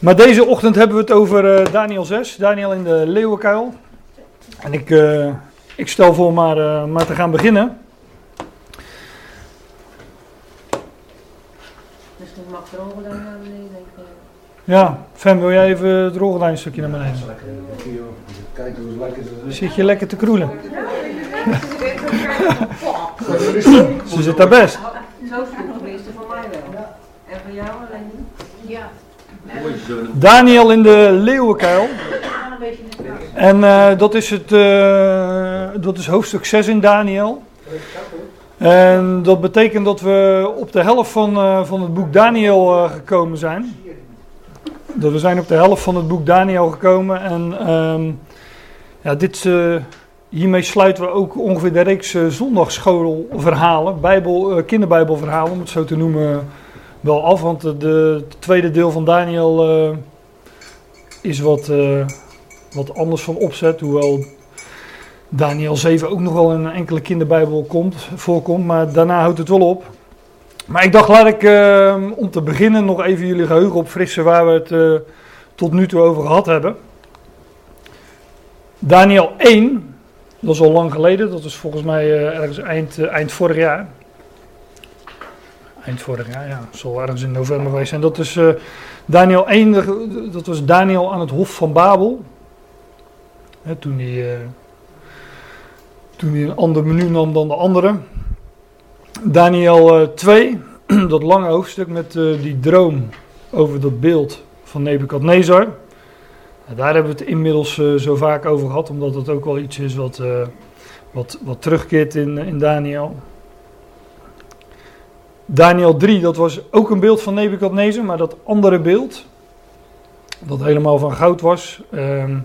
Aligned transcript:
Maar 0.00 0.16
deze 0.16 0.44
ochtend 0.44 0.74
hebben 0.74 0.96
we 0.96 1.02
het 1.02 1.12
over 1.12 1.60
uh, 1.60 1.72
Daniel 1.72 2.04
6, 2.04 2.36
Daniel 2.36 2.72
in 2.72 2.84
de 2.84 3.02
leeuwenkuil. 3.06 3.74
En 4.58 4.72
ik, 4.72 4.90
uh, 4.90 5.26
ik 5.76 5.88
stel 5.88 6.14
voor 6.14 6.32
maar, 6.32 6.58
uh, 6.58 6.84
maar 6.84 7.06
te 7.06 7.14
gaan 7.14 7.30
beginnen. 7.30 7.78
Misschien 12.16 12.44
mag 12.50 12.68
de 12.70 12.76
rolgordijn 12.76 13.22
naar 13.22 13.38
beneden, 13.42 13.68
denk 13.72 13.84
ik. 13.96 14.04
Ja, 14.64 14.98
Fem, 15.14 15.40
wil 15.40 15.52
jij 15.52 15.66
even 15.66 15.88
het 15.88 16.16
rolgordijn 16.16 16.50
een 16.50 16.58
stukje 16.58 16.80
naar 16.80 16.90
beneden? 16.90 17.18
Kijken 18.52 18.82
hoe 18.82 18.98
lekker 18.98 19.22
het 19.22 19.30
is. 19.46 19.56
Zit 19.56 19.74
je 19.74 19.84
lekker 19.84 20.06
te 20.06 20.16
kroelen? 20.16 20.50
Ze 24.06 24.22
zit 24.22 24.36
daar 24.40 24.48
best. 24.48 24.78
Zo 25.30 25.44
vroeg 25.52 25.76
tenminste 25.76 26.10
van 26.14 26.26
mij 26.28 26.42
wel. 26.72 26.86
En 27.28 27.40
van 27.44 27.54
jou. 27.54 27.68
Daniel 30.12 30.70
in 30.70 30.82
de 30.82 31.08
leeuwenkuil. 31.12 31.88
En 33.34 33.58
uh, 33.58 33.98
dat, 33.98 34.14
is 34.14 34.30
het, 34.30 34.52
uh, 34.52 35.68
dat 35.80 35.98
is 35.98 36.06
hoofdstuk 36.06 36.44
6 36.44 36.68
in 36.68 36.80
Daniel. 36.80 37.42
En 38.56 39.22
dat 39.22 39.40
betekent 39.40 39.84
dat 39.84 40.00
we 40.00 40.52
op 40.56 40.72
de 40.72 40.82
helft 40.82 41.10
van, 41.10 41.36
uh, 41.36 41.64
van 41.64 41.82
het 41.82 41.94
boek 41.94 42.12
Daniel 42.12 42.88
gekomen 42.88 43.38
zijn. 43.38 43.76
Dat 44.92 45.12
we 45.12 45.18
zijn 45.18 45.38
op 45.38 45.48
de 45.48 45.54
helft 45.54 45.82
van 45.82 45.96
het 45.96 46.08
boek 46.08 46.26
Daniel 46.26 46.70
gekomen. 46.70 47.20
En 47.22 47.70
um, 47.72 48.20
ja, 49.00 49.14
dit, 49.14 49.48
hiermee 50.28 50.62
sluiten 50.62 51.04
we 51.04 51.10
ook 51.10 51.38
ongeveer 51.38 51.72
de 51.72 51.80
reeks 51.80 52.16
zondagschoolverhalen, 52.28 54.00
Bijbel, 54.00 54.62
kinderbijbelverhalen 54.66 55.52
om 55.52 55.60
het 55.60 55.68
zo 55.68 55.84
te 55.84 55.96
noemen, 55.96 56.46
wel 57.04 57.24
af. 57.24 57.40
Want 57.40 57.60
de, 57.60 57.76
de 57.76 58.24
tweede 58.38 58.70
deel 58.70 58.90
van 58.90 59.04
Daniel 59.04 59.68
uh, 59.88 59.96
is 61.20 61.40
wat, 61.40 61.68
uh, 61.68 62.06
wat 62.72 62.94
anders 62.94 63.22
van 63.22 63.36
opzet. 63.36 63.80
Hoewel 63.80 64.24
Daniel 65.28 65.76
7 65.76 66.10
ook 66.10 66.20
nog 66.20 66.32
wel 66.32 66.52
in 66.52 66.64
een 66.64 66.72
enkele 66.72 67.00
kinderbijbel 67.00 67.64
komt, 67.68 68.08
voorkomt. 68.14 68.66
Maar 68.66 68.92
daarna 68.92 69.20
houdt 69.20 69.38
het 69.38 69.48
wel 69.48 69.68
op. 69.68 69.84
Maar 70.66 70.84
ik 70.84 70.92
dacht, 70.92 71.08
laat 71.08 71.26
ik 71.26 71.42
uh, 71.42 71.96
om 72.16 72.30
te 72.30 72.42
beginnen 72.42 72.84
nog 72.84 73.04
even 73.04 73.26
jullie 73.26 73.46
geheugen 73.46 73.74
opfrissen 73.74 74.24
waar 74.24 74.46
we 74.46 74.52
het 74.52 75.02
tot 75.54 75.72
nu 75.72 75.86
toe 75.86 76.00
over 76.00 76.22
gehad 76.22 76.46
hebben. 76.46 76.76
Daniel 78.78 79.32
1, 79.36 79.94
dat 80.40 80.54
is 80.54 80.60
al 80.60 80.70
lang 80.70 80.92
geleden. 80.92 81.30
Dat 81.30 81.44
is 81.44 81.54
volgens 81.54 81.82
mij 81.82 82.32
ergens 82.34 82.58
eind, 82.58 83.04
eind 83.04 83.32
vorig 83.32 83.56
jaar 83.56 83.88
eind 85.86 86.02
vorig 86.02 86.32
jaar, 86.32 86.48
ja, 86.48 86.68
zal 86.70 87.00
ergens 87.00 87.22
in 87.22 87.32
november 87.32 87.70
geweest 87.70 87.88
zijn. 87.88 88.00
Dat 88.00 88.18
is 88.18 88.36
uh, 88.36 88.48
Daniel 89.06 89.48
1, 89.48 89.72
dat 90.32 90.46
was 90.46 90.64
Daniel 90.64 91.12
aan 91.12 91.20
het 91.20 91.30
Hof 91.30 91.54
van 91.54 91.72
Babel. 91.72 92.22
Hè, 93.62 93.76
toen, 93.76 93.98
hij, 93.98 94.34
uh, 94.34 94.38
toen 96.16 96.32
hij 96.32 96.42
een 96.42 96.56
ander 96.56 96.84
menu 96.84 97.10
nam 97.10 97.32
dan 97.32 97.48
de 97.48 97.54
andere. 97.54 97.94
Daniel 99.22 100.00
uh, 100.00 100.06
2, 100.06 100.60
dat 101.08 101.22
lange 101.22 101.48
hoofdstuk 101.48 101.88
met 101.88 102.12
die 102.12 102.60
droom 102.60 103.08
over 103.50 103.80
dat 103.80 104.00
beeld 104.00 104.42
van 104.62 104.82
Nebukadnezar. 104.82 105.68
Daar 106.74 106.94
hebben 106.94 107.12
we 107.12 107.18
het 107.18 107.28
inmiddels 107.28 107.74
zo 107.96 108.16
vaak 108.16 108.46
over 108.46 108.66
gehad, 108.66 108.90
omdat 108.90 109.14
het 109.14 109.28
ook 109.28 109.44
wel 109.44 109.58
iets 109.58 109.78
is 109.78 109.94
wat, 109.94 110.22
wat, 111.10 111.38
wat 111.42 111.62
terugkeert 111.62 112.14
in, 112.14 112.38
in 112.38 112.58
Daniel. 112.58 113.16
Daniel 115.46 115.96
3, 115.96 116.20
dat 116.20 116.36
was 116.36 116.60
ook 116.70 116.90
een 116.90 117.00
beeld 117.00 117.22
van 117.22 117.34
Nebukadnezar, 117.34 118.04
maar 118.04 118.16
dat 118.16 118.36
andere 118.44 118.78
beeld, 118.78 119.26
dat 120.38 120.62
helemaal 120.62 120.98
van 120.98 121.12
goud 121.12 121.40
was, 121.40 121.82
um, 121.94 122.44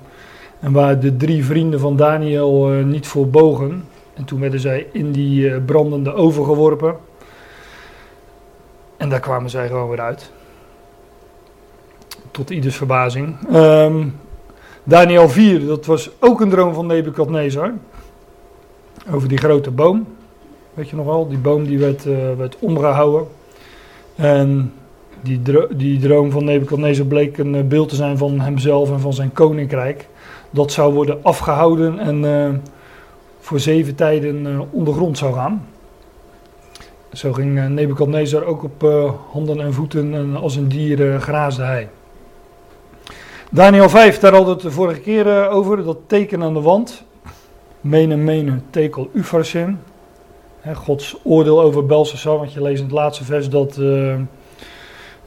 en 0.60 0.72
waar 0.72 1.00
de 1.00 1.18
drie 1.18 1.46
vrienden 1.46 1.80
van 1.80 1.96
Daniel 1.96 2.74
uh, 2.74 2.86
niet 2.86 3.08
voor 3.08 3.30
bogen. 3.30 3.88
En 4.14 4.26
toen 4.26 4.40
werden 4.40 4.60
zij 4.60 4.88
in 4.92 5.12
die 5.12 5.50
uh, 5.50 5.58
brandende 5.66 6.14
oven 6.14 6.46
geworpen. 6.46 6.96
En 8.98 9.10
daar 9.10 9.20
kwamen 9.20 9.50
zij 9.50 9.68
gewoon 9.68 9.90
weer 9.90 10.02
uit. 10.02 10.32
Tot 12.32 12.50
ieders 12.50 12.76
verbazing. 12.76 13.36
Um, 13.54 14.16
Daniel 14.84 15.30
4, 15.30 15.66
dat 15.66 15.86
was 15.86 16.10
ook 16.20 16.42
een 16.42 16.50
droom 16.50 16.74
van 16.74 16.86
Nebukadnezar. 16.86 17.74
Over 19.12 19.28
die 19.28 19.38
grote 19.38 19.72
boom. 19.72 20.08
Weet 20.74 20.90
je 20.90 20.96
nog 20.96 21.06
wel, 21.06 21.28
die 21.28 21.38
boom 21.38 21.66
die 21.66 21.80
werd, 21.80 22.06
uh, 22.06 22.18
werd 22.38 22.58
omgehouden. 22.60 23.28
En 24.16 24.74
die, 25.22 25.42
die 25.76 26.00
droom 26.00 26.32
van 26.32 26.44
Nebuchadnezzar 26.44 27.06
bleek 27.06 27.38
een 27.38 27.54
uh, 27.54 27.64
beeld 27.64 27.90
te 27.90 27.96
zijn 27.96 28.18
van 28.18 28.40
hemzelf 28.40 28.92
en 28.92 29.00
van 29.00 29.14
zijn 29.14 29.34
koninkrijk. 29.34 30.08
Dat 30.50 30.72
zou 30.72 30.94
worden 30.94 31.24
afgehouden 31.24 32.00
en 32.00 32.24
uh, 32.24 32.50
voor 33.40 33.60
zeven 33.60 33.96
tijden 33.96 34.68
ondergrond 34.72 35.18
zou 35.18 35.34
gaan. 35.34 35.68
Zo 37.14 37.34
ging 37.34 37.70
Nebuchadnezzar 37.70 38.44
ook 38.44 38.64
op 38.64 38.82
handen 39.32 39.60
en 39.60 39.74
voeten 39.74 40.14
en 40.14 40.36
als 40.36 40.56
een 40.56 40.68
dier 40.68 41.22
graasde 41.22 41.64
hij. 41.64 41.90
Daniel 43.52 43.90
5, 43.90 44.20
daar 44.20 44.32
hadden 44.32 44.50
we 44.50 44.54
het 44.54 44.70
de 44.70 44.72
vorige 44.72 45.00
keer 45.00 45.50
over, 45.50 45.84
dat 45.84 45.98
teken 46.08 46.44
aan 46.44 46.54
de 46.54 46.62
wand. 46.62 47.04
Mene, 47.82 48.16
mene, 48.16 48.60
tekel, 48.70 49.10
ufarsin. 49.14 49.80
Gods 50.66 51.16
oordeel 51.24 51.62
over 51.62 51.86
Belshazzar, 51.86 52.38
want 52.38 52.54
je 52.54 52.62
leest 52.62 52.78
in 52.78 52.86
het 52.86 52.94
laatste 52.94 53.24
vers 53.24 53.50
dat 53.50 53.78
uh, 53.78 54.14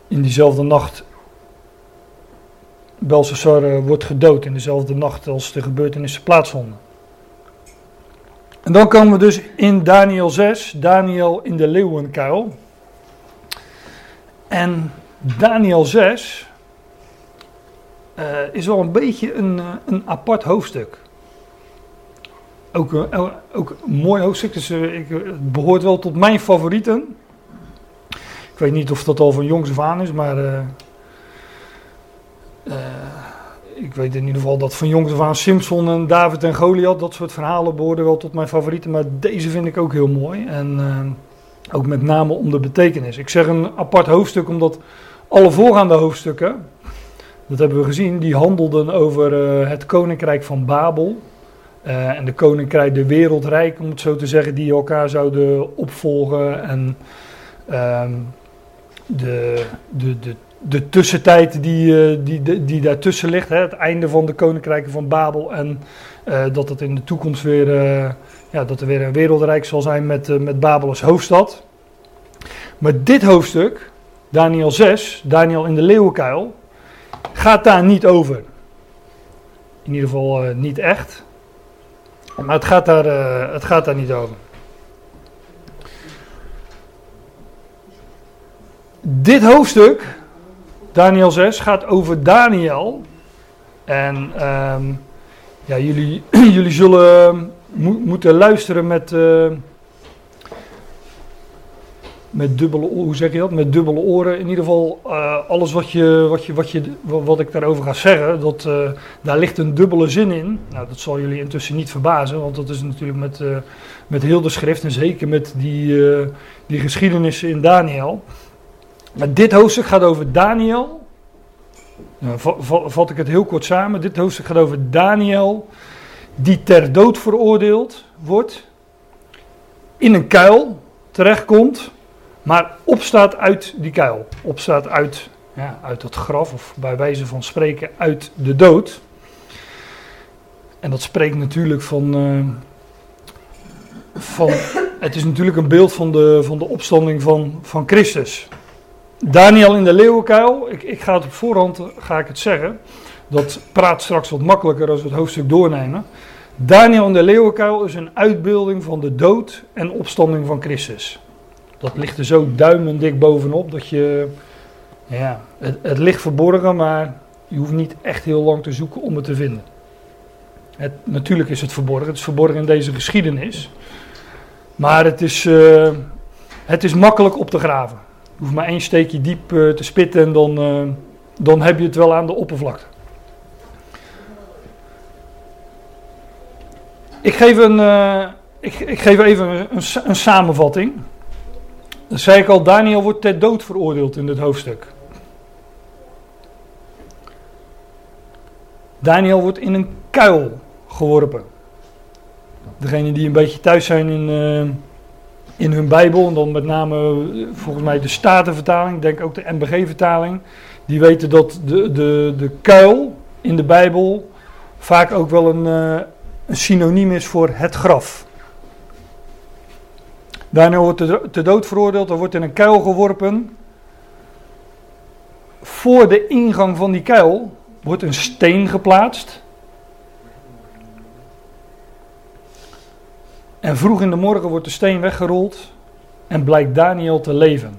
in 0.09 0.23
diezelfde 0.23 0.63
nacht 0.63 1.05
Belshazzar 2.99 3.63
uh, 3.63 3.87
wordt 3.87 4.05
gedood, 4.05 4.45
in 4.45 4.53
dezelfde 4.53 4.95
nacht 4.95 5.29
als 5.29 5.53
de 5.53 5.63
gebeurtenissen 5.63 6.23
plaatsvonden. 6.23 6.79
En 8.63 8.73
dan 8.73 8.89
komen 8.89 9.13
we 9.13 9.19
dus 9.19 9.41
in 9.57 9.85
Daniel 9.85 10.31
6, 10.31 10.75
Daniel 10.77 11.41
in 11.43 11.57
de 11.57 11.67
leeuwenkuil. 11.67 12.57
En 14.49 14.93
Daniel 15.19 15.85
6 15.85 16.49
uh, 18.19 18.25
is 18.53 18.67
wel 18.67 18.81
een 18.81 18.93
beetje 18.93 19.35
een, 19.35 19.61
een 19.87 20.03
apart 20.07 20.43
hoofdstuk 20.43 20.99
ook, 22.73 22.93
uh, 22.93 23.25
ook 23.53 23.77
een 23.87 23.95
mooi 23.95 24.23
hoofdstuk. 24.23 24.53
Dus 24.53 24.71
uh, 24.71 24.95
ik, 24.99 25.09
het 25.09 25.53
behoort 25.53 25.83
wel 25.83 25.99
tot 25.99 26.17
mijn 26.17 26.41
favorieten. 26.41 27.17
Ik 28.53 28.59
weet 28.59 28.73
niet 28.73 28.91
of 28.91 29.05
dat 29.05 29.21
al 29.21 29.33
van 29.33 29.45
jongs 29.45 29.71
af 29.71 29.79
aan 29.79 30.01
is, 30.01 30.13
maar 30.13 30.65
ik 33.75 33.95
weet 33.95 34.15
in 34.15 34.27
ieder 34.27 34.41
geval 34.41 34.59
dat 34.59 34.75
van 34.75 34.89
jongs 34.89 35.13
af 35.13 35.21
aan 35.21 35.37
Simpson 35.37 35.89
en 35.89 36.07
David 36.07 36.45
en 36.45 36.55
Goliath, 36.55 37.01
dat 37.01 37.15
soort 37.15 37.33
verhalen 37.33 37.77
behoorden 37.77 38.05
wel 38.05 38.17
tot 38.17 38.33
mijn 38.33 38.49
favorieten. 38.49 38.91
Maar 38.91 39.05
deze 39.19 39.49
vind 39.49 39.67
ik 39.67 39.77
ook 39.77 39.93
heel 39.93 40.09
mooi. 40.09 40.47
En 40.47 40.81
ook 41.73 41.87
met 41.87 42.03
name 42.03 42.33
om 42.33 42.51
de 42.51 42.61
betekenis. 42.61 43.19
Ik 43.19 43.29
zeg 43.29 43.47
een 43.47 43.71
apart 43.77 44.07
hoofdstuk 44.07 44.49
omdat 44.49 44.79
alle 45.29 45.51
voorgaande 45.51 45.95
hoofdstukken, 45.95 46.67
dat 47.47 47.59
hebben 47.59 47.79
we 47.79 47.85
gezien, 47.85 48.19
die 48.19 48.37
handelden 48.37 48.91
over 48.91 49.33
het 49.69 49.87
koninkrijk 49.87 50.43
van 50.43 50.65
Babel. 50.65 51.17
Uh, 51.87 52.19
en 52.19 52.25
de 52.25 52.33
koninkrijk, 52.33 52.95
de 52.95 53.07
wereldrijk, 53.07 53.81
om 53.81 53.89
het 53.89 54.01
zo 54.01 54.17
te 54.17 54.27
zeggen, 54.27 54.55
die 54.55 54.73
elkaar 54.73 55.09
zouden 55.09 55.77
opvolgen. 55.77 56.63
En 56.63 56.97
um, 58.05 58.27
de, 59.07 59.65
de, 59.91 60.19
de, 60.19 60.35
de 60.59 60.89
tussentijd 60.89 61.63
die, 61.63 61.87
uh, 61.87 62.19
die, 62.25 62.43
die, 62.43 62.65
die 62.65 62.81
daartussen 62.81 63.31
ligt, 63.31 63.49
hè, 63.49 63.57
het 63.57 63.73
einde 63.73 64.09
van 64.09 64.27
de 64.27 64.33
koninkrijken 64.33 64.93
van 64.93 65.09
Babel. 65.09 65.53
En 65.55 65.81
uh, 66.29 66.45
dat 66.53 66.69
het 66.69 66.81
in 66.81 66.95
de 66.95 67.05
toekomst 67.05 67.43
weer, 67.43 67.69
ja, 68.51 68.65
dat 68.67 68.81
er 68.81 68.87
weer 68.87 69.03
een 69.03 69.13
wereldrijk 69.13 69.65
zal 69.65 69.83
zijn 69.83 70.07
met, 70.07 70.41
met 70.41 70.61
Babel 70.61 70.89
als 70.89 71.03
hoofdstad. 71.03 71.65
Maar 72.79 73.03
dit 73.03 73.23
hoofdstuk, 73.23 73.91
Daniel 74.29 74.71
6, 74.71 75.23
Daniel 75.27 75.65
in 75.65 75.75
de 75.75 75.83
leeuwenkuil, 75.83 76.55
gaat 77.33 77.65
daar 77.65 77.85
niet 77.85 78.07
over. 78.07 78.43
In 79.83 79.95
ieder 79.95 80.09
geval 80.09 80.43
niet 80.55 80.79
echt. 80.79 81.25
Maar 82.37 82.55
het 82.55 82.65
gaat 82.65 82.87
daar, 82.87 83.07
uh, 83.07 83.53
het 83.53 83.65
gaat 83.65 83.85
daar 83.85 83.95
niet 83.95 84.13
over. 84.13 84.35
Dit 89.01 89.43
hoofdstuk, 89.43 90.05
Daniel 90.93 91.31
6, 91.31 91.61
gaat 91.61 91.87
over 91.87 92.23
Daniel. 92.23 93.03
En 93.85 94.17
um, 94.17 95.01
ja, 95.65 95.79
jullie, 95.79 96.23
jullie 96.57 96.71
zullen 96.71 97.53
mo 97.67 97.91
moeten 97.91 98.35
luisteren 98.35 98.87
met, 98.87 99.13
uh, 99.13 99.47
met 102.33 102.59
dubbele 102.59 102.87
hoe 102.87 103.17
zeg 103.17 103.33
je 103.33 103.39
dat? 103.39 103.51
Met 103.51 103.73
dubbele 103.73 103.99
oren. 104.01 104.39
In 104.39 104.49
ieder 104.49 104.65
geval, 104.65 105.01
uh, 105.07 105.49
alles 105.49 105.73
wat, 105.73 105.91
je, 105.91 106.27
wat, 106.31 106.45
je, 106.45 106.53
wat, 106.53 106.71
je, 106.71 106.83
wat 107.03 107.41
ik 107.41 107.53
daarover 107.53 107.85
ga 107.85 107.93
zeggen, 107.93 108.41
dat, 108.41 108.65
uh, 108.69 108.91
daar 109.21 109.39
ligt 109.39 109.59
een 109.59 109.75
dubbele 109.75 110.09
zin 110.09 110.31
in. 110.31 110.59
Nou, 110.71 110.89
dat 110.89 110.99
zal 110.99 111.21
jullie 111.21 111.41
intussen 111.41 111.77
niet 111.77 111.91
verbazen, 111.91 112.41
want 112.41 112.55
dat 112.57 112.69
is 112.69 112.83
natuurlijk 112.83 113.19
met, 113.19 113.41
uh, 113.41 113.57
met 114.07 114.23
heel 114.23 114.41
de 114.41 114.49
schrift 114.49 114.85
en 114.85 114.91
zeker 114.91 115.29
met 115.29 115.55
die, 115.57 115.97
die 116.67 116.81
geschiedenissen 116.81 117.49
in 117.49 117.61
Daniel. 117.61 118.23
Maar 119.13 119.33
dit 119.33 119.53
hoofdstuk 119.53 119.85
gaat 119.85 120.03
over 120.03 120.33
Daniel, 120.33 121.01
Nou, 122.19 122.39
va- 122.39 122.55
va- 122.59 122.89
vat 122.89 123.11
ik 123.11 123.17
het 123.17 123.29
heel 123.29 123.45
kort 123.45 123.65
samen. 123.65 124.01
Dit 124.01 124.17
hoofdstuk 124.17 124.47
gaat 124.47 124.57
over 124.57 124.91
Daniel, 124.91 125.69
die 126.35 126.63
ter 126.63 126.93
dood 126.93 127.19
veroordeeld 127.19 128.05
wordt, 128.19 128.67
in 129.97 130.15
een 130.15 130.27
kuil 130.27 130.79
terechtkomt, 131.11 131.91
maar 132.43 132.77
opstaat 132.85 133.37
uit 133.37 133.75
die 133.77 133.91
kuil. 133.91 134.29
Opstaat 134.43 134.89
uit, 134.89 135.29
ja, 135.55 135.79
uit 135.83 136.03
het 136.03 136.15
graf, 136.15 136.53
of 136.53 136.75
bij 136.77 136.97
wijze 136.97 137.27
van 137.27 137.43
spreken 137.43 137.91
uit 137.97 138.31
de 138.35 138.57
dood. 138.57 139.01
En 140.81 140.91
dat 140.91 141.03
spreekt 141.03 141.37
natuurlijk 141.37 141.83
van. 141.83 142.15
eh, 142.15 142.71
van 144.15 144.51
het 145.01 145.15
is 145.15 145.25
natuurlijk 145.25 145.57
een 145.57 145.69
beeld 145.69 145.93
van 145.93 146.13
de, 146.13 146.41
van 146.43 146.59
de 146.59 146.65
opstanding 146.69 147.23
van, 147.23 147.59
van 147.63 147.83
Christus. 147.87 148.49
Daniel 149.25 149.77
in 149.77 149.85
de 149.85 149.93
leeuwenkuil, 149.93 150.71
ik, 150.71 150.83
ik 150.83 151.01
ga 151.01 151.15
het 151.15 151.25
op 151.25 151.33
voorhand 151.33 151.79
eh, 151.79 151.85
ga 151.99 152.19
ik 152.19 152.27
het 152.27 152.39
zeggen. 152.39 152.79
Dat 153.29 153.61
praat 153.73 154.03
straks 154.03 154.31
wat 154.31 154.41
makkelijker 154.41 154.91
als 154.91 155.03
we 155.03 155.09
het 155.09 155.17
hoofdstuk 155.17 155.49
doornemen. 155.49 156.05
Daniel 156.57 157.07
in 157.07 157.13
de 157.13 157.23
leeuwenkuil 157.23 157.85
is 157.85 157.95
een 157.95 158.11
uitbeelding 158.15 158.85
van 158.85 159.01
de 159.01 159.15
dood 159.15 159.65
en 159.73 159.91
opstanding 159.91 160.47
van 160.47 160.63
Christus. 160.63 161.21
Dat 161.83 161.97
ligt 161.97 162.19
er 162.19 162.25
zo 162.25 162.49
duimendik 162.55 163.19
bovenop 163.19 163.71
dat 163.71 163.89
je. 163.89 164.29
Ja, 165.07 165.41
het, 165.59 165.79
het 165.83 165.99
ligt 165.99 166.21
verborgen, 166.21 166.77
maar 166.77 167.15
je 167.49 167.59
hoeft 167.59 167.73
niet 167.73 167.95
echt 168.03 168.25
heel 168.25 168.43
lang 168.43 168.63
te 168.63 168.73
zoeken 168.73 169.03
om 169.03 169.17
het 169.17 169.25
te 169.25 169.35
vinden. 169.35 169.63
Het, 170.77 170.93
natuurlijk 171.05 171.49
is 171.49 171.61
het 171.61 171.73
verborgen, 171.73 172.07
het 172.07 172.17
is 172.17 172.23
verborgen 172.23 172.57
in 172.57 172.67
deze 172.67 172.93
geschiedenis. 172.93 173.71
Maar 174.77 175.05
het 175.05 175.23
is, 175.23 175.47
eh, 175.47 175.91
het 176.65 176.85
is 176.85 176.95
makkelijk 176.95 177.39
op 177.39 177.51
te 177.51 177.59
graven. 177.59 177.99
Je 178.23 178.39
hoeft 178.39 178.53
maar 178.53 178.67
één 178.67 178.81
steekje 178.81 179.21
diep 179.21 179.53
eh, 179.53 179.69
te 179.69 179.85
spitten 179.85 180.23
en 180.23 180.33
dan, 180.33 180.59
eh, 180.59 180.83
dan 181.39 181.63
heb 181.63 181.79
je 181.79 181.85
het 181.85 181.95
wel 181.95 182.15
aan 182.15 182.27
de 182.27 182.35
oppervlakte. 182.35 182.85
Ik 187.21 187.35
geef, 187.35 187.57
een, 187.57 187.79
ik, 188.61 188.75
ik 188.75 189.01
geef 189.01 189.19
even 189.19 189.49
een, 189.49 189.83
een 190.05 190.17
samenvatting. 190.17 190.93
Dat 192.13 192.21
zei 192.21 192.41
ik 192.41 192.49
al, 192.49 192.63
Daniel 192.63 193.03
wordt 193.03 193.21
ter 193.21 193.39
dood 193.39 193.65
veroordeeld 193.65 194.17
in 194.17 194.27
dit 194.27 194.39
hoofdstuk. 194.39 194.87
Daniel 198.99 199.41
wordt 199.41 199.59
in 199.59 199.75
een 199.75 199.89
kuil 200.11 200.61
geworpen. 200.89 201.43
Degenen 202.79 203.15
die 203.15 203.27
een 203.27 203.33
beetje 203.33 203.61
thuis 203.61 203.85
zijn 203.87 204.09
in, 204.09 204.29
eh, 204.29 204.75
in 205.57 205.73
hun 205.73 205.89
Bijbel, 205.89 206.29
en 206.29 206.35
dan 206.35 206.53
met 206.53 206.65
name 206.65 206.97
eh, 206.97 207.47
volgens 207.53 207.85
mij 207.85 208.01
de 208.01 208.09
Statenvertaling, 208.09 209.01
denk 209.01 209.21
ook 209.21 209.35
de 209.35 209.45
MBG-vertaling, 209.47 210.41
die 210.85 211.01
weten 211.01 211.31
dat 211.31 211.61
de, 211.65 211.93
de, 211.93 212.35
de 212.37 212.51
kuil 212.61 213.17
in 213.41 213.57
de 213.57 213.65
Bijbel 213.65 214.31
vaak 214.79 215.13
ook 215.13 215.31
wel 215.31 215.49
een, 215.49 215.67
eh, 215.67 216.07
een 216.47 216.57
synoniem 216.57 217.13
is 217.13 217.27
voor 217.27 217.49
het 217.53 217.75
graf. 217.75 218.27
Daniel 220.53 220.83
wordt 220.83 221.33
te, 221.33 221.43
dood 221.43 221.67
veroordeeld, 221.67 222.11
er 222.11 222.17
wordt 222.17 222.35
in 222.35 222.43
een 222.43 222.53
kuil 222.53 222.81
geworpen. 222.81 223.57
Voor 225.63 226.09
de 226.09 226.27
ingang 226.27 226.77
van 226.77 226.93
die 226.93 227.03
kuil 227.03 227.57
wordt 227.83 228.03
een 228.03 228.15
steen 228.15 228.69
geplaatst. 228.69 229.43
En 233.61 233.77
vroeg 233.77 234.03
in 234.03 234.11
de 234.11 234.17
morgen 234.17 234.49
wordt 234.49 234.65
de 234.65 234.71
steen 234.71 235.01
weggerold 235.01 235.73
en 236.27 236.45
blijkt 236.45 236.75
Daniel 236.75 237.21
te 237.21 237.35
leven. 237.35 237.77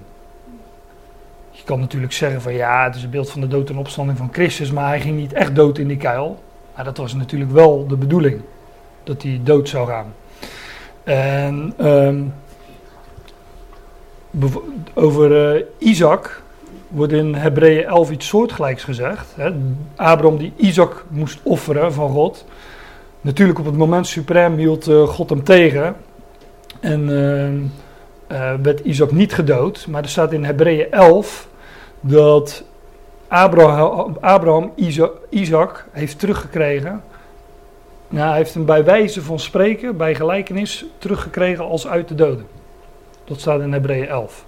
Je 1.50 1.62
kan 1.64 1.80
natuurlijk 1.80 2.12
zeggen 2.12 2.42
van 2.42 2.54
ja, 2.54 2.84
het 2.84 2.94
is 2.94 3.02
een 3.02 3.10
beeld 3.10 3.30
van 3.30 3.40
de 3.40 3.48
dood 3.48 3.70
en 3.70 3.78
opstanding 3.78 4.18
van 4.18 4.28
Christus, 4.32 4.72
maar 4.72 4.88
hij 4.88 5.00
ging 5.00 5.16
niet 5.16 5.32
echt 5.32 5.54
dood 5.54 5.78
in 5.78 5.88
die 5.88 5.96
kuil. 5.96 6.42
Maar 6.74 6.84
dat 6.84 6.96
was 6.96 7.14
natuurlijk 7.14 7.50
wel 7.50 7.86
de 7.86 7.96
bedoeling, 7.96 8.40
dat 9.02 9.22
hij 9.22 9.40
dood 9.42 9.68
zou 9.68 9.88
gaan. 9.88 10.14
En 11.04 11.74
ehm, 11.76 12.22
over 14.94 15.54
eh, 15.54 15.64
Isaac 15.78 16.42
wordt 16.88 17.12
in 17.12 17.34
Hebreeën 17.34 17.84
11 17.84 18.10
iets 18.10 18.26
soortgelijks 18.26 18.84
gezegd. 18.84 19.32
Hè. 19.36 19.50
Abraham 19.96 20.38
die 20.38 20.52
Isaac 20.56 21.04
moest 21.08 21.40
offeren 21.42 21.92
van 21.92 22.10
God. 22.10 22.44
Natuurlijk 23.20 23.58
op 23.58 23.64
het 23.64 23.76
moment 23.76 24.06
suprem 24.06 24.56
hield 24.56 24.88
eh, 24.88 25.08
God 25.08 25.30
hem 25.30 25.44
tegen. 25.44 25.96
En 26.80 27.08
eh, 28.26 28.52
werd 28.62 28.80
Isaac 28.80 29.12
niet 29.12 29.34
gedood. 29.34 29.86
Maar 29.88 30.02
er 30.02 30.08
staat 30.08 30.32
in 30.32 30.44
Hebreeën 30.44 30.90
11 30.90 31.48
dat 32.00 32.64
Abraham, 34.20 34.72
Isaac 35.30 35.86
heeft 35.90 36.18
teruggekregen. 36.18 37.02
Nou, 38.08 38.28
hij 38.28 38.36
heeft 38.36 38.54
hem 38.54 38.64
bij 38.64 38.84
wijze 38.84 39.22
van 39.22 39.38
spreken, 39.38 39.96
bij 39.96 40.14
gelijkenis, 40.14 40.84
teruggekregen 40.98 41.64
als 41.64 41.86
uit 41.86 42.08
de 42.08 42.14
doden. 42.14 42.46
Dat 43.24 43.40
staat 43.40 43.60
in 43.60 43.72
Hebreeën 43.72 44.08
11. 44.08 44.44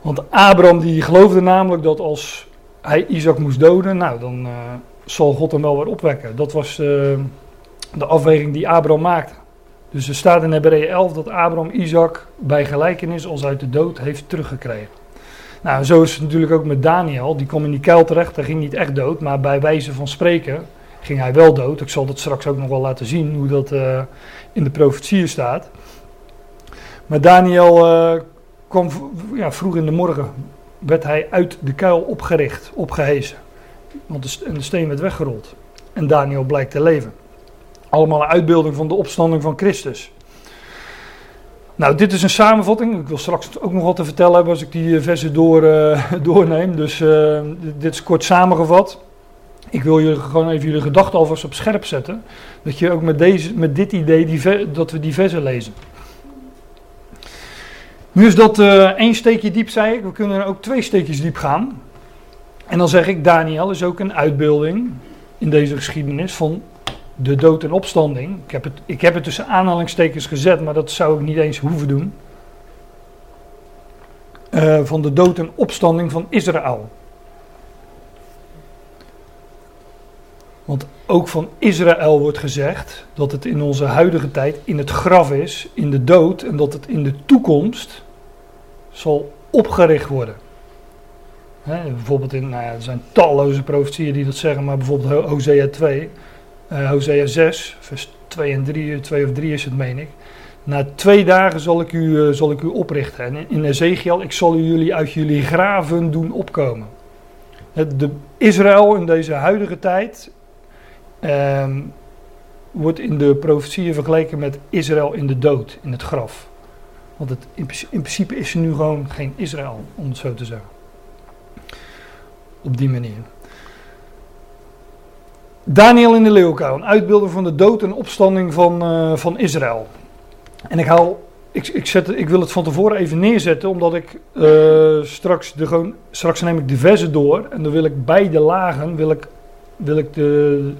Want 0.00 0.30
Abraham 0.30 0.80
die 0.80 1.02
geloofde 1.02 1.40
namelijk 1.40 1.82
dat 1.82 2.00
als 2.00 2.48
hij 2.80 3.06
Isaac 3.06 3.38
moest 3.38 3.60
doden, 3.60 3.96
nou 3.96 4.20
dan 4.20 4.46
eh, 4.46 4.52
zal 5.04 5.32
God 5.32 5.52
hem 5.52 5.62
wel 5.62 5.76
weer 5.76 5.86
opwekken. 5.86 6.36
Dat 6.36 6.52
was 6.52 6.78
eh, 6.78 6.86
de 7.94 8.06
afweging 8.06 8.52
die 8.52 8.68
Abraham 8.68 9.02
maakte. 9.02 9.34
Dus 9.90 10.08
er 10.08 10.14
staat 10.14 10.42
in 10.42 10.52
Hebreeën 10.52 10.88
11 10.88 11.12
dat 11.12 11.28
Abraham 11.28 11.70
Isaac 11.70 12.26
bij 12.36 12.64
gelijkenis 12.64 13.26
als 13.26 13.44
uit 13.44 13.60
de 13.60 13.70
dood 13.70 13.98
heeft 13.98 14.28
teruggekregen. 14.28 14.88
Nou, 15.62 15.84
zo 15.84 16.02
is 16.02 16.12
het 16.12 16.22
natuurlijk 16.22 16.52
ook 16.52 16.64
met 16.64 16.82
Daniel. 16.82 17.36
Die 17.36 17.46
kwam 17.46 17.64
in 17.64 17.70
die 17.70 17.80
kuil 17.80 18.04
terecht. 18.04 18.36
Hij 18.36 18.44
ging 18.44 18.60
niet 18.60 18.74
echt 18.74 18.94
dood, 18.94 19.20
maar 19.20 19.40
bij 19.40 19.60
wijze 19.60 19.92
van 19.92 20.08
spreken 20.08 20.66
ging 21.00 21.18
hij 21.18 21.32
wel 21.32 21.54
dood. 21.54 21.80
Ik 21.80 21.88
zal 21.88 22.06
dat 22.06 22.18
straks 22.18 22.46
ook 22.46 22.56
nog 22.56 22.68
wel 22.68 22.80
laten 22.80 23.06
zien, 23.06 23.34
hoe 23.34 23.46
dat 23.46 23.72
eh, 23.72 24.00
in 24.52 24.64
de 24.64 24.70
profetieën 24.70 25.28
staat. 25.28 25.70
Maar 27.06 27.20
Daniel 27.20 27.86
eh, 27.86 28.20
kwam 28.68 28.88
ja, 29.34 29.52
vroeg 29.52 29.76
in 29.76 29.84
de 29.84 29.90
morgen, 29.90 30.30
werd 30.78 31.02
hij 31.04 31.26
uit 31.30 31.58
de 31.60 31.72
kuil 31.72 31.98
opgericht, 32.00 32.70
opgehezen. 32.74 33.36
Want 34.06 34.22
de, 34.22 34.44
en 34.46 34.54
de 34.54 34.62
steen 34.62 34.88
werd 34.88 35.00
weggerold. 35.00 35.54
En 35.92 36.06
Daniel 36.06 36.42
blijkt 36.44 36.70
te 36.70 36.82
leven. 36.82 37.12
Allemaal 37.88 38.22
een 38.22 38.28
uitbeelding 38.28 38.74
van 38.74 38.88
de 38.88 38.94
opstanding 38.94 39.42
van 39.42 39.52
Christus. 39.56 40.12
Nou, 41.74 41.94
dit 41.94 42.12
is 42.12 42.22
een 42.22 42.30
samenvatting. 42.30 43.00
Ik 43.00 43.08
wil 43.08 43.18
straks 43.18 43.60
ook 43.60 43.72
nog 43.72 43.82
wat 43.82 43.96
te 43.96 44.04
vertellen 44.04 44.34
hebben 44.34 44.52
als 44.52 44.62
ik 44.62 44.72
die 44.72 44.96
eh, 44.96 45.02
versen 45.02 45.32
door, 45.32 45.62
eh, 45.62 46.12
doorneem. 46.22 46.76
Dus 46.76 46.98
dit- 47.78 47.92
is 47.92 48.02
kort 48.02 48.24
samengevat. 48.24 49.00
Ik 49.70 49.82
wil 49.82 50.00
jullie 50.00 50.20
gewoon 50.20 50.48
even 50.50 50.66
jullie 50.66 50.82
gedachten 50.82 51.18
alvast 51.18 51.44
op 51.44 51.54
scherp 51.54 51.84
zetten. 51.84 52.22
Dat 52.62 52.78
je 52.78 52.90
ook 52.90 53.02
met, 53.02 53.18
deze, 53.18 53.54
met 53.54 53.76
dit 53.76 53.92
idee 53.92 54.26
die 54.26 54.70
dat 54.70 54.90
we 54.90 55.00
die 55.00 55.14
versen 55.14 55.42
lezen. 55.42 55.72
Nu 58.16 58.26
is 58.26 58.34
dat 58.34 58.58
eh, 58.58 58.84
één 58.84 59.14
steekje 59.14 59.50
diep, 59.50 59.68
zei 59.68 59.94
ik. 59.94 60.02
We 60.02 60.12
kunnen 60.12 60.46
ook 60.46 60.62
twee 60.62 60.82
steekjes 60.82 61.20
diep 61.20 61.36
gaan. 61.36 61.82
En 62.66 62.78
dan 62.78 62.88
zeg 62.88 63.06
ik, 63.06 63.24
Daniel 63.24 63.70
is 63.70 63.82
ook 63.82 64.00
een 64.00 64.14
uitbeelding 64.14 64.90
in 65.38 65.50
deze 65.50 65.76
geschiedenis 65.76 66.34
van 66.34 66.62
de 67.14 67.34
dood 67.34 67.64
en 67.64 67.72
opstanding. 67.72 68.38
Ik 68.44 68.50
heb 68.50 68.64
het, 68.64 68.72
ik 68.86 69.00
heb 69.00 69.14
het 69.14 69.24
tussen 69.24 69.46
aanhalingstekens 69.46 70.26
gezet, 70.26 70.60
maar 70.60 70.74
dat 70.74 70.90
zou 70.90 71.20
ik 71.20 71.26
niet 71.26 71.36
eens 71.36 71.58
hoeven 71.58 71.88
doen. 71.88 72.12
Eh, 74.50 74.80
van 74.84 75.02
de 75.02 75.12
dood 75.12 75.38
en 75.38 75.50
opstanding 75.54 76.12
van 76.12 76.26
Israël. 76.28 76.88
Want 80.64 80.86
ook 81.06 81.28
van 81.28 81.48
Israël 81.58 82.20
wordt 82.20 82.38
gezegd 82.38 83.06
dat 83.14 83.32
het 83.32 83.44
in 83.44 83.62
onze 83.62 83.84
huidige 83.84 84.30
tijd 84.30 84.58
in 84.64 84.78
het 84.78 84.90
graf 84.90 85.32
is, 85.32 85.68
in 85.74 85.90
de 85.90 86.04
dood, 86.04 86.42
en 86.42 86.56
dat 86.56 86.72
het 86.72 86.88
in 86.88 87.02
de 87.02 87.14
toekomst 87.26 88.04
zal 88.96 89.32
opgericht 89.50 90.08
worden. 90.08 90.34
Bijvoorbeeld 91.94 92.32
in, 92.32 92.48
nou 92.48 92.64
er 92.64 92.82
zijn 92.82 93.02
talloze 93.12 93.62
profetieën 93.62 94.12
die 94.12 94.24
dat 94.24 94.34
zeggen, 94.34 94.64
maar 94.64 94.76
bijvoorbeeld 94.76 95.10
Ho- 95.10 95.28
Hosea 95.28 95.68
2, 95.68 96.10
eh, 96.68 96.90
Hosea 96.90 97.26
6, 97.26 97.76
vers 97.80 98.10
2 98.28 98.52
en 98.52 98.64
3, 98.64 99.00
2 99.00 99.24
of 99.24 99.32
3 99.32 99.52
is 99.52 99.64
het, 99.64 99.76
meen 99.76 99.98
ik. 99.98 100.08
Na 100.64 100.86
twee 100.94 101.24
dagen 101.24 101.60
zal 101.60 101.80
ik 101.80 101.92
u, 101.92 102.26
eh, 102.26 102.32
zal 102.32 102.50
ik 102.50 102.62
u 102.62 102.66
oprichten. 102.66 103.24
En 103.24 103.36
in- 103.48 103.64
Ezekiel, 103.64 104.22
ik 104.22 104.32
zal 104.32 104.56
jullie 104.56 104.94
uit 104.94 105.12
jullie 105.12 105.42
graven 105.42 106.10
doen 106.10 106.32
opkomen. 106.32 106.86
De, 107.96 108.10
Israël 108.36 108.94
in 108.94 109.06
deze 109.06 109.32
huidige 109.32 109.78
tijd 109.78 110.30
ehm, 111.20 111.80
wordt 112.70 112.98
in 112.98 113.18
de 113.18 113.34
profetieën 113.34 113.94
vergeleken 113.94 114.38
met 114.38 114.58
Israël 114.70 115.12
in 115.12 115.26
de 115.26 115.38
dood, 115.38 115.78
in 115.82 115.92
het 115.92 116.02
graf. 116.02 116.48
Want 117.16 117.30
het, 117.30 117.46
in, 117.54 117.64
principe- 117.64 117.94
in 117.94 118.00
principe 118.00 118.36
is 118.36 118.54
er 118.54 118.60
nu 118.60 118.70
gewoon 118.70 119.10
geen 119.10 119.32
Israël, 119.36 119.84
om 119.94 120.08
het 120.08 120.16
zo 120.16 120.34
te 120.34 120.44
zeggen. 120.44 120.68
Op 122.62 122.76
die 122.76 122.88
manier. 122.88 123.16
Daniel 125.64 126.14
in 126.14 126.24
de 126.24 126.30
leeuwkuil, 126.30 126.74
een 126.74 126.84
uitbeelding 126.84 127.30
van 127.30 127.44
de 127.44 127.54
dood 127.54 127.82
en 127.82 127.92
opstanding 127.92 128.54
van, 128.54 128.82
eh, 128.82 129.16
van 129.16 129.38
Israël. 129.38 129.86
En 130.68 130.78
ik 130.78 130.86
haal 130.86 131.26
ik, 131.56 131.68
ik, 131.68 131.86
zet, 131.86 132.08
ik 132.08 132.28
wil 132.28 132.40
het 132.40 132.52
van 132.52 132.64
tevoren 132.64 132.96
even 132.96 133.18
neerzetten, 133.18 133.68
omdat 133.68 133.94
ik 133.94 134.20
uh, 134.32 135.02
straks, 135.02 135.52
de, 135.52 135.66
gewoon, 135.66 135.94
straks 136.10 136.40
neem 136.40 136.58
ik 136.58 136.68
de 136.68 137.10
door 137.10 137.46
en 137.50 137.62
dan 137.62 137.72
wil 137.72 137.84
ik 137.84 138.04
beide 138.04 138.40
lagen 138.40 138.96
wil 138.96 139.10
ik, 139.10 139.28
wil 139.76 139.96
ik, 139.96 140.14
de, 140.14 140.72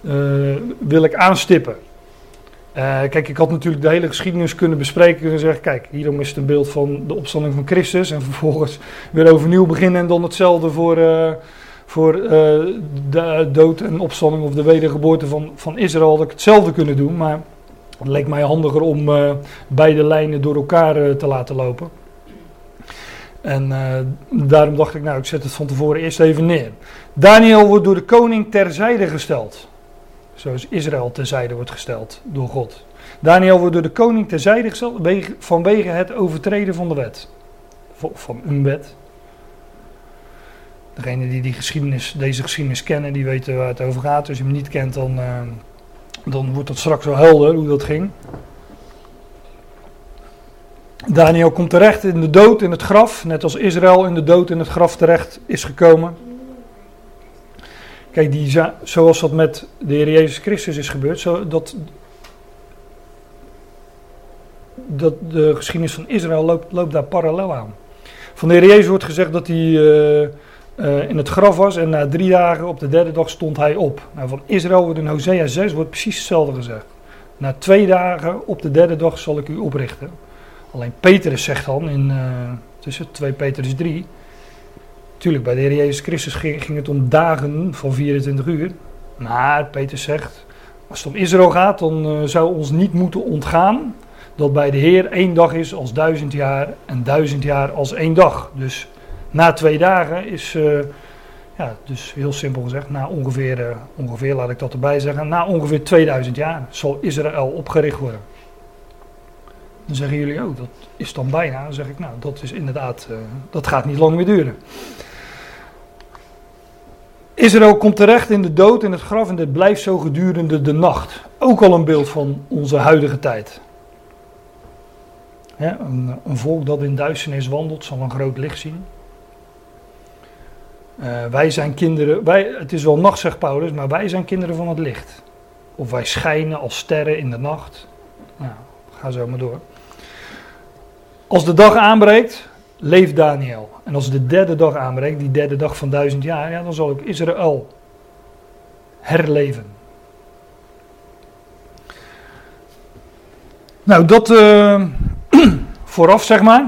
uh, 0.00 0.56
wil 0.78 1.04
ik 1.04 1.14
aanstippen. 1.14 1.76
Uh, 2.76 3.00
kijk, 3.10 3.28
ik 3.28 3.36
had 3.36 3.50
natuurlijk 3.50 3.82
de 3.82 3.88
hele 3.88 4.06
geschiedenis 4.06 4.54
kunnen 4.54 4.78
bespreken 4.78 5.32
en 5.32 5.38
zeggen, 5.38 5.60
kijk, 5.60 5.88
hierom 5.90 6.20
is 6.20 6.28
het 6.28 6.36
een 6.36 6.46
beeld 6.46 6.68
van 6.68 7.04
de 7.06 7.14
opstanding 7.14 7.54
van 7.54 7.66
Christus 7.66 8.10
en 8.10 8.22
vervolgens 8.22 8.78
weer 9.10 9.32
overnieuw 9.32 9.66
beginnen 9.66 10.00
en 10.00 10.06
dan 10.06 10.22
hetzelfde 10.22 10.70
voor, 10.70 10.98
voor 11.86 12.12
de 13.10 13.48
dood 13.52 13.80
en 13.80 14.00
opstanding 14.00 14.44
of 14.44 14.54
de 14.54 14.62
wedergeboorte 14.62 15.26
van, 15.26 15.52
van 15.54 15.78
Israël, 15.78 16.10
had 16.10 16.22
ik 16.22 16.30
hetzelfde 16.30 16.72
kunnen 16.72 16.96
doen, 16.96 17.16
maar 17.16 17.40
het 17.98 18.08
leek 18.08 18.26
mij 18.26 18.42
handiger 18.42 18.80
om 18.80 19.10
beide 19.68 20.04
lijnen 20.04 20.40
door 20.40 20.54
elkaar 20.54 21.16
te 21.16 21.26
laten 21.26 21.56
lopen. 21.56 21.88
En 23.40 23.72
daarom 24.30 24.76
dacht 24.76 24.94
ik, 24.94 25.02
nou, 25.02 25.18
ik 25.18 25.24
zet 25.24 25.42
het 25.42 25.52
van 25.52 25.66
tevoren 25.66 26.00
eerst 26.00 26.20
even 26.20 26.46
neer. 26.46 26.70
Daniel 27.12 27.66
wordt 27.66 27.84
door 27.84 27.94
de 27.94 28.02
koning 28.02 28.50
terzijde 28.50 29.06
gesteld. 29.06 29.68
Zoals 30.44 30.66
Israël 30.68 31.12
terzijde 31.12 31.54
wordt 31.54 31.70
gesteld 31.70 32.20
door 32.24 32.48
God. 32.48 32.84
Daniel 33.20 33.58
wordt 33.58 33.72
door 33.72 33.82
de 33.82 33.90
koning 33.90 34.28
terzijde 34.28 34.68
gesteld 34.70 35.08
vanwege 35.38 35.88
het 35.88 36.12
overtreden 36.12 36.74
van 36.74 36.88
de 36.88 36.94
wet. 36.94 37.28
Van 38.12 38.40
een 38.46 38.62
wet. 38.62 38.94
Degene 40.94 41.28
die, 41.28 41.42
die 41.42 41.52
geschiedenis, 41.52 42.14
deze 42.18 42.42
geschiedenis 42.42 42.82
kennen, 42.82 43.12
die 43.12 43.24
weten 43.24 43.56
waar 43.56 43.68
het 43.68 43.80
over 43.80 44.00
gaat. 44.00 44.28
Als 44.28 44.38
je 44.38 44.44
hem 44.44 44.52
niet 44.52 44.68
kent, 44.68 44.94
dan 44.94 45.18
dan 46.24 46.54
wordt 46.54 46.68
het 46.68 46.78
straks 46.78 47.04
wel 47.04 47.16
helder 47.16 47.54
hoe 47.54 47.68
dat 47.68 47.82
ging. 47.82 48.10
Daniel 51.06 51.50
komt 51.50 51.70
terecht 51.70 52.04
in 52.04 52.20
de 52.20 52.30
dood 52.30 52.62
in 52.62 52.70
het 52.70 52.82
graf, 52.82 53.24
net 53.24 53.42
als 53.42 53.54
Israël 53.54 54.06
in 54.06 54.14
de 54.14 54.24
dood 54.24 54.50
in 54.50 54.58
het 54.58 54.68
graf 54.68 54.96
terecht 54.96 55.40
is 55.46 55.64
gekomen. 55.64 56.33
Kijk, 58.14 58.32
die, 58.32 58.62
zoals 58.82 59.20
dat 59.20 59.32
met 59.32 59.66
de 59.78 59.94
Heer 59.94 60.10
Jezus 60.10 60.38
Christus 60.38 60.76
is 60.76 60.88
gebeurd, 60.88 61.20
zo 61.20 61.48
dat, 61.48 61.76
dat 64.74 65.14
de 65.30 65.54
geschiedenis 65.56 65.94
van 65.94 66.08
Israël 66.08 66.44
loopt, 66.44 66.72
loopt 66.72 66.92
daar 66.92 67.02
parallel 67.02 67.54
aan. 67.54 67.74
Van 68.34 68.48
de 68.48 68.54
Heer 68.54 68.66
Jezus 68.66 68.86
wordt 68.86 69.04
gezegd 69.04 69.32
dat 69.32 69.46
hij 69.46 69.56
uh, 69.56 70.20
uh, 70.20 71.08
in 71.08 71.16
het 71.16 71.28
graf 71.28 71.56
was 71.56 71.76
en 71.76 71.88
na 71.88 72.08
drie 72.08 72.30
dagen 72.30 72.68
op 72.68 72.80
de 72.80 72.88
derde 72.88 73.12
dag 73.12 73.30
stond 73.30 73.56
hij 73.56 73.76
op. 73.76 74.08
Nou, 74.12 74.28
van 74.28 74.42
Israël 74.46 74.84
wordt 74.84 74.98
in 74.98 75.06
Hosea 75.06 75.46
6 75.46 75.72
wordt 75.72 75.90
precies 75.90 76.16
hetzelfde 76.16 76.54
gezegd. 76.54 76.86
Na 77.36 77.54
twee 77.58 77.86
dagen 77.86 78.46
op 78.46 78.62
de 78.62 78.70
derde 78.70 78.96
dag 78.96 79.18
zal 79.18 79.38
ik 79.38 79.48
u 79.48 79.56
oprichten. 79.56 80.10
Alleen 80.70 80.92
Petrus 81.00 81.42
zegt 81.42 81.66
dan 81.66 81.88
in 81.88 82.08
uh, 82.10 82.16
tussen 82.78 83.06
2 83.10 83.32
Petrus 83.32 83.74
3. 83.74 84.06
Tuurlijk, 85.24 85.44
bij 85.44 85.54
de 85.54 85.60
Heer 85.60 85.74
Jezus 85.74 86.00
Christus 86.00 86.34
ging, 86.34 86.76
het 86.76 86.88
om 86.88 87.08
dagen 87.08 87.74
van 87.74 87.92
24 87.92 88.46
uur. 88.46 88.70
Maar 89.16 89.64
Petrus 89.64 90.02
zegt, 90.02 90.46
als 90.88 91.04
het 91.04 91.12
om 91.12 91.18
Israël 91.18 91.50
gaat, 91.50 91.78
dan 91.78 92.06
uh, 92.06 92.22
zou 92.24 92.54
ons 92.54 92.70
niet 92.70 92.92
moeten 92.92 93.24
ontgaan 93.24 93.94
dat 94.34 94.52
bij 94.52 94.70
de 94.70 94.76
Heer 94.76 95.06
één 95.06 95.34
dag 95.34 95.52
is 95.52 95.74
als 95.74 95.92
duizend 95.92 96.32
jaar 96.32 96.74
en 96.86 97.02
duizend 97.02 97.42
jaar 97.42 97.72
als 97.72 97.92
één 97.92 98.14
dag. 98.14 98.50
Dus 98.54 98.88
na 99.30 99.52
twee 99.52 99.78
dagen 99.78 100.28
is, 100.28 100.54
uh, 100.54 100.78
ja, 101.58 101.76
dus 101.84 102.14
heel 102.14 102.32
simpel 102.32 102.62
gezegd, 102.62 102.90
na 102.90 103.06
ongeveer, 103.06 103.58
uh, 103.58 103.76
ongeveer, 103.94 104.34
laat 104.34 104.50
ik 104.50 104.58
dat 104.58 104.72
erbij 104.72 105.00
zeggen, 105.00 105.28
na 105.28 105.46
ongeveer 105.46 105.84
2000 105.84 106.36
jaar 106.36 106.66
zal 106.70 106.98
Israël 107.00 107.46
opgericht 107.46 107.98
worden. 107.98 108.20
Dan 109.86 109.96
zeggen 109.96 110.18
jullie, 110.18 110.42
oh, 110.42 110.56
dat 110.56 110.68
is 110.96 111.12
dan 111.12 111.30
bijna. 111.30 111.62
Dan 111.62 111.74
zeg 111.74 111.88
ik, 111.88 111.98
nou, 111.98 112.12
dat 112.18 112.42
is 112.42 112.52
inderdaad, 112.52 113.08
dat 113.50 113.66
gaat 113.66 113.84
niet 113.84 113.98
lang 113.98 114.16
meer 114.16 114.26
duren. 114.26 114.56
Israël 117.34 117.76
komt 117.76 117.96
terecht 117.96 118.30
in 118.30 118.42
de 118.42 118.52
dood, 118.52 118.82
in 118.82 118.92
het 118.92 119.00
graf 119.00 119.28
en 119.28 119.36
dit 119.36 119.52
blijft 119.52 119.82
zo 119.82 119.98
gedurende 119.98 120.60
de 120.60 120.72
nacht. 120.72 121.20
Ook 121.38 121.62
al 121.62 121.74
een 121.74 121.84
beeld 121.84 122.08
van 122.08 122.44
onze 122.48 122.76
huidige 122.76 123.18
tijd. 123.18 123.60
een, 125.58 126.18
volk 126.24 126.66
dat 126.66 126.82
in 126.82 126.94
duisternis 126.94 127.48
wandelt, 127.48 127.84
zal 127.84 128.00
een 128.00 128.10
groot 128.10 128.38
licht 128.38 128.58
zien. 128.58 128.84
Uh, 130.96 131.26
wij 131.26 131.50
zijn 131.50 131.74
kinderen, 131.74 132.24
wij, 132.24 132.54
het 132.58 132.72
is 132.72 132.84
wel 132.84 132.98
nacht, 132.98 133.18
zegt 133.18 133.38
Paulus, 133.38 133.72
maar 133.72 133.88
wij 133.88 134.08
zijn 134.08 134.24
kinderen 134.24 134.56
van 134.56 134.68
het 134.68 134.78
licht. 134.78 135.22
Of 135.74 135.90
wij 135.90 136.04
schijnen 136.04 136.60
als 136.60 136.78
sterren 136.78 137.18
in 137.18 137.30
de 137.30 137.38
nacht. 137.38 137.88
Nou, 138.36 138.52
ga 139.00 139.10
zo 139.10 139.26
maar 139.26 139.38
door. 139.38 139.60
Als 141.26 141.44
de 141.44 141.54
dag 141.54 141.76
aanbreekt, 141.76 142.48
leeft 142.76 143.16
Daniel. 143.16 143.70
En 143.84 143.94
als 143.94 144.10
de 144.10 144.26
derde 144.26 144.54
dag 144.54 144.76
aanbreekt, 144.76 145.18
die 145.18 145.30
derde 145.30 145.56
dag 145.56 145.76
van 145.76 145.90
duizend 145.90 146.22
jaar, 146.22 146.50
ja, 146.50 146.62
dan 146.62 146.72
zal 146.72 146.88
ook 146.88 147.00
Israël 147.00 147.68
herleven. 149.00 149.66
Nou, 153.82 154.04
dat 154.04 154.30
uh, 154.30 154.84
vooraf, 155.84 156.24
zeg 156.24 156.42
maar. 156.42 156.60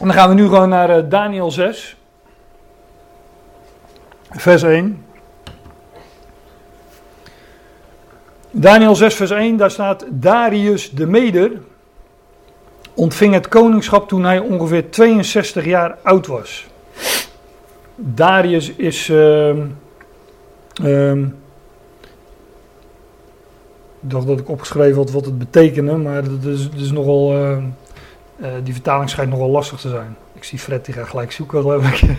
En 0.00 0.06
dan 0.06 0.12
gaan 0.12 0.28
we 0.28 0.34
nu 0.34 0.44
gewoon 0.44 0.68
naar 0.68 0.98
uh, 0.98 1.10
Daniel 1.10 1.50
6 1.50 1.96
vers 4.30 4.62
1. 4.62 5.04
Daniel 8.50 8.94
6, 8.94 9.14
vers 9.14 9.30
1, 9.30 9.56
daar 9.56 9.70
staat: 9.70 10.04
Darius 10.10 10.90
de 10.90 11.06
Meder 11.06 11.50
ontving 12.94 13.34
het 13.34 13.48
koningschap 13.48 14.08
toen 14.08 14.24
hij 14.24 14.38
ongeveer 14.38 14.90
62 14.90 15.64
jaar 15.64 15.96
oud 16.02 16.26
was. 16.26 16.66
Darius 17.94 18.70
is. 18.70 19.08
Uh, 19.08 19.48
um, 20.82 21.36
ik 24.02 24.10
dacht 24.10 24.26
dat 24.26 24.38
ik 24.38 24.48
opgeschreven 24.48 24.96
had 24.96 25.10
wat 25.10 25.24
het 25.24 25.38
betekende, 25.38 25.96
maar 25.96 26.22
dat 26.24 26.44
is, 26.44 26.70
dat 26.70 26.80
is 26.80 26.92
nogal. 26.92 27.36
Uh, 27.36 27.56
uh, 28.36 28.48
die 28.64 28.72
vertaling 28.72 29.10
schijnt 29.10 29.30
nogal 29.30 29.48
lastig 29.48 29.80
te 29.80 29.88
zijn. 29.88 30.16
Ik 30.32 30.44
zie 30.44 30.58
Fred, 30.58 30.84
die 30.84 30.94
gaat 30.94 31.08
gelijk 31.08 31.32
zoeken, 31.32 31.60
geloof 31.60 31.88
ik. 31.88 32.02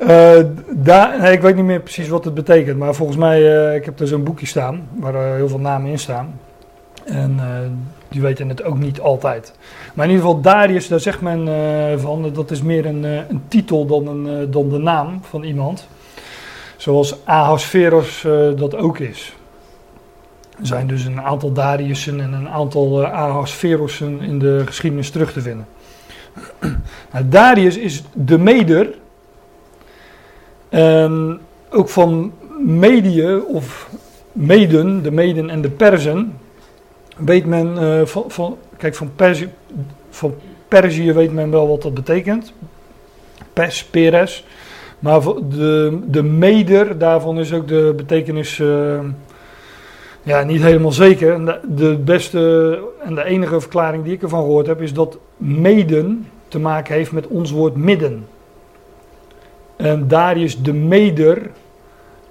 Uh, 0.00 0.40
daar, 0.70 1.20
nee, 1.20 1.32
ik 1.32 1.40
weet 1.40 1.56
niet 1.56 1.64
meer 1.64 1.80
precies 1.80 2.08
wat 2.08 2.24
het 2.24 2.34
betekent, 2.34 2.78
maar 2.78 2.94
volgens 2.94 3.18
mij, 3.18 3.40
uh, 3.40 3.74
ik 3.74 3.84
heb 3.84 4.00
er 4.00 4.06
zo'n 4.06 4.24
boekje 4.24 4.46
staan 4.46 4.88
waar 4.92 5.34
heel 5.34 5.48
veel 5.48 5.58
namen 5.58 5.90
in 5.90 5.98
staan. 5.98 6.40
En 7.04 7.40
die 8.10 8.20
weten 8.20 8.48
het 8.48 8.62
ook 8.62 8.78
niet 8.78 9.00
altijd. 9.00 9.52
Maar 9.94 10.04
in 10.04 10.10
ieder 10.10 10.26
geval, 10.26 10.42
Darius, 10.42 10.88
daar 10.88 11.00
zegt 11.00 11.20
men 11.20 11.48
van, 12.00 12.32
dat 12.32 12.50
is 12.50 12.62
meer 12.62 12.86
een, 12.86 13.02
een 13.02 13.42
titel 13.48 13.86
dan, 13.86 14.06
een, 14.06 14.50
dan 14.50 14.68
de 14.68 14.78
naam 14.78 15.20
van 15.22 15.42
iemand. 15.42 15.88
Zoals 16.76 17.24
Ahasveros 17.24 18.26
dat 18.56 18.76
ook 18.76 18.98
is. 18.98 19.34
Er 20.60 20.66
zijn 20.66 20.86
dus 20.86 21.04
een 21.04 21.20
aantal 21.20 21.52
Dariussen 21.52 22.20
en 22.20 22.32
een 22.32 22.48
aantal 22.48 23.06
Ahasverossen 23.06 24.20
in 24.20 24.38
de 24.38 24.62
geschiedenis 24.66 25.10
terug 25.10 25.32
te 25.32 25.40
vinden. 25.40 25.66
Nou, 27.12 27.28
Darius 27.28 27.76
is 27.76 28.02
de 28.12 28.38
meder 28.38 28.94
en 30.68 31.40
ook 31.70 31.88
van 31.88 32.32
Medië 32.58 33.34
of 33.34 33.90
Meden, 34.32 35.02
de 35.02 35.10
Meden 35.10 35.50
en 35.50 35.60
de 35.60 35.70
Perzen, 35.70 36.39
weet 37.24 37.46
men 37.46 37.72
uh, 37.72 38.06
van, 38.06 38.24
van, 38.28 38.58
kijk, 38.76 38.94
van 38.94 39.10
Perzië, 39.16 39.48
van 40.10 40.34
Perzië 40.68 41.12
weet 41.12 41.32
men 41.32 41.50
wel 41.50 41.68
wat 41.68 41.82
dat 41.82 41.94
betekent. 41.94 42.52
Pes, 43.52 43.84
Peres. 43.84 44.44
Maar 44.98 45.20
de, 45.48 45.98
de 46.06 46.22
Meder, 46.22 46.98
daarvan 46.98 47.38
is 47.38 47.52
ook 47.52 47.68
de 47.68 47.92
betekenis 47.96 48.58
uh, 48.58 48.98
ja, 50.22 50.42
niet 50.42 50.62
helemaal 50.62 50.92
zeker. 50.92 51.44
De, 51.44 51.60
de 51.68 51.96
beste 51.96 52.78
en 53.04 53.14
de 53.14 53.24
enige 53.24 53.60
verklaring 53.60 54.04
die 54.04 54.12
ik 54.12 54.22
ervan 54.22 54.42
gehoord 54.42 54.66
heb, 54.66 54.80
is 54.80 54.92
dat 54.92 55.18
Meden 55.36 56.26
te 56.48 56.58
maken 56.58 56.94
heeft 56.94 57.12
met 57.12 57.26
ons 57.26 57.50
woord 57.50 57.76
midden. 57.76 58.26
En 59.76 60.08
Darius 60.08 60.62
de 60.62 60.72
Meder 60.72 61.50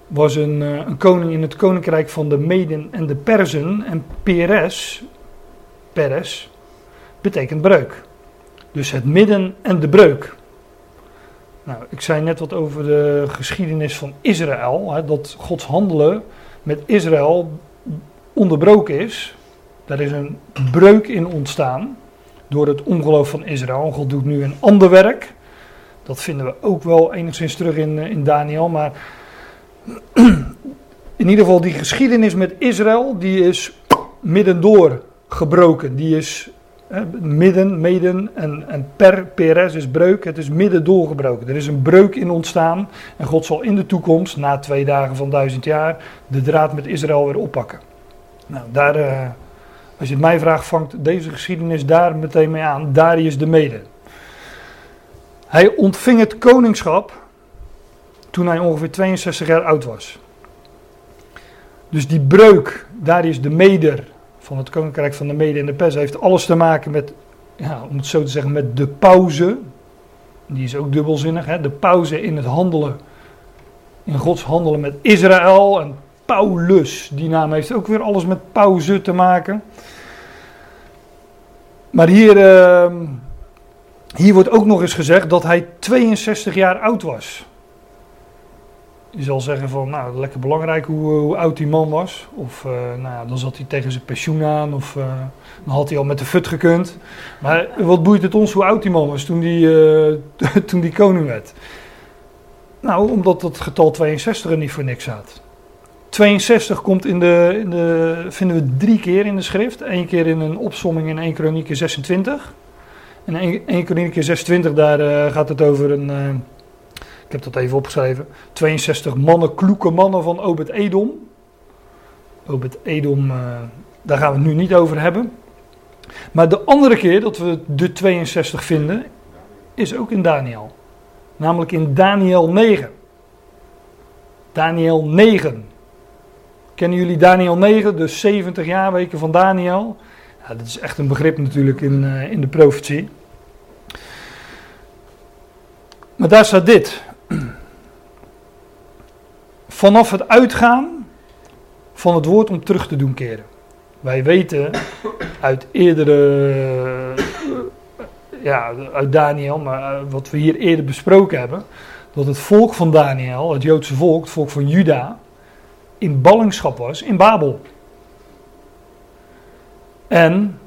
was 0.09 0.35
een, 0.35 0.61
eh, 0.61 0.75
een, 0.75 0.97
koning 0.97 1.31
in 1.31 1.41
het 1.41 1.55
koninkrijk 1.55 2.09
van 2.09 2.29
de 2.29 2.37
Meden 2.37 2.87
en 2.91 3.07
de 3.07 3.15
Perzen. 3.15 3.83
En 3.85 4.05
Peres, 4.23 5.03
Peres, 5.93 6.49
betekent 7.21 7.61
breuk. 7.61 8.03
Dus 8.71 8.91
het 8.91 9.05
midden 9.05 9.55
en 9.61 9.79
de 9.79 9.89
breuk. 9.89 10.35
Nou, 11.63 11.83
ik 11.89 12.01
zei 12.01 12.21
net 12.21 12.39
wat 12.39 12.53
over 12.53 12.83
de 12.83 13.25
geschiedenis 13.27 13.97
van 13.97 14.13
Israël. 14.21 14.91
Hè, 14.93 15.05
dat 15.05 15.35
Gods 15.37 15.65
handelen 15.65 16.23
met 16.63 16.81
Israël 16.85 17.59
onderbroken 18.33 18.99
is. 18.99 19.35
Daar 19.85 19.99
is 19.99 20.11
een 20.11 20.37
breuk 20.71 21.07
in 21.07 21.27
ontstaan 21.27 21.97
door 22.47 22.67
het 22.67 22.83
ongeloof 22.83 23.29
van 23.29 23.45
Israël. 23.45 23.91
God 23.91 24.09
doet 24.09 24.25
nu 24.25 24.43
een 24.43 24.55
ander 24.59 24.89
werk. 24.89 25.33
Dat 26.03 26.21
vinden 26.21 26.45
we 26.45 26.53
ook 26.61 26.83
wel 26.83 27.13
enigszins 27.13 27.55
terug 27.55 27.75
in, 27.75 27.99
eh, 27.99 28.09
in 28.09 28.23
Daniel. 28.23 28.69
Maar 28.69 28.91
in 31.15 31.29
ieder 31.29 31.45
geval 31.45 31.61
die 31.61 31.73
geschiedenis 31.73 32.35
met 32.35 32.53
Israël, 32.57 33.15
die 33.19 33.43
is 33.43 33.73
middendoor 34.19 35.01
gebroken. 35.27 35.95
Die 35.95 36.17
is 36.17 36.49
hè, 36.87 37.01
midden, 37.19 37.81
meden 37.81 38.29
en, 38.33 38.63
en 38.67 38.87
per, 38.95 39.25
peres 39.25 39.75
is 39.75 39.87
breuk. 39.87 40.23
Het 40.23 40.37
is 40.37 40.49
midden 40.49 40.83
doorgebroken. 40.83 41.47
Er 41.47 41.55
is 41.55 41.67
een 41.67 41.81
breuk 41.81 42.15
in 42.15 42.29
ontstaan. 42.29 42.89
En 43.17 43.25
God 43.25 43.45
zal 43.45 43.61
in 43.61 43.75
de 43.75 43.85
toekomst, 43.85 44.37
na 44.37 44.57
twee 44.57 44.85
dagen 44.85 45.15
van 45.15 45.29
duizend 45.29 45.65
jaar, 45.65 45.97
de 46.27 46.41
draad 46.41 46.73
met 46.73 46.87
Israël 46.87 47.25
weer 47.25 47.37
oppakken. 47.37 47.79
Nou, 48.45 48.65
daar, 48.71 48.95
eh, 48.95 49.27
als 49.97 50.07
je 50.07 50.13
het 50.13 50.23
mij 50.23 50.39
vraagt, 50.39 50.65
vangt 50.65 51.03
deze 51.03 51.29
geschiedenis 51.29 51.85
daar 51.85 52.15
meteen 52.15 52.51
mee 52.51 52.61
aan. 52.61 52.93
Darius 52.93 53.37
de 53.37 53.47
Mede. 53.47 53.81
Hij 55.47 55.75
ontving 55.75 56.19
het 56.19 56.37
koningschap 56.37 57.27
toen 58.29 58.47
hij 58.47 58.59
ongeveer 58.59 58.91
62 58.91 59.47
jaar 59.47 59.63
oud 59.63 59.83
was. 59.83 60.19
Dus 61.89 62.07
die 62.07 62.19
breuk, 62.19 62.85
Darius 62.91 63.41
de 63.41 63.49
Meder 63.49 64.07
van 64.39 64.57
het 64.57 64.69
koninkrijk 64.69 65.13
van 65.13 65.27
de 65.27 65.33
Mede 65.33 65.59
en 65.59 65.65
de 65.65 65.73
Pers, 65.73 65.95
heeft 65.95 66.21
alles 66.21 66.45
te 66.45 66.55
maken 66.55 66.91
met, 66.91 67.13
ja, 67.55 67.81
om 67.89 67.97
het 67.97 68.05
zo 68.05 68.21
te 68.21 68.27
zeggen, 68.27 68.51
met 68.51 68.77
de 68.77 68.87
pauze. 68.87 69.57
Die 70.45 70.63
is 70.63 70.75
ook 70.75 70.93
dubbelzinnig, 70.93 71.45
hè? 71.45 71.61
de 71.61 71.69
pauze 71.69 72.21
in 72.21 72.35
het 72.35 72.45
handelen, 72.45 72.99
in 74.03 74.17
Gods 74.17 74.43
handelen 74.43 74.79
met 74.79 74.95
Israël 75.01 75.81
en 75.81 75.95
Paulus. 76.25 77.09
Die 77.13 77.29
naam 77.29 77.53
heeft 77.53 77.73
ook 77.73 77.87
weer 77.87 78.01
alles 78.01 78.25
met 78.25 78.51
pauze 78.51 79.01
te 79.01 79.13
maken. 79.13 79.63
Maar 81.89 82.07
hier, 82.07 82.37
uh, 82.37 82.91
hier 84.15 84.33
wordt 84.33 84.49
ook 84.49 84.65
nog 84.65 84.81
eens 84.81 84.93
gezegd 84.93 85.29
dat 85.29 85.43
hij 85.43 85.67
62 85.79 86.55
jaar 86.55 86.79
oud 86.79 87.01
was. 87.01 87.45
Je 89.11 89.23
zal 89.23 89.41
zeggen 89.41 89.69
van, 89.69 89.89
nou, 89.89 90.19
lekker 90.19 90.39
belangrijk 90.39 90.85
hoe, 90.85 91.11
hoe 91.11 91.37
oud 91.37 91.57
die 91.57 91.67
man 91.67 91.89
was. 91.89 92.27
Of, 92.33 92.63
uh, 92.63 92.71
nou 92.71 93.01
ja, 93.01 93.25
dan 93.25 93.37
zat 93.37 93.57
hij 93.57 93.65
tegen 93.69 93.91
zijn 93.91 94.05
pensioen 94.05 94.43
aan. 94.43 94.73
Of 94.73 94.95
uh, 94.95 95.03
dan 95.63 95.73
had 95.73 95.89
hij 95.89 95.97
al 95.97 96.03
met 96.03 96.19
de 96.19 96.25
fut 96.25 96.47
gekund. 96.47 96.97
Maar 97.39 97.67
wat 97.77 98.03
boeit 98.03 98.21
het 98.21 98.35
ons 98.35 98.51
hoe 98.51 98.65
oud 98.65 98.81
die 98.81 98.91
man 98.91 99.07
was 99.07 99.23
toen 99.23 99.39
die, 99.39 99.67
toen 100.65 100.79
die 100.79 100.91
koning 100.91 101.25
werd? 101.25 101.53
Nou, 102.79 103.11
omdat 103.11 103.41
dat 103.41 103.59
getal 103.59 103.91
62 103.91 104.51
er 104.51 104.57
niet 104.57 104.71
voor 104.71 104.83
niks 104.83 105.03
staat. 105.03 105.41
62 106.09 106.81
komt 106.81 107.05
in 107.05 107.19
de, 107.19 107.57
in 107.63 107.69
de, 107.69 108.25
vinden 108.29 108.57
we 108.57 108.77
drie 108.77 108.99
keer 108.99 109.25
in 109.25 109.35
de 109.35 109.41
schrift. 109.41 109.81
Eén 109.81 110.05
keer 110.05 110.27
in 110.27 110.39
een 110.39 110.57
opsomming 110.57 111.09
in 111.09 111.17
1 111.17 111.33
Kronieken 111.33 111.75
26. 111.75 112.53
En 113.25 113.35
1, 113.35 113.67
1 113.67 113.83
Kronieken 113.83 114.23
26, 114.23 114.73
daar 114.73 115.31
gaat 115.31 115.49
het 115.49 115.61
over 115.61 115.91
een, 115.91 116.43
ik 117.29 117.35
heb 117.35 117.53
dat 117.53 117.55
even 117.55 117.77
opgeschreven, 117.77 118.27
62 118.53 119.15
mannen, 119.15 119.55
kloeke 119.55 119.89
mannen 119.89 120.23
van 120.23 120.39
Obed 120.39 120.69
Edom. 120.69 121.27
Obed 122.47 122.77
Edom, 122.83 123.31
uh, 123.31 123.35
daar 124.01 124.17
gaan 124.17 124.31
we 124.31 124.37
het 124.37 124.47
nu 124.47 124.53
niet 124.53 124.73
over 124.73 125.01
hebben. 125.01 125.31
Maar 126.31 126.49
de 126.49 126.59
andere 126.59 126.97
keer 126.97 127.21
dat 127.21 127.37
we 127.37 127.59
de 127.65 127.91
62 127.91 128.63
vinden, 128.63 129.05
is 129.73 129.95
ook 129.95 130.11
in 130.11 130.21
Daniel. 130.21 130.75
Namelijk 131.37 131.71
in 131.71 131.93
Daniel 131.93 132.49
9. 132.49 132.89
Daniel 134.51 135.05
9. 135.05 135.65
Kennen 136.75 136.97
jullie 136.97 137.17
Daniel 137.17 137.57
9, 137.57 137.95
de 137.95 138.07
70 138.07 138.65
jaarweken 138.65 139.19
van 139.19 139.31
Daniel? 139.31 139.97
Ja, 140.47 140.55
dat 140.55 140.65
is 140.65 140.79
echt 140.79 140.97
een 140.97 141.07
begrip 141.07 141.37
natuurlijk 141.37 141.81
in, 141.81 142.03
uh, 142.03 142.31
in 142.31 142.41
de 142.41 142.47
profetie. 142.47 143.09
Maar 146.15 146.29
daar 146.29 146.45
staat 146.45 146.65
dit. 146.65 147.07
Vanaf 149.67 150.11
het 150.11 150.27
uitgaan 150.27 151.07
van 151.93 152.15
het 152.15 152.25
woord 152.25 152.49
om 152.49 152.63
terug 152.63 152.87
te 152.87 152.95
doen 152.95 153.13
keren. 153.13 153.45
Wij 153.99 154.23
weten 154.23 154.71
uit 155.39 155.67
eerdere, 155.71 157.13
ja, 158.41 158.73
uit 158.93 159.11
Daniel, 159.11 159.57
maar 159.57 160.09
wat 160.09 160.29
we 160.29 160.37
hier 160.37 160.55
eerder 160.55 160.85
besproken 160.85 161.39
hebben, 161.39 161.63
dat 162.13 162.25
het 162.25 162.37
volk 162.37 162.73
van 162.73 162.91
Daniel, 162.91 163.53
het 163.53 163.61
Joodse 163.61 163.95
volk, 163.95 164.21
het 164.21 164.31
volk 164.31 164.49
van 164.49 164.67
Juda, 164.67 165.19
in 165.97 166.21
ballingschap 166.21 166.77
was 166.77 167.01
in 167.01 167.17
Babel. 167.17 167.61
En 170.07 170.59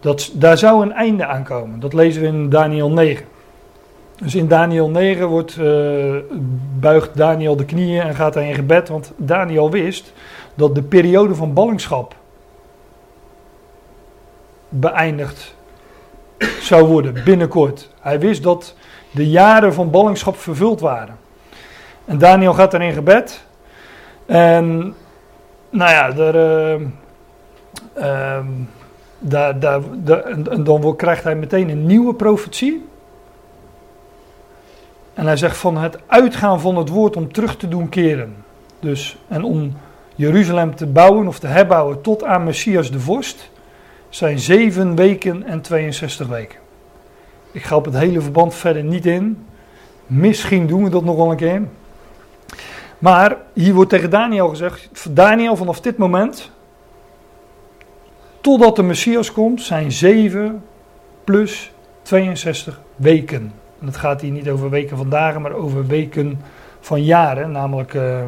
dat, 0.00 0.30
daar 0.34 0.58
zou 0.58 0.82
een 0.82 0.92
einde 0.92 1.26
aan 1.26 1.44
komen. 1.44 1.80
Dat 1.80 1.92
lezen 1.92 2.22
we 2.22 2.28
in 2.28 2.48
Daniel 2.48 2.90
9. 2.90 3.26
Dus 4.20 4.34
in 4.34 4.48
Daniel 4.48 4.88
9 4.88 5.26
wordt, 5.26 5.56
uh, 5.56 6.16
buigt 6.78 7.16
Daniel 7.16 7.56
de 7.56 7.64
knieën 7.64 8.02
en 8.02 8.14
gaat 8.14 8.34
hij 8.34 8.48
in 8.48 8.54
gebed. 8.54 8.88
Want 8.88 9.12
Daniel 9.16 9.70
wist 9.70 10.12
dat 10.54 10.74
de 10.74 10.82
periode 10.82 11.34
van 11.34 11.52
ballingschap 11.52 12.14
beëindigd 14.68 15.54
zou 16.60 16.86
worden 16.86 17.24
binnenkort. 17.24 17.90
Hij 18.00 18.20
wist 18.20 18.42
dat 18.42 18.74
de 19.10 19.30
jaren 19.30 19.74
van 19.74 19.90
ballingschap 19.90 20.36
vervuld 20.36 20.80
waren. 20.80 21.18
En 22.04 22.18
Daniel 22.18 22.52
gaat 22.52 22.74
er 22.74 22.82
in 22.82 22.92
gebed. 22.92 23.44
En 24.26 24.94
nou 25.70 25.90
ja, 25.90 26.10
daar, 26.10 26.32
daar, 29.60 29.80
daar, 29.92 30.22
en 30.24 30.64
dan 30.64 30.96
krijgt 30.96 31.24
hij 31.24 31.34
meteen 31.34 31.68
een 31.68 31.86
nieuwe 31.86 32.14
profetie. 32.14 32.88
En 35.20 35.26
hij 35.26 35.36
zegt 35.36 35.56
van 35.56 35.76
het 35.76 35.98
uitgaan 36.06 36.60
van 36.60 36.76
het 36.76 36.88
woord 36.88 37.16
om 37.16 37.32
terug 37.32 37.56
te 37.56 37.68
doen 37.68 37.88
keren. 37.88 38.34
Dus, 38.78 39.18
en 39.28 39.44
om 39.44 39.76
Jeruzalem 40.14 40.74
te 40.74 40.86
bouwen 40.86 41.26
of 41.26 41.38
te 41.38 41.46
herbouwen 41.46 42.00
tot 42.00 42.24
aan 42.24 42.44
Messias 42.44 42.90
de 42.90 43.00
vorst, 43.00 43.50
zijn 44.08 44.38
zeven 44.38 44.94
weken 44.94 45.42
en 45.42 45.60
62 45.60 46.26
weken. 46.26 46.58
Ik 47.52 47.62
ga 47.62 47.76
op 47.76 47.84
het 47.84 47.94
hele 47.94 48.20
verband 48.20 48.54
verder 48.54 48.82
niet 48.82 49.06
in. 49.06 49.46
Misschien 50.06 50.66
doen 50.66 50.84
we 50.84 50.90
dat 50.90 51.04
nog 51.04 51.16
wel 51.16 51.30
een 51.30 51.36
keer. 51.36 51.62
Maar 52.98 53.36
hier 53.52 53.74
wordt 53.74 53.90
tegen 53.90 54.10
Daniel 54.10 54.48
gezegd: 54.48 54.88
Daniel, 55.10 55.56
vanaf 55.56 55.80
dit 55.80 55.96
moment, 55.96 56.50
totdat 58.40 58.76
de 58.76 58.82
Messias 58.82 59.32
komt, 59.32 59.62
zijn 59.62 59.92
7 59.92 60.64
plus 61.24 61.72
62 62.02 62.80
weken. 62.96 63.59
En 63.80 63.86
het 63.86 63.96
gaat 63.96 64.20
hier 64.20 64.30
niet 64.30 64.48
over 64.48 64.70
weken 64.70 64.96
van 64.96 65.08
dagen, 65.08 65.42
maar 65.42 65.52
over 65.52 65.86
weken 65.86 66.40
van 66.80 67.04
jaren, 67.04 67.50
namelijk 67.50 67.94
uh, 67.94 68.24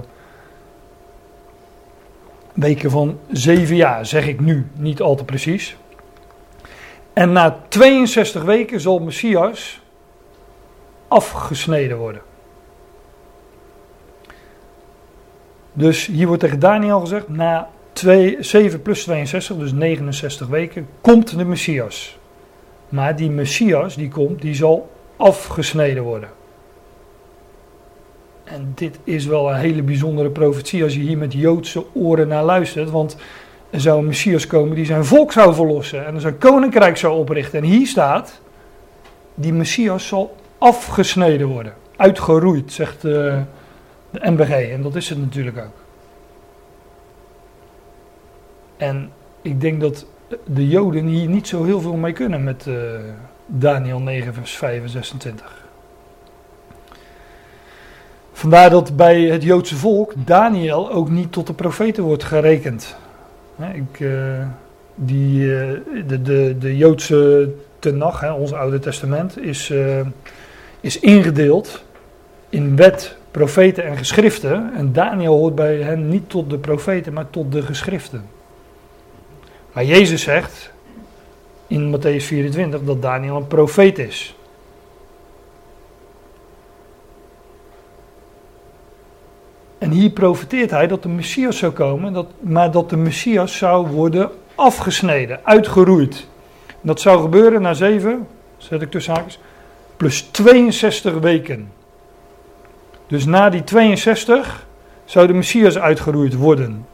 weken 2.52 2.90
van 2.90 3.18
7 3.30 3.76
jaar, 3.76 4.06
zeg 4.06 4.26
ik 4.26 4.40
nu, 4.40 4.66
niet 4.74 5.00
al 5.00 5.14
te 5.14 5.24
precies. 5.24 5.76
En 7.12 7.32
na 7.32 7.58
62 7.68 8.42
weken 8.42 8.80
zal 8.80 8.98
Messias 8.98 9.80
afgesneden 11.08 11.96
worden. 11.96 12.22
Dus 15.72 16.06
hier 16.06 16.26
wordt 16.26 16.42
tegen 16.42 16.58
Daniel 16.58 17.00
gezegd, 17.00 17.28
na 17.28 17.68
2, 17.92 18.36
7 18.40 18.82
plus 18.82 19.02
62, 19.02 19.56
dus 19.56 19.72
69 19.72 20.46
weken, 20.46 20.88
komt 21.00 21.38
de 21.38 21.44
Messias. 21.44 22.18
Maar 22.88 23.16
die 23.16 23.30
Messias 23.30 23.94
die 23.94 24.08
komt, 24.08 24.40
die 24.40 24.54
zal 24.54 24.90
afgesneden 25.22 26.02
worden. 26.02 26.28
En 28.44 28.72
dit 28.74 28.98
is 29.04 29.26
wel 29.26 29.50
een 29.50 29.56
hele 29.56 29.82
bijzondere 29.82 30.30
profetie 30.30 30.82
als 30.82 30.94
je 30.94 31.00
hier 31.00 31.18
met 31.18 31.32
Joodse 31.32 31.84
oren 31.92 32.28
naar 32.28 32.44
luistert. 32.44 32.90
Want 32.90 33.16
er 33.70 33.80
zou 33.80 33.98
een 33.98 34.06
Messias 34.06 34.46
komen 34.46 34.76
die 34.76 34.84
zijn 34.84 35.04
volk 35.04 35.32
zou 35.32 35.54
verlossen 35.54 36.06
en 36.06 36.20
zijn 36.20 36.38
koninkrijk 36.38 36.96
zou 36.96 37.18
oprichten. 37.18 37.58
En 37.58 37.64
hier 37.64 37.86
staat, 37.86 38.40
die 39.34 39.52
Messias 39.52 40.06
zal 40.06 40.36
afgesneden 40.58 41.46
worden. 41.46 41.74
Uitgeroeid, 41.96 42.72
zegt 42.72 43.04
uh, 43.04 43.38
de 44.10 44.30
MBG. 44.30 44.50
En 44.50 44.82
dat 44.82 44.94
is 44.94 45.08
het 45.08 45.18
natuurlijk 45.18 45.58
ook. 45.58 45.80
En 48.76 49.10
ik 49.42 49.60
denk 49.60 49.80
dat 49.80 50.06
de 50.44 50.68
Joden 50.68 51.06
hier 51.06 51.28
niet 51.28 51.48
zo 51.48 51.64
heel 51.64 51.80
veel 51.80 51.96
mee 51.96 52.12
kunnen 52.12 52.44
met 52.44 52.66
uh, 52.66 52.74
Daniel 53.46 54.00
9, 54.00 54.34
vers 54.34 54.56
5 54.56 54.82
en 54.82 54.88
26. 54.88 55.60
Vandaar 58.32 58.70
dat 58.70 58.96
bij 58.96 59.20
het 59.22 59.42
Joodse 59.42 59.76
volk 59.76 60.12
Daniel 60.16 60.92
ook 60.92 61.10
niet 61.10 61.32
tot 61.32 61.46
de 61.46 61.52
profeten 61.52 62.02
wordt 62.02 62.24
gerekend. 62.24 62.96
Ik, 63.72 64.00
uh, 64.00 64.46
die, 64.94 65.40
uh, 65.40 65.70
de, 66.06 66.22
de, 66.22 66.56
de 66.58 66.76
Joodse 66.76 67.50
Tenach, 67.78 68.34
ons 68.34 68.52
Oude 68.52 68.78
Testament, 68.78 69.38
is, 69.38 69.70
uh, 69.70 70.00
is 70.80 71.00
ingedeeld 71.00 71.82
in 72.48 72.76
wet, 72.76 73.16
profeten 73.30 73.84
en 73.84 73.96
geschriften. 73.96 74.74
En 74.74 74.92
Daniel 74.92 75.36
hoort 75.36 75.54
bij 75.54 75.76
hen 75.76 76.08
niet 76.08 76.30
tot 76.30 76.50
de 76.50 76.58
profeten, 76.58 77.12
maar 77.12 77.30
tot 77.30 77.52
de 77.52 77.62
geschriften. 77.62 78.24
Maar 79.72 79.84
Jezus 79.84 80.22
zegt 80.22 80.71
in 81.72 81.90
Matthäus 81.90 82.24
24 82.24 82.84
dat 82.84 83.02
Daniel 83.02 83.36
een 83.36 83.46
profeet 83.46 83.98
is. 83.98 84.36
En 89.78 89.90
hier 89.90 90.10
profeteert 90.10 90.70
hij 90.70 90.86
dat 90.86 91.02
de 91.02 91.08
Messias 91.08 91.58
zou 91.58 91.72
komen, 91.72 92.12
dat, 92.12 92.26
maar 92.40 92.70
dat 92.70 92.90
de 92.90 92.96
Messias 92.96 93.56
zou 93.56 93.86
worden 93.86 94.30
afgesneden, 94.54 95.40
uitgeroeid. 95.42 96.26
Dat 96.80 97.00
zou 97.00 97.20
gebeuren 97.20 97.62
na 97.62 97.74
7, 97.74 98.26
zet 98.56 98.82
ik 98.82 98.90
tussen 98.90 99.14
haakjes, 99.14 99.38
plus 99.96 100.30
62 100.30 101.18
weken. 101.18 101.72
Dus 103.06 103.24
na 103.24 103.50
die 103.50 103.64
62 103.64 104.66
zou 105.04 105.26
de 105.26 105.32
Messias 105.32 105.78
uitgeroeid 105.78 106.34
worden. 106.34 106.86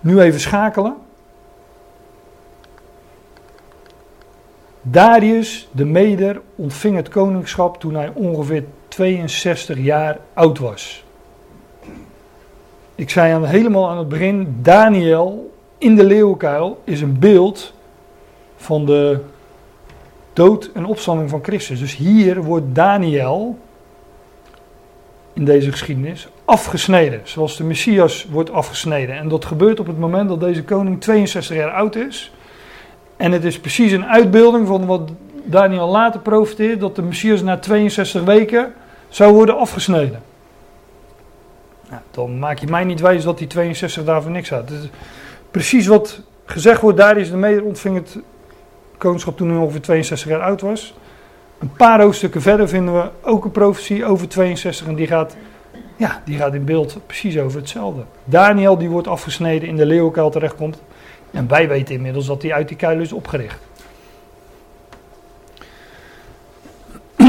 Nu 0.00 0.20
even 0.20 0.40
schakelen. 0.40 1.07
Darius 4.90 5.68
de 5.70 5.84
Meder 5.84 6.40
ontving 6.54 6.96
het 6.96 7.08
koningschap 7.08 7.80
toen 7.80 7.94
hij 7.94 8.10
ongeveer 8.14 8.64
62 8.88 9.78
jaar 9.78 10.18
oud 10.32 10.58
was. 10.58 11.04
Ik 12.94 13.10
zei 13.10 13.32
aan, 13.32 13.44
helemaal 13.44 13.90
aan 13.90 13.98
het 13.98 14.08
begin, 14.08 14.56
Daniel 14.62 15.50
in 15.78 15.96
de 15.96 16.04
leeuwenkuil 16.04 16.80
is 16.84 17.00
een 17.00 17.18
beeld 17.18 17.72
van 18.56 18.86
de 18.86 19.20
dood 20.32 20.70
en 20.74 20.84
opstanding 20.84 21.30
van 21.30 21.42
Christus. 21.42 21.78
Dus 21.78 21.96
hier 21.96 22.42
wordt 22.42 22.74
Daniel 22.74 23.58
in 25.32 25.44
deze 25.44 25.70
geschiedenis 25.70 26.28
afgesneden, 26.44 27.20
zoals 27.24 27.56
de 27.56 27.64
Messias 27.64 28.26
wordt 28.30 28.50
afgesneden. 28.50 29.16
En 29.16 29.28
dat 29.28 29.44
gebeurt 29.44 29.80
op 29.80 29.86
het 29.86 29.98
moment 29.98 30.28
dat 30.28 30.40
deze 30.40 30.64
koning 30.64 31.00
62 31.00 31.56
jaar 31.56 31.70
oud 31.70 31.96
is. 31.96 32.32
En 33.18 33.32
het 33.32 33.44
is 33.44 33.60
precies 33.60 33.92
een 33.92 34.06
uitbeelding 34.06 34.66
van 34.66 34.86
wat 34.86 35.10
Daniel 35.44 35.88
later 35.88 36.20
profiteert, 36.20 36.80
dat 36.80 36.96
de 36.96 37.02
Messias 37.02 37.42
na 37.42 37.58
62 37.58 38.22
weken 38.22 38.74
zou 39.08 39.34
worden 39.34 39.58
afgesneden. 39.58 40.22
Nou, 41.90 42.02
dan 42.10 42.38
maak 42.38 42.58
je 42.58 42.66
mij 42.66 42.84
niet 42.84 43.00
wijs 43.00 43.24
dat 43.24 43.38
die 43.38 43.46
62 43.46 44.04
daar 44.04 44.22
voor 44.22 44.30
niks 44.30 44.50
had. 44.50 44.70
precies 45.50 45.86
wat 45.86 46.20
gezegd 46.44 46.80
wordt, 46.80 46.98
daar 46.98 47.16
is 47.16 47.30
de 47.30 47.36
mede 47.36 47.62
ontving 47.62 47.94
het 47.94 48.18
koningschap 48.98 49.36
toen 49.36 49.48
hij 49.48 49.58
ongeveer 49.58 49.80
62 49.80 50.30
jaar 50.30 50.42
oud 50.42 50.60
was. 50.60 50.94
Een 51.58 51.72
paar 51.72 52.00
hoofdstukken 52.00 52.42
verder 52.42 52.68
vinden 52.68 52.94
we 52.94 53.10
ook 53.22 53.44
een 53.44 53.50
profetie 53.50 54.04
over 54.04 54.28
62 54.28 54.86
en 54.86 54.94
die 54.94 55.06
gaat, 55.06 55.36
ja, 55.96 56.22
die 56.24 56.36
gaat 56.36 56.54
in 56.54 56.64
beeld 56.64 56.98
precies 57.06 57.38
over 57.38 57.58
hetzelfde. 57.58 58.02
Daniel 58.24 58.78
die 58.78 58.88
wordt 58.88 59.08
afgesneden 59.08 59.68
in 59.68 59.76
de 59.76 59.86
leeuwenkuil 59.86 60.30
terechtkomt 60.30 60.78
en 61.30 61.48
wij 61.48 61.68
weten 61.68 61.94
inmiddels 61.94 62.26
dat 62.26 62.42
hij 62.42 62.52
uit 62.52 62.68
die 62.68 62.76
kuil 62.76 63.00
is 63.00 63.12
opgericht. 63.12 63.58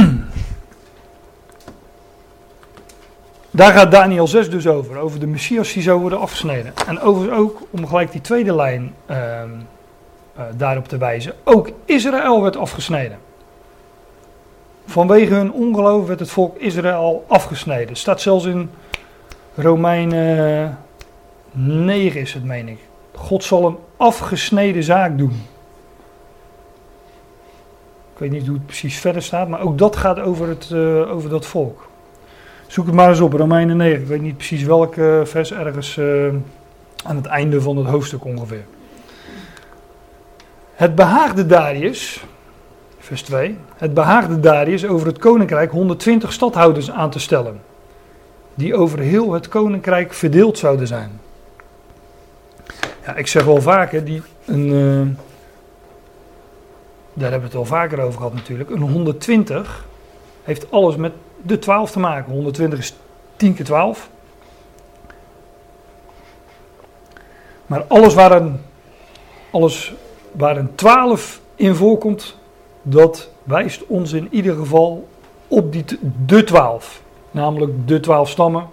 Daar 3.49 3.73
gaat 3.73 3.91
Daniel 3.91 4.27
6 4.27 4.49
dus 4.49 4.67
over, 4.67 4.97
over 4.97 5.19
de 5.19 5.27
Messias 5.27 5.73
die 5.73 5.83
zou 5.83 5.99
worden 5.99 6.19
afgesneden. 6.19 6.73
En 6.87 6.99
overigens 6.99 7.39
ook, 7.39 7.61
om 7.69 7.87
gelijk 7.87 8.11
die 8.11 8.21
tweede 8.21 8.55
lijn 8.55 8.93
uh, 9.09 9.17
uh, 9.17 10.43
daarop 10.57 10.87
te 10.87 10.97
wijzen, 10.97 11.33
ook 11.43 11.69
Israël 11.85 12.41
werd 12.41 12.57
afgesneden. 12.57 13.17
Vanwege 14.85 15.33
hun 15.33 15.51
ongeloof 15.51 16.07
werd 16.07 16.19
het 16.19 16.29
volk 16.29 16.57
Israël 16.57 17.25
afgesneden. 17.27 17.95
Staat 17.95 18.21
zelfs 18.21 18.45
in 18.45 18.69
Romeinen 19.55 20.77
9 21.51 22.21
is 22.21 22.33
het, 22.33 22.43
meen 22.43 22.67
ik. 22.67 22.79
God 23.15 23.43
zal 23.43 23.65
een 23.65 23.77
afgesneden 23.99 24.83
zaak 24.83 25.17
doen. 25.17 25.41
Ik 28.13 28.19
weet 28.19 28.31
niet 28.31 28.47
hoe 28.47 28.55
het 28.55 28.65
precies 28.65 28.99
verder 28.99 29.21
staat, 29.21 29.47
maar 29.47 29.61
ook 29.61 29.77
dat 29.77 29.95
gaat 29.95 30.19
over, 30.19 30.47
het, 30.47 30.69
uh, 30.73 31.11
over 31.11 31.29
dat 31.29 31.45
volk. 31.45 31.87
Zoek 32.67 32.85
het 32.85 32.95
maar 32.95 33.09
eens 33.09 33.19
op, 33.19 33.33
Romeinen 33.33 33.77
9. 33.77 34.01
Ik 34.01 34.07
weet 34.07 34.21
niet 34.21 34.37
precies 34.37 34.63
welke 34.63 35.21
vers 35.25 35.53
ergens 35.53 35.97
uh, 35.97 36.27
aan 37.03 37.15
het 37.15 37.25
einde 37.25 37.61
van 37.61 37.77
het 37.77 37.87
hoofdstuk 37.87 38.25
ongeveer. 38.25 38.63
Het 40.73 40.95
behaagde 40.95 41.45
Darius, 41.45 42.23
vers 42.99 43.21
2. 43.21 43.57
Het 43.75 43.93
behaagde 43.93 44.39
Darius 44.39 44.85
over 44.85 45.07
het 45.07 45.17
koninkrijk 45.17 45.71
120 45.71 46.33
stadhouders 46.33 46.91
aan 46.91 47.09
te 47.09 47.19
stellen. 47.19 47.61
Die 48.53 48.75
over 48.75 48.99
heel 48.99 49.33
het 49.33 49.47
koninkrijk 49.47 50.13
verdeeld 50.13 50.57
zouden 50.57 50.87
zijn. 50.87 51.19
Ik 53.15 53.27
zeg 53.27 53.43
wel 53.43 53.61
vaker, 53.61 54.05
die, 54.05 54.21
een, 54.45 54.67
uh, 54.67 55.07
daar 57.13 57.31
hebben 57.31 57.49
we 57.49 57.55
het 57.55 57.55
al 57.55 57.65
vaker 57.65 57.99
over 57.99 58.17
gehad 58.17 58.33
natuurlijk. 58.33 58.69
Een 58.69 58.81
120 58.81 59.85
heeft 60.43 60.71
alles 60.71 60.95
met 60.95 61.11
de 61.41 61.59
12 61.59 61.91
te 61.91 61.99
maken. 61.99 62.33
120 62.33 62.79
is 62.79 62.95
10 63.35 63.53
keer 63.53 63.65
12. 63.65 64.09
Maar 67.65 67.83
alles 67.87 68.13
waar 68.13 68.31
een, 68.31 68.61
alles 69.51 69.93
waar 70.31 70.57
een 70.57 70.75
12 70.75 71.41
in 71.55 71.75
voorkomt, 71.75 72.37
dat 72.81 73.29
wijst 73.43 73.85
ons 73.85 74.13
in 74.13 74.27
ieder 74.31 74.55
geval 74.55 75.07
op 75.47 75.71
die, 75.71 75.85
de 76.25 76.43
12. 76.43 77.01
Namelijk 77.31 77.87
de 77.87 77.99
12 77.99 78.29
stammen. 78.29 78.67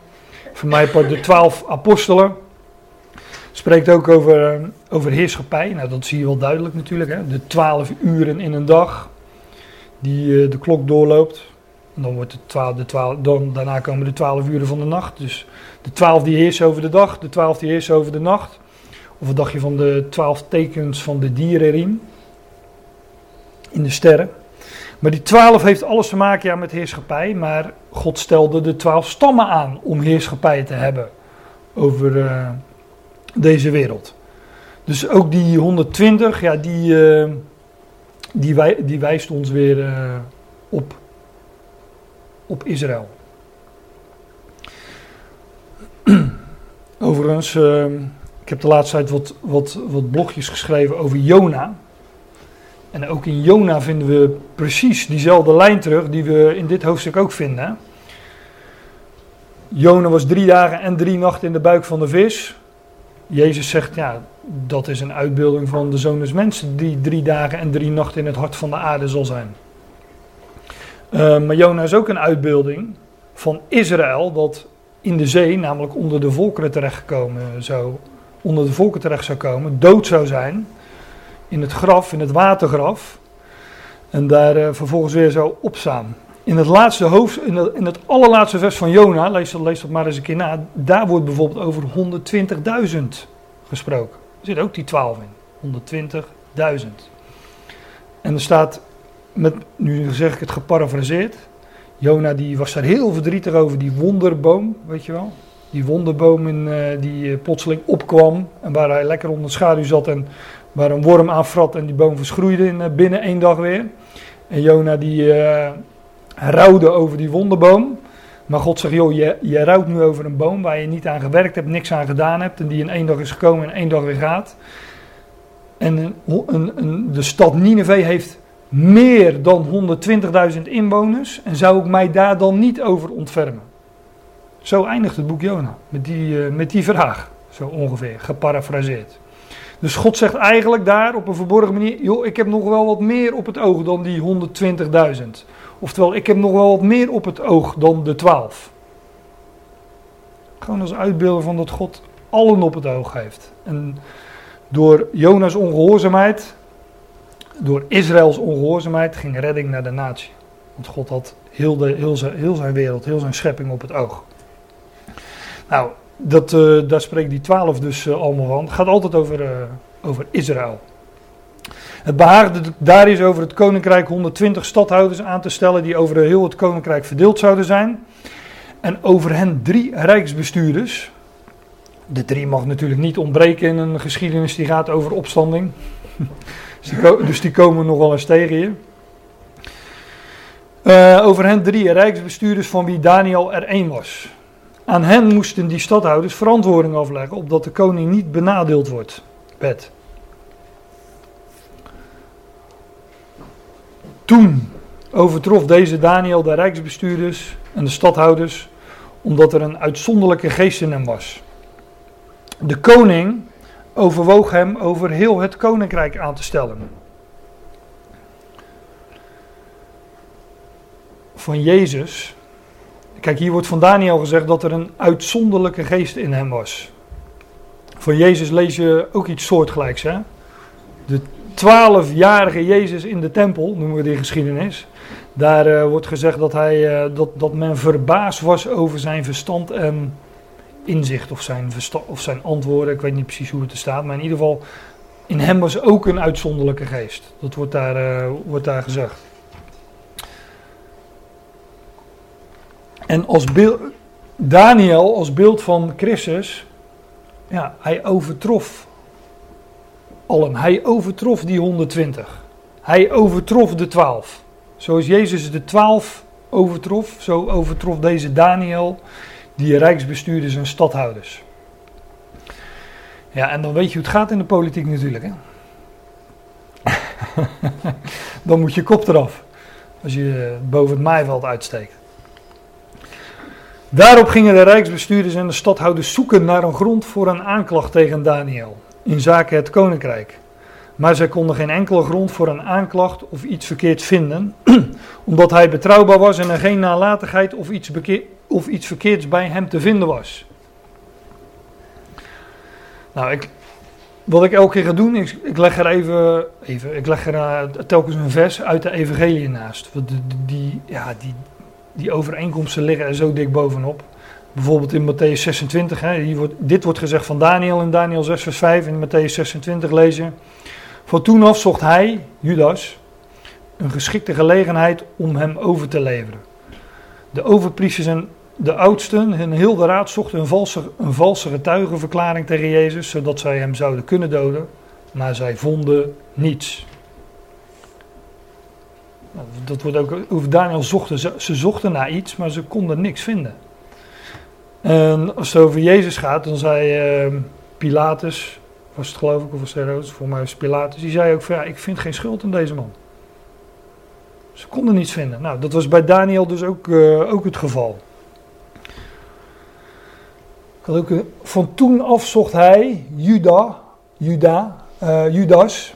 Voor 0.52 0.68
mij 0.68 0.90
de 0.90 1.20
12 1.20 1.64
apostelen. 1.68 2.36
Spreekt 3.56 3.88
ook 3.88 4.08
over, 4.08 4.60
over 4.90 5.10
heerschappij. 5.10 5.72
Nou, 5.72 5.88
dat 5.88 6.04
zie 6.04 6.18
je 6.18 6.24
wel 6.24 6.36
duidelijk 6.36 6.74
natuurlijk. 6.74 7.10
Hè? 7.10 7.26
De 7.26 7.46
12 7.46 7.92
uren 8.02 8.40
in 8.40 8.52
een 8.52 8.64
dag 8.64 9.10
die 9.98 10.26
uh, 10.26 10.50
de 10.50 10.58
klok 10.58 10.86
doorloopt. 10.86 11.44
Dan 11.94 12.14
wordt 12.14 12.32
het 12.32 12.40
12, 12.46 12.76
de 12.76 12.84
12, 12.84 13.16
dan, 13.20 13.52
daarna 13.52 13.80
komen 13.80 14.04
de 14.04 14.12
12 14.12 14.48
uren 14.48 14.66
van 14.66 14.78
de 14.78 14.84
nacht. 14.84 15.18
Dus 15.18 15.46
de 15.82 15.92
12 15.92 16.22
die 16.22 16.64
over 16.64 16.82
de 16.82 16.88
dag, 16.88 17.18
de 17.18 17.28
12 17.28 17.58
die 17.58 17.92
over 17.92 18.12
de 18.12 18.20
nacht. 18.20 18.58
Of 19.18 19.26
wat 19.26 19.36
dacht 19.36 19.52
je 19.52 19.60
van 19.60 19.76
de 19.76 20.06
12 20.10 20.44
tekens 20.48 21.02
van 21.02 21.20
de 21.20 21.32
dierenriem 21.32 22.00
in 23.70 23.82
de 23.82 23.90
sterren? 23.90 24.30
Maar 24.98 25.10
die 25.10 25.22
12 25.22 25.62
heeft 25.62 25.82
alles 25.82 26.08
te 26.08 26.16
maken 26.16 26.48
ja, 26.48 26.56
met 26.56 26.70
heerschappij. 26.70 27.34
Maar 27.34 27.72
God 27.90 28.18
stelde 28.18 28.60
de 28.60 28.76
12 28.76 29.08
stammen 29.08 29.46
aan 29.46 29.80
om 29.82 30.00
heerschappij 30.00 30.62
te 30.62 30.74
hebben 30.74 31.08
over 31.74 32.16
uh, 32.16 32.48
deze 33.36 33.70
wereld. 33.70 34.14
Dus 34.84 35.08
ook 35.08 35.30
die 35.30 35.58
120, 35.58 36.40
ja, 36.40 36.56
die, 36.56 36.94
uh, 36.94 37.30
die, 38.32 38.84
die 38.84 38.98
wijst 38.98 39.30
ons 39.30 39.50
weer 39.50 39.78
uh, 39.78 40.14
op 40.68 40.94
op 42.46 42.64
Israël. 42.64 43.08
Overigens, 46.98 47.54
uh, 47.54 47.84
ik 48.42 48.48
heb 48.48 48.60
de 48.60 48.66
laatste 48.66 48.96
tijd 48.96 49.10
wat, 49.10 49.34
wat, 49.40 49.78
wat 49.88 50.10
blogjes 50.10 50.48
geschreven 50.48 50.98
over 50.98 51.16
Jona. 51.16 51.74
En 52.90 53.08
ook 53.08 53.26
in 53.26 53.42
Jona 53.42 53.80
vinden 53.80 54.08
we 54.08 54.36
precies 54.54 55.06
diezelfde 55.06 55.54
lijn 55.54 55.80
terug 55.80 56.08
die 56.08 56.24
we 56.24 56.56
in 56.56 56.66
dit 56.66 56.82
hoofdstuk 56.82 57.16
ook 57.16 57.32
vinden. 57.32 57.78
Jona 59.68 60.08
was 60.08 60.26
drie 60.26 60.46
dagen 60.46 60.80
en 60.80 60.96
drie 60.96 61.18
nachten 61.18 61.46
in 61.46 61.52
de 61.52 61.60
buik 61.60 61.84
van 61.84 61.98
de 61.98 62.08
vis. 62.08 62.56
Jezus 63.26 63.68
zegt, 63.68 63.94
ja, 63.94 64.22
dat 64.66 64.88
is 64.88 65.00
een 65.00 65.12
uitbeelding 65.12 65.68
van 65.68 65.90
de 65.90 65.98
zoon 65.98 66.18
des 66.18 66.32
mensen 66.32 66.76
die 66.76 67.00
drie 67.00 67.22
dagen 67.22 67.58
en 67.58 67.70
drie 67.70 67.90
nachten 67.90 68.20
in 68.20 68.26
het 68.26 68.36
hart 68.36 68.56
van 68.56 68.70
de 68.70 68.76
aarde 68.76 69.08
zal 69.08 69.24
zijn. 69.24 69.54
Uh, 71.10 71.38
maar 71.38 71.56
Jona 71.56 71.82
is 71.82 71.94
ook 71.94 72.08
een 72.08 72.18
uitbeelding 72.18 72.94
van 73.34 73.60
Israël 73.68 74.32
dat 74.32 74.66
in 75.00 75.16
de 75.16 75.26
zee, 75.26 75.58
namelijk 75.58 75.96
onder 75.96 76.20
de 76.20 76.30
volkeren 76.30 76.70
terechtgekomen 76.70 77.42
zou, 77.58 77.94
onder 78.40 78.64
de 78.64 78.72
volken 78.72 79.00
terecht 79.00 79.24
zou 79.24 79.38
komen, 79.38 79.78
dood 79.78 80.06
zou 80.06 80.26
zijn 80.26 80.66
in 81.48 81.60
het 81.60 81.72
graf, 81.72 82.12
in 82.12 82.20
het 82.20 82.32
watergraf, 82.32 83.18
en 84.10 84.26
daar 84.26 84.56
uh, 84.56 84.68
vervolgens 84.72 85.14
weer 85.14 85.30
zou 85.30 85.54
opstaan. 85.60 86.16
In 86.46 86.56
het 86.56 86.66
laatste 86.66 87.04
hoofd, 87.04 87.42
in, 87.42 87.56
het, 87.56 87.74
in 87.74 87.84
het 87.84 87.98
allerlaatste 88.06 88.58
vers 88.58 88.76
van 88.76 88.90
Jona, 88.90 89.28
lees, 89.28 89.50
dat 89.50 89.88
maar 89.88 90.06
eens 90.06 90.16
een 90.16 90.22
keer 90.22 90.36
na, 90.36 90.64
daar 90.72 91.06
wordt 91.06 91.24
bijvoorbeeld 91.24 91.64
over 91.64 91.82
120.000 92.88 92.98
gesproken. 93.68 94.16
Er 94.40 94.46
zit 94.46 94.58
ook 94.58 94.74
die 94.74 94.84
12 94.84 95.18
in, 95.60 95.80
120.000. 96.10 96.86
En 98.20 98.34
er 98.34 98.40
staat 98.40 98.80
met, 99.32 99.54
nu 99.76 100.12
zeg 100.12 100.34
ik 100.34 100.40
het 100.40 100.50
geparafraseerd. 100.50 101.36
Jona 101.98 102.34
die 102.34 102.58
was 102.58 102.72
daar 102.72 102.82
heel 102.82 103.12
verdrietig 103.12 103.54
over, 103.54 103.78
die 103.78 103.92
wonderboom, 103.92 104.76
weet 104.86 105.04
je 105.04 105.12
wel. 105.12 105.32
Die 105.70 105.84
wonderboom 105.84 106.48
in, 106.48 106.66
uh, 106.66 107.00
die 107.00 107.24
uh, 107.24 107.36
plotseling 107.42 107.80
opkwam 107.84 108.48
en 108.60 108.72
waar 108.72 108.90
hij 108.90 109.04
lekker 109.04 109.28
onder 109.28 109.44
de 109.44 109.52
schaduw 109.52 109.84
zat 109.84 110.08
en 110.08 110.26
waar 110.72 110.90
een 110.90 111.02
worm 111.02 111.30
aanvrat 111.30 111.74
en 111.74 111.86
die 111.86 111.94
boom 111.94 112.16
verschroeide 112.16 112.66
in, 112.66 112.80
uh, 112.80 112.86
binnen 112.86 113.20
één 113.20 113.38
dag 113.38 113.56
weer. 113.56 113.86
En 114.48 114.62
Jona 114.62 114.96
die 114.96 115.32
rouwde 116.36 116.90
over 116.90 117.16
die 117.16 117.30
wonderboom. 117.30 117.98
Maar 118.46 118.60
God 118.60 118.80
zegt, 118.80 118.94
joh, 118.94 119.12
je, 119.12 119.36
je 119.40 119.64
rouwt 119.64 119.86
nu 119.86 120.02
over 120.02 120.24
een 120.24 120.36
boom 120.36 120.62
waar 120.62 120.78
je 120.78 120.86
niet 120.86 121.06
aan 121.06 121.20
gewerkt 121.20 121.54
hebt, 121.54 121.68
niks 121.68 121.92
aan 121.92 122.06
gedaan 122.06 122.40
hebt 122.40 122.60
en 122.60 122.66
die 122.66 122.80
in 122.80 122.90
één 122.90 123.06
dag 123.06 123.18
is 123.18 123.30
gekomen 123.30 123.68
en 123.68 123.74
één 123.74 123.88
dag 123.88 124.02
weer 124.02 124.14
gaat. 124.14 124.56
En 125.78 126.14
een, 126.26 126.44
een, 126.76 127.12
de 127.12 127.22
stad 127.22 127.54
Nineveh 127.54 128.04
heeft 128.04 128.38
meer 128.68 129.42
dan 129.42 129.98
120.000 130.52 130.62
inwoners 130.62 131.40
en 131.44 131.56
zou 131.56 131.78
ik 131.78 131.84
mij 131.84 132.10
daar 132.10 132.38
dan 132.38 132.58
niet 132.58 132.82
over 132.82 133.10
ontfermen? 133.10 133.62
Zo 134.58 134.84
eindigt 134.84 135.16
het 135.16 135.26
boek 135.26 135.40
Jona, 135.40 135.76
met 135.88 136.04
die, 136.04 136.28
uh, 136.28 136.48
met 136.48 136.70
die 136.70 136.84
vraag, 136.84 137.30
zo 137.50 137.66
ongeveer, 137.66 138.20
geparafraseerd. 138.20 139.18
Dus 139.78 139.96
God 139.96 140.16
zegt 140.16 140.34
eigenlijk 140.34 140.84
daar 140.84 141.14
op 141.14 141.28
een 141.28 141.34
verborgen 141.34 141.72
manier: 141.72 142.02
joh, 142.02 142.26
ik 142.26 142.36
heb 142.36 142.46
nog 142.46 142.64
wel 142.64 142.86
wat 142.86 143.00
meer 143.00 143.34
op 143.34 143.46
het 143.46 143.58
oog 143.58 143.82
dan 143.82 144.02
die 144.02 144.20
120.000. 144.20 145.44
Oftewel, 145.78 146.14
ik 146.14 146.26
heb 146.26 146.36
nog 146.36 146.52
wel 146.52 146.70
wat 146.70 146.82
meer 146.82 147.10
op 147.10 147.24
het 147.24 147.40
oog 147.40 147.74
dan 147.74 148.04
de 148.04 148.14
12. 148.14 148.70
Gewoon 150.58 150.80
als 150.80 150.94
uitbeelden 150.94 151.42
van 151.42 151.56
dat 151.56 151.70
God 151.70 152.02
allen 152.30 152.62
op 152.62 152.74
het 152.74 152.86
oog 152.86 153.12
heeft. 153.12 153.52
En 153.62 153.98
door 154.68 155.08
Jonas' 155.12 155.54
ongehoorzaamheid, 155.54 156.54
door 157.58 157.84
Israëls 157.88 158.38
ongehoorzaamheid, 158.38 159.16
ging 159.16 159.40
redding 159.40 159.70
naar 159.70 159.82
de 159.82 159.90
natie. 159.90 160.30
Want 160.74 160.86
God 160.86 161.08
had 161.08 161.34
heel, 161.50 161.76
de, 161.76 161.92
heel, 161.92 162.16
zijn, 162.16 162.36
heel 162.36 162.54
zijn 162.54 162.72
wereld, 162.72 163.04
heel 163.04 163.18
zijn 163.18 163.34
schepping 163.34 163.70
op 163.70 163.80
het 163.80 163.92
oog. 163.92 164.24
Nou, 165.68 165.90
dat, 166.16 166.52
uh, 166.52 166.88
daar 166.88 167.00
spreekt 167.00 167.30
die 167.30 167.40
twaalf 167.40 167.80
dus 167.80 168.06
uh, 168.06 168.20
allemaal 168.20 168.46
van. 168.46 168.64
Het 168.64 168.72
gaat 168.72 168.86
altijd 168.86 169.14
over, 169.14 169.40
uh, 169.40 169.48
over 170.02 170.26
Israël. 170.30 170.80
Het 172.06 172.16
behaagde 172.16 172.60
daar 172.78 173.08
is 173.08 173.20
over 173.20 173.42
het 173.42 173.54
koninkrijk 173.54 174.08
120 174.08 174.64
stadhouders 174.64 175.22
aan 175.22 175.40
te 175.40 175.48
stellen 175.48 175.82
die 175.82 175.96
over 175.96 176.16
heel 176.16 176.42
het 176.42 176.54
koninkrijk 176.54 177.04
verdeeld 177.04 177.38
zouden 177.38 177.64
zijn. 177.64 178.04
En 178.80 178.98
over 179.02 179.36
hen 179.36 179.60
drie 179.62 179.90
rijksbestuurders. 179.94 181.10
De 182.06 182.24
drie 182.24 182.46
mag 182.46 182.66
natuurlijk 182.66 183.00
niet 183.00 183.18
ontbreken 183.18 183.68
in 183.68 183.76
een 183.76 184.00
geschiedenis 184.00 184.54
die 184.54 184.66
gaat 184.66 184.90
over 184.90 185.12
opstanding. 185.12 185.70
dus, 186.80 186.90
die 186.90 187.26
dus 187.26 187.40
die 187.40 187.50
komen 187.50 187.86
nog 187.86 187.98
wel 187.98 188.12
eens 188.12 188.24
tegen 188.24 188.56
je. 188.58 188.70
Uh, 190.82 191.26
over 191.26 191.44
hen 191.44 191.62
drie 191.62 191.92
rijksbestuurders 191.92 192.68
van 192.68 192.84
wie 192.84 193.00
Daniel 193.00 193.54
er 193.54 193.64
één 193.64 193.88
was. 193.88 194.28
Aan 194.84 195.04
hen 195.04 195.34
moesten 195.34 195.66
die 195.66 195.78
stadhouders 195.78 196.34
verantwoording 196.34 196.94
afleggen, 196.94 197.36
opdat 197.36 197.64
de 197.64 197.70
koning 197.70 198.10
niet 198.10 198.32
benadeeld 198.32 198.88
wordt. 198.88 199.22
Pet. 199.58 199.90
Toen 204.26 204.72
overtrof 205.10 205.64
deze 205.64 205.98
Daniel 205.98 206.42
de 206.42 206.54
rijksbestuurders 206.54 207.56
en 207.74 207.84
de 207.84 207.90
stadhouders, 207.90 208.68
omdat 209.22 209.52
er 209.52 209.62
een 209.62 209.78
uitzonderlijke 209.78 210.50
geest 210.50 210.80
in 210.80 210.92
hem 210.92 211.04
was. 211.04 211.42
De 212.58 212.76
koning 212.76 213.40
overwoog 213.94 214.50
hem 214.50 214.76
over 214.76 215.10
heel 215.10 215.38
het 215.38 215.56
koninkrijk 215.56 216.18
aan 216.18 216.34
te 216.34 216.42
stellen. 216.42 216.88
Van 221.34 221.62
Jezus 221.62 222.36
Kijk, 223.20 223.38
hier 223.38 223.52
wordt 223.52 223.66
van 223.66 223.80
Daniel 223.80 224.18
gezegd 224.18 224.46
dat 224.46 224.62
er 224.62 224.72
een 224.72 224.90
uitzonderlijke 224.96 225.84
geest 225.84 226.16
in 226.16 226.32
hem 226.32 226.48
was. 226.48 226.90
Van 227.98 228.16
Jezus 228.16 228.50
lees 228.50 228.76
je 228.76 229.08
ook 229.12 229.26
iets 229.26 229.46
soortgelijks. 229.46 230.02
Hè? 230.02 230.18
De 231.06 231.20
twaalfjarige 231.56 232.66
Jezus 232.66 233.04
in 233.04 233.20
de 233.20 233.30
tempel, 233.30 233.74
noemen 233.76 233.96
we 233.96 234.02
die 234.02 234.16
geschiedenis. 234.16 234.86
Daar 235.32 235.66
uh, 235.66 235.84
wordt 235.84 236.06
gezegd 236.06 236.38
dat, 236.38 236.52
hij, 236.52 237.04
uh, 237.04 237.16
dat, 237.16 237.28
dat 237.38 237.52
men 237.52 237.76
verbaasd 237.76 238.40
was 238.40 238.68
over 238.68 238.98
zijn 238.98 239.24
verstand 239.24 239.70
en 239.70 240.14
inzicht 240.84 241.30
of 241.30 241.42
zijn, 241.42 241.72
of 242.06 242.20
zijn 242.20 242.42
antwoorden. 242.42 242.94
Ik 242.94 243.00
weet 243.00 243.14
niet 243.14 243.26
precies 243.26 243.50
hoe 243.50 243.60
het 243.60 243.72
er 243.72 243.76
staat, 243.76 244.04
maar 244.04 244.16
in 244.16 244.22
ieder 244.22 244.38
geval, 244.38 244.62
in 245.26 245.38
hem 245.38 245.60
was 245.60 245.80
ook 245.80 246.06
een 246.06 246.20
uitzonderlijke 246.20 246.86
geest. 246.86 247.34
Dat 247.38 247.54
wordt 247.54 247.72
daar, 247.72 247.96
uh, 247.96 248.30
wordt 248.44 248.64
daar 248.64 248.82
gezegd. 248.82 249.20
En 253.06 253.26
als 253.26 253.44
beeld, 253.44 253.80
Daniel 254.36 255.16
als 255.16 255.32
beeld 255.32 255.62
van 255.62 255.92
Christus, 255.96 256.66
ja, 257.48 257.76
hij 257.80 258.04
overtrof 258.04 258.85
Hij 260.52 260.84
overtrof 260.84 261.44
die 261.44 261.60
120. 261.60 262.44
Hij 262.80 263.10
overtrof 263.10 263.74
de 263.74 263.88
12. 263.88 264.42
Zoals 264.76 265.06
Jezus 265.06 265.50
de 265.50 265.64
12 265.64 266.24
overtrof, 266.50 267.16
zo 267.18 267.48
overtrof 267.48 267.98
deze 267.98 268.32
Daniel 268.32 269.00
die 269.54 269.76
rijksbestuurders 269.76 270.56
en 270.56 270.66
stadhouders. 270.66 271.42
Ja, 273.30 273.50
en 273.50 273.62
dan 273.62 273.72
weet 273.72 273.86
je 273.86 273.98
hoe 273.98 274.02
het 274.02 274.16
gaat 274.16 274.30
in 274.30 274.38
de 274.38 274.44
politiek 274.44 274.86
natuurlijk. 274.86 275.24
Hè? 275.24 275.32
dan 278.42 278.60
moet 278.60 278.74
je 278.74 278.82
kop 278.82 279.08
eraf 279.08 279.44
als 280.02 280.14
je 280.14 280.56
boven 280.68 280.94
het 280.94 281.04
maaiveld 281.04 281.44
uitsteekt. 281.44 281.94
Daarop 283.88 284.28
gingen 284.28 284.54
de 284.54 284.62
rijksbestuurders 284.62 285.34
en 285.34 285.46
de 285.46 285.52
stadhouders 285.52 286.12
zoeken 286.12 286.44
naar 286.44 286.62
een 286.62 286.74
grond 286.74 287.04
voor 287.04 287.28
een 287.28 287.42
aanklacht 287.42 287.92
tegen 287.92 288.22
Daniel 288.22 288.76
in 289.06 289.20
zaken 289.20 289.56
het 289.56 289.70
koninkrijk. 289.70 290.38
Maar 290.96 291.14
zij 291.14 291.28
konden 291.28 291.56
geen 291.56 291.70
enkele 291.70 292.02
grond 292.02 292.32
voor 292.32 292.48
een 292.48 292.62
aanklacht 292.62 293.28
of 293.28 293.42
iets 293.42 293.66
verkeerd 293.66 294.02
vinden, 294.02 294.54
omdat 295.24 295.50
hij 295.50 295.68
betrouwbaar 295.68 296.18
was 296.18 296.38
en 296.38 296.50
er 296.50 296.58
geen 296.58 296.78
nalatigheid 296.78 297.54
of 297.54 297.70
iets, 297.70 297.90
of 298.46 298.66
iets 298.66 298.86
verkeerds 298.86 299.28
bij 299.28 299.48
hem 299.48 299.68
te 299.68 299.80
vinden 299.80 300.08
was. 300.08 300.46
Nou, 303.12 303.30
ik, 303.30 303.48
wat 304.24 304.44
ik 304.44 304.52
elke 304.52 304.72
keer 304.72 304.84
ga 304.84 304.92
doen, 304.92 305.16
is 305.16 305.36
ik 305.42 305.56
leg 305.56 305.78
er 305.78 305.86
even, 305.86 306.44
even 306.62 306.96
ik 306.96 307.06
leg 307.06 307.26
er 307.26 307.34
uh, 307.34 307.62
telkens 307.62 308.14
een 308.14 308.30
vers 308.30 308.62
uit 308.62 308.82
de 308.82 308.90
evangelie 308.90 309.48
naast. 309.48 309.90
Die, 309.92 310.22
die, 310.44 310.80
ja, 310.84 311.14
die, 311.18 311.34
die 311.92 312.12
overeenkomsten 312.12 312.82
liggen 312.82 313.06
er 313.06 313.14
zo 313.14 313.32
dik 313.32 313.52
bovenop. 313.52 314.02
Bijvoorbeeld 314.56 314.92
in 314.92 315.12
Matthäus 315.12 315.40
26, 315.40 316.00
hè, 316.00 316.14
hier 316.20 316.36
wordt, 316.36 316.54
dit 316.58 316.84
wordt 316.84 316.98
gezegd 316.98 317.26
van 317.26 317.38
Daniel 317.38 317.80
in 317.80 317.90
Daniel 317.90 318.22
6 318.22 318.42
vers 318.42 318.56
5. 318.56 318.86
In 318.86 319.06
Matthäus 319.06 319.32
26 319.32 319.90
lezen. 319.90 320.34
Van 321.04 321.22
toen 321.22 321.42
af 321.42 321.58
zocht 321.58 321.80
hij, 321.80 322.24
Judas, 322.40 322.98
een 323.76 323.90
geschikte 323.90 324.34
gelegenheid 324.34 325.04
om 325.16 325.36
hem 325.36 325.56
over 325.56 325.88
te 325.88 326.00
leveren. 326.00 326.40
De 327.30 327.42
overpriesters 327.42 328.06
en 328.06 328.28
de 328.56 328.74
oudsten 328.74 329.32
en 329.32 329.50
heel 329.50 329.76
de 329.76 329.86
raad 329.86 330.10
zochten 330.10 330.38
een 330.38 330.46
valse, 330.46 330.90
een 330.98 331.12
valse 331.12 331.48
getuigenverklaring 331.48 332.46
tegen 332.46 332.68
Jezus, 332.68 333.10
zodat 333.10 333.40
zij 333.40 333.58
hem 333.58 333.74
zouden 333.74 334.04
kunnen 334.04 334.30
doden. 334.30 334.68
Maar 335.12 335.34
zij 335.34 335.56
vonden 335.56 336.16
niets. 336.34 336.86
Nou, 339.32 339.46
dat 339.64 339.82
wordt 339.82 339.96
ook 339.96 340.16
over 340.28 340.50
Daniel 340.50 340.82
zochten. 340.82 341.18
Ze, 341.18 341.54
zochten 341.54 341.92
naar 341.92 342.10
iets, 342.10 342.36
maar 342.36 342.50
ze 342.50 342.62
konden 342.62 343.00
niks 343.00 343.22
vinden. 343.22 343.54
En 344.86 345.36
als 345.36 345.52
het 345.52 345.62
over 345.62 345.80
Jezus 345.80 346.16
gaat, 346.16 346.44
dan 346.44 346.56
zei 346.56 347.26
uh, 347.26 347.34
Pilatus, 347.78 348.60
was 348.94 349.08
het 349.08 349.16
geloof 349.16 349.42
ik, 349.42 349.52
of 349.54 349.60
was 349.60 349.74
het 349.74 349.84
Herodes, 349.84 350.10
voor 350.10 350.28
mij 350.28 350.44
Pilatus, 350.58 351.00
die 351.00 351.10
zei 351.10 351.34
ook 351.34 351.42
van 351.42 351.56
ja, 351.56 351.62
ik 351.62 351.78
vind 351.78 351.98
geen 351.98 352.14
schuld 352.14 352.42
in 352.42 352.50
deze 352.50 352.74
man. 352.74 352.90
Ze 354.52 354.66
konden 354.66 354.94
niets 354.94 355.12
vinden. 355.12 355.40
Nou, 355.40 355.58
dat 355.58 355.72
was 355.72 355.88
bij 355.88 356.04
Daniel 356.04 356.46
dus 356.46 356.62
ook, 356.62 356.86
uh, 356.86 357.32
ook 357.32 357.44
het 357.44 357.56
geval. 357.56 357.98
Van 361.42 361.74
toen 361.74 362.00
af 362.00 362.26
zocht 362.26 362.52
hij 362.52 363.06
Juda, 363.14 363.80
Juda, 364.16 364.76
uh, 365.02 365.34
Judas, 365.34 365.94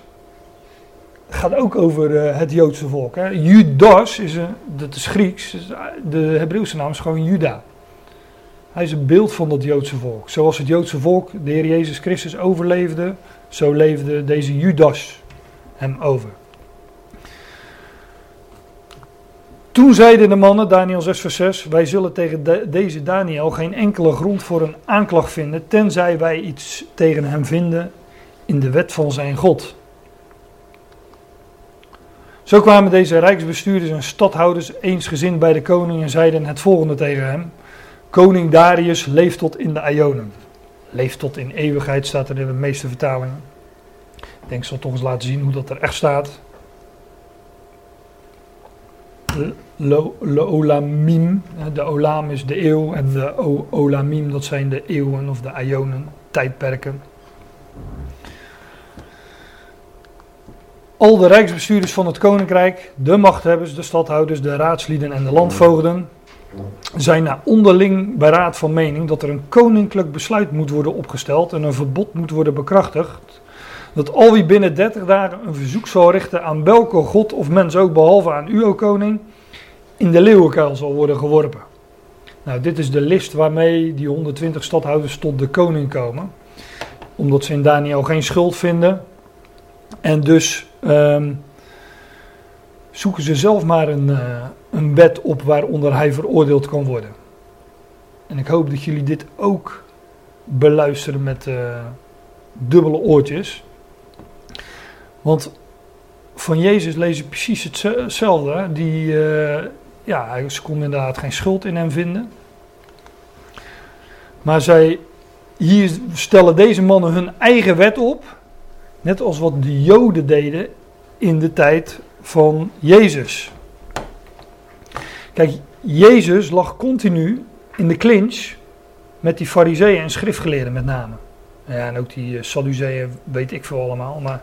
gaat 1.28 1.54
ook 1.54 1.76
over 1.76 2.10
uh, 2.10 2.38
het 2.38 2.52
Joodse 2.52 2.88
volk. 2.88 3.14
Hè. 3.14 3.28
Judas, 3.28 4.18
is 4.18 4.34
een, 4.34 4.54
dat 4.76 4.94
is 4.94 5.06
Grieks, 5.06 5.56
de 6.10 6.18
Hebreeuwse 6.18 6.76
naam 6.76 6.90
is 6.90 7.00
gewoon 7.00 7.24
Juda. 7.24 7.62
Hij 8.72 8.82
is 8.82 8.92
een 8.92 9.06
beeld 9.06 9.32
van 9.32 9.48
dat 9.48 9.62
Joodse 9.62 9.96
volk. 9.96 10.30
Zoals 10.30 10.58
het 10.58 10.66
Joodse 10.66 10.98
volk 10.98 11.30
de 11.44 11.50
Heer 11.50 11.66
Jezus 11.66 11.98
Christus 11.98 12.36
overleefde, 12.36 13.14
zo 13.48 13.72
leefde 13.72 14.24
deze 14.24 14.58
Judas 14.58 15.22
hem 15.76 15.96
over. 16.00 16.28
Toen 19.72 19.94
zeiden 19.94 20.28
de 20.28 20.36
mannen, 20.36 20.68
Daniel 20.68 21.00
6 21.00 21.20
vers 21.20 21.34
6, 21.34 21.64
wij 21.64 21.86
zullen 21.86 22.12
tegen 22.12 22.44
de, 22.44 22.66
deze 22.68 23.02
Daniel 23.02 23.50
geen 23.50 23.74
enkele 23.74 24.12
grond 24.12 24.42
voor 24.42 24.62
een 24.62 24.74
aanklacht 24.84 25.32
vinden, 25.32 25.68
tenzij 25.68 26.18
wij 26.18 26.40
iets 26.40 26.84
tegen 26.94 27.24
hem 27.24 27.44
vinden 27.44 27.92
in 28.44 28.60
de 28.60 28.70
wet 28.70 28.92
van 28.92 29.12
zijn 29.12 29.36
God. 29.36 29.74
Zo 32.42 32.60
kwamen 32.60 32.90
deze 32.90 33.18
rijksbestuurders 33.18 33.90
en 33.90 34.02
stadhouders 34.02 34.72
eensgezind 34.80 35.38
bij 35.38 35.52
de 35.52 35.62
koning 35.62 36.02
en 36.02 36.10
zeiden 36.10 36.46
het 36.46 36.60
volgende 36.60 36.94
tegen 36.94 37.26
hem. 37.26 37.52
Koning 38.10 38.50
Darius 38.50 39.06
leeft 39.06 39.38
tot 39.38 39.58
in 39.58 39.74
de 39.74 39.92
Ionen. 39.92 40.32
Leeft 40.90 41.18
tot 41.18 41.36
in 41.36 41.50
eeuwigheid 41.50 42.06
staat 42.06 42.28
er 42.28 42.38
in 42.38 42.46
de 42.46 42.52
meeste 42.52 42.88
vertalingen. 42.88 43.42
Ik 44.16 44.48
denk, 44.48 44.60
ik 44.60 44.68
zal 44.68 44.78
toch 44.78 44.92
eens 44.92 45.02
laten 45.02 45.28
zien 45.28 45.40
hoe 45.40 45.52
dat 45.52 45.70
er 45.70 45.78
echt 45.80 45.94
staat. 45.94 46.40
Lo, 49.76 50.16
olamim, 50.36 51.42
de 51.72 51.82
olam 51.82 52.30
is 52.30 52.46
de 52.46 52.66
eeuw 52.66 52.92
en 52.92 53.12
de 53.12 53.38
olamim 53.70 54.32
dat 54.32 54.44
zijn 54.44 54.68
de 54.68 54.86
eeuwen 54.86 55.28
of 55.28 55.40
de 55.40 55.52
Ionen, 55.64 56.08
tijdperken. 56.30 57.02
Al 60.96 61.16
de 61.16 61.26
rijksbestuurders 61.26 61.92
van 61.92 62.06
het 62.06 62.18
koninkrijk, 62.18 62.92
de 62.94 63.16
machthebbers, 63.16 63.74
de 63.74 63.82
stadhouders, 63.82 64.42
de 64.42 64.56
raadslieden 64.56 65.12
en 65.12 65.24
de 65.24 65.32
landvoogden 65.32 66.08
zijn 66.96 67.22
na 67.22 67.40
onderling 67.44 68.18
beraad 68.18 68.58
van 68.58 68.72
mening 68.72 69.08
dat 69.08 69.22
er 69.22 69.30
een 69.30 69.48
koninklijk 69.48 70.12
besluit 70.12 70.52
moet 70.52 70.70
worden 70.70 70.94
opgesteld 70.94 71.52
en 71.52 71.62
een 71.62 71.74
verbod 71.74 72.14
moet 72.14 72.30
worden 72.30 72.54
bekrachtigd 72.54 73.40
dat 73.92 74.12
al 74.12 74.32
wie 74.32 74.44
binnen 74.44 74.74
30 74.74 75.04
dagen 75.04 75.38
een 75.46 75.54
verzoek 75.54 75.86
zal 75.86 76.10
richten 76.10 76.44
aan 76.44 76.64
welke 76.64 76.96
god 76.96 77.32
of 77.32 77.48
mens 77.48 77.76
ook, 77.76 77.92
behalve 77.92 78.32
aan 78.32 78.48
u, 78.48 78.64
o 78.64 78.74
koning, 78.74 79.20
in 79.96 80.10
de 80.10 80.20
leeuwenkuil 80.20 80.76
zal 80.76 80.94
worden 80.94 81.16
geworpen. 81.16 81.60
Nou, 82.42 82.60
dit 82.60 82.78
is 82.78 82.90
de 82.90 83.00
list 83.00 83.32
waarmee 83.32 83.94
die 83.94 84.08
120 84.08 84.64
stadhouders 84.64 85.18
tot 85.18 85.38
de 85.38 85.48
koning 85.48 85.90
komen. 85.90 86.32
Omdat 87.16 87.44
ze 87.44 87.52
in 87.52 87.62
Daniel 87.62 88.02
geen 88.02 88.22
schuld 88.22 88.56
vinden. 88.56 89.04
En 90.00 90.20
dus 90.20 90.66
ehm, 90.80 91.32
zoeken 92.90 93.22
ze 93.22 93.34
zelf 93.34 93.64
maar 93.64 93.88
een, 93.88 94.06
uh, 94.08 94.44
een 94.70 94.94
wet 94.94 95.20
op 95.20 95.42
waaronder 95.42 95.94
hij 95.94 96.12
veroordeeld 96.12 96.66
kan 96.66 96.84
worden. 96.84 97.10
En 98.26 98.38
ik 98.38 98.46
hoop 98.46 98.70
dat 98.70 98.82
jullie 98.82 99.02
dit 99.02 99.24
ook 99.36 99.84
beluisteren 100.44 101.22
met 101.22 101.46
uh, 101.46 101.84
dubbele 102.52 102.96
oortjes. 102.96 103.64
Want 105.20 105.52
van 106.34 106.58
Jezus 106.58 106.94
lezen 106.94 107.28
precies 107.28 107.62
hetzelfde. 107.62 108.72
Die, 108.72 109.06
uh, 109.06 109.58
ja, 110.04 110.48
ze 110.48 110.62
konden 110.62 110.84
inderdaad 110.84 111.18
geen 111.18 111.32
schuld 111.32 111.64
in 111.64 111.76
hem 111.76 111.90
vinden. 111.90 112.30
Maar 114.42 114.60
zij, 114.60 114.98
hier 115.56 115.90
stellen 116.12 116.56
deze 116.56 116.82
mannen 116.82 117.12
hun 117.12 117.30
eigen 117.38 117.76
wet 117.76 117.98
op. 117.98 118.24
Net 119.00 119.20
als 119.20 119.38
wat 119.38 119.62
de 119.62 119.82
Joden 119.82 120.26
deden 120.26 120.68
in 121.18 121.38
de 121.38 121.52
tijd 121.52 122.00
van 122.20 122.70
Jezus. 122.78 123.52
Kijk, 125.32 125.50
Jezus 125.80 126.50
lag 126.50 126.76
continu 126.76 127.44
in 127.76 127.88
de 127.88 127.96
clinch 127.96 128.54
met 129.20 129.38
die 129.38 129.46
fariseeën 129.46 130.02
en 130.02 130.10
schriftgeleerden 130.10 130.72
met 130.72 130.84
name. 130.84 131.14
Ja, 131.64 131.86
en 131.86 131.98
ook 131.98 132.14
die 132.14 132.32
uh, 132.32 132.42
Sadduceeën 132.42 133.12
weet 133.24 133.52
ik 133.52 133.64
veel 133.64 133.80
allemaal. 133.80 134.20
Maar 134.20 134.40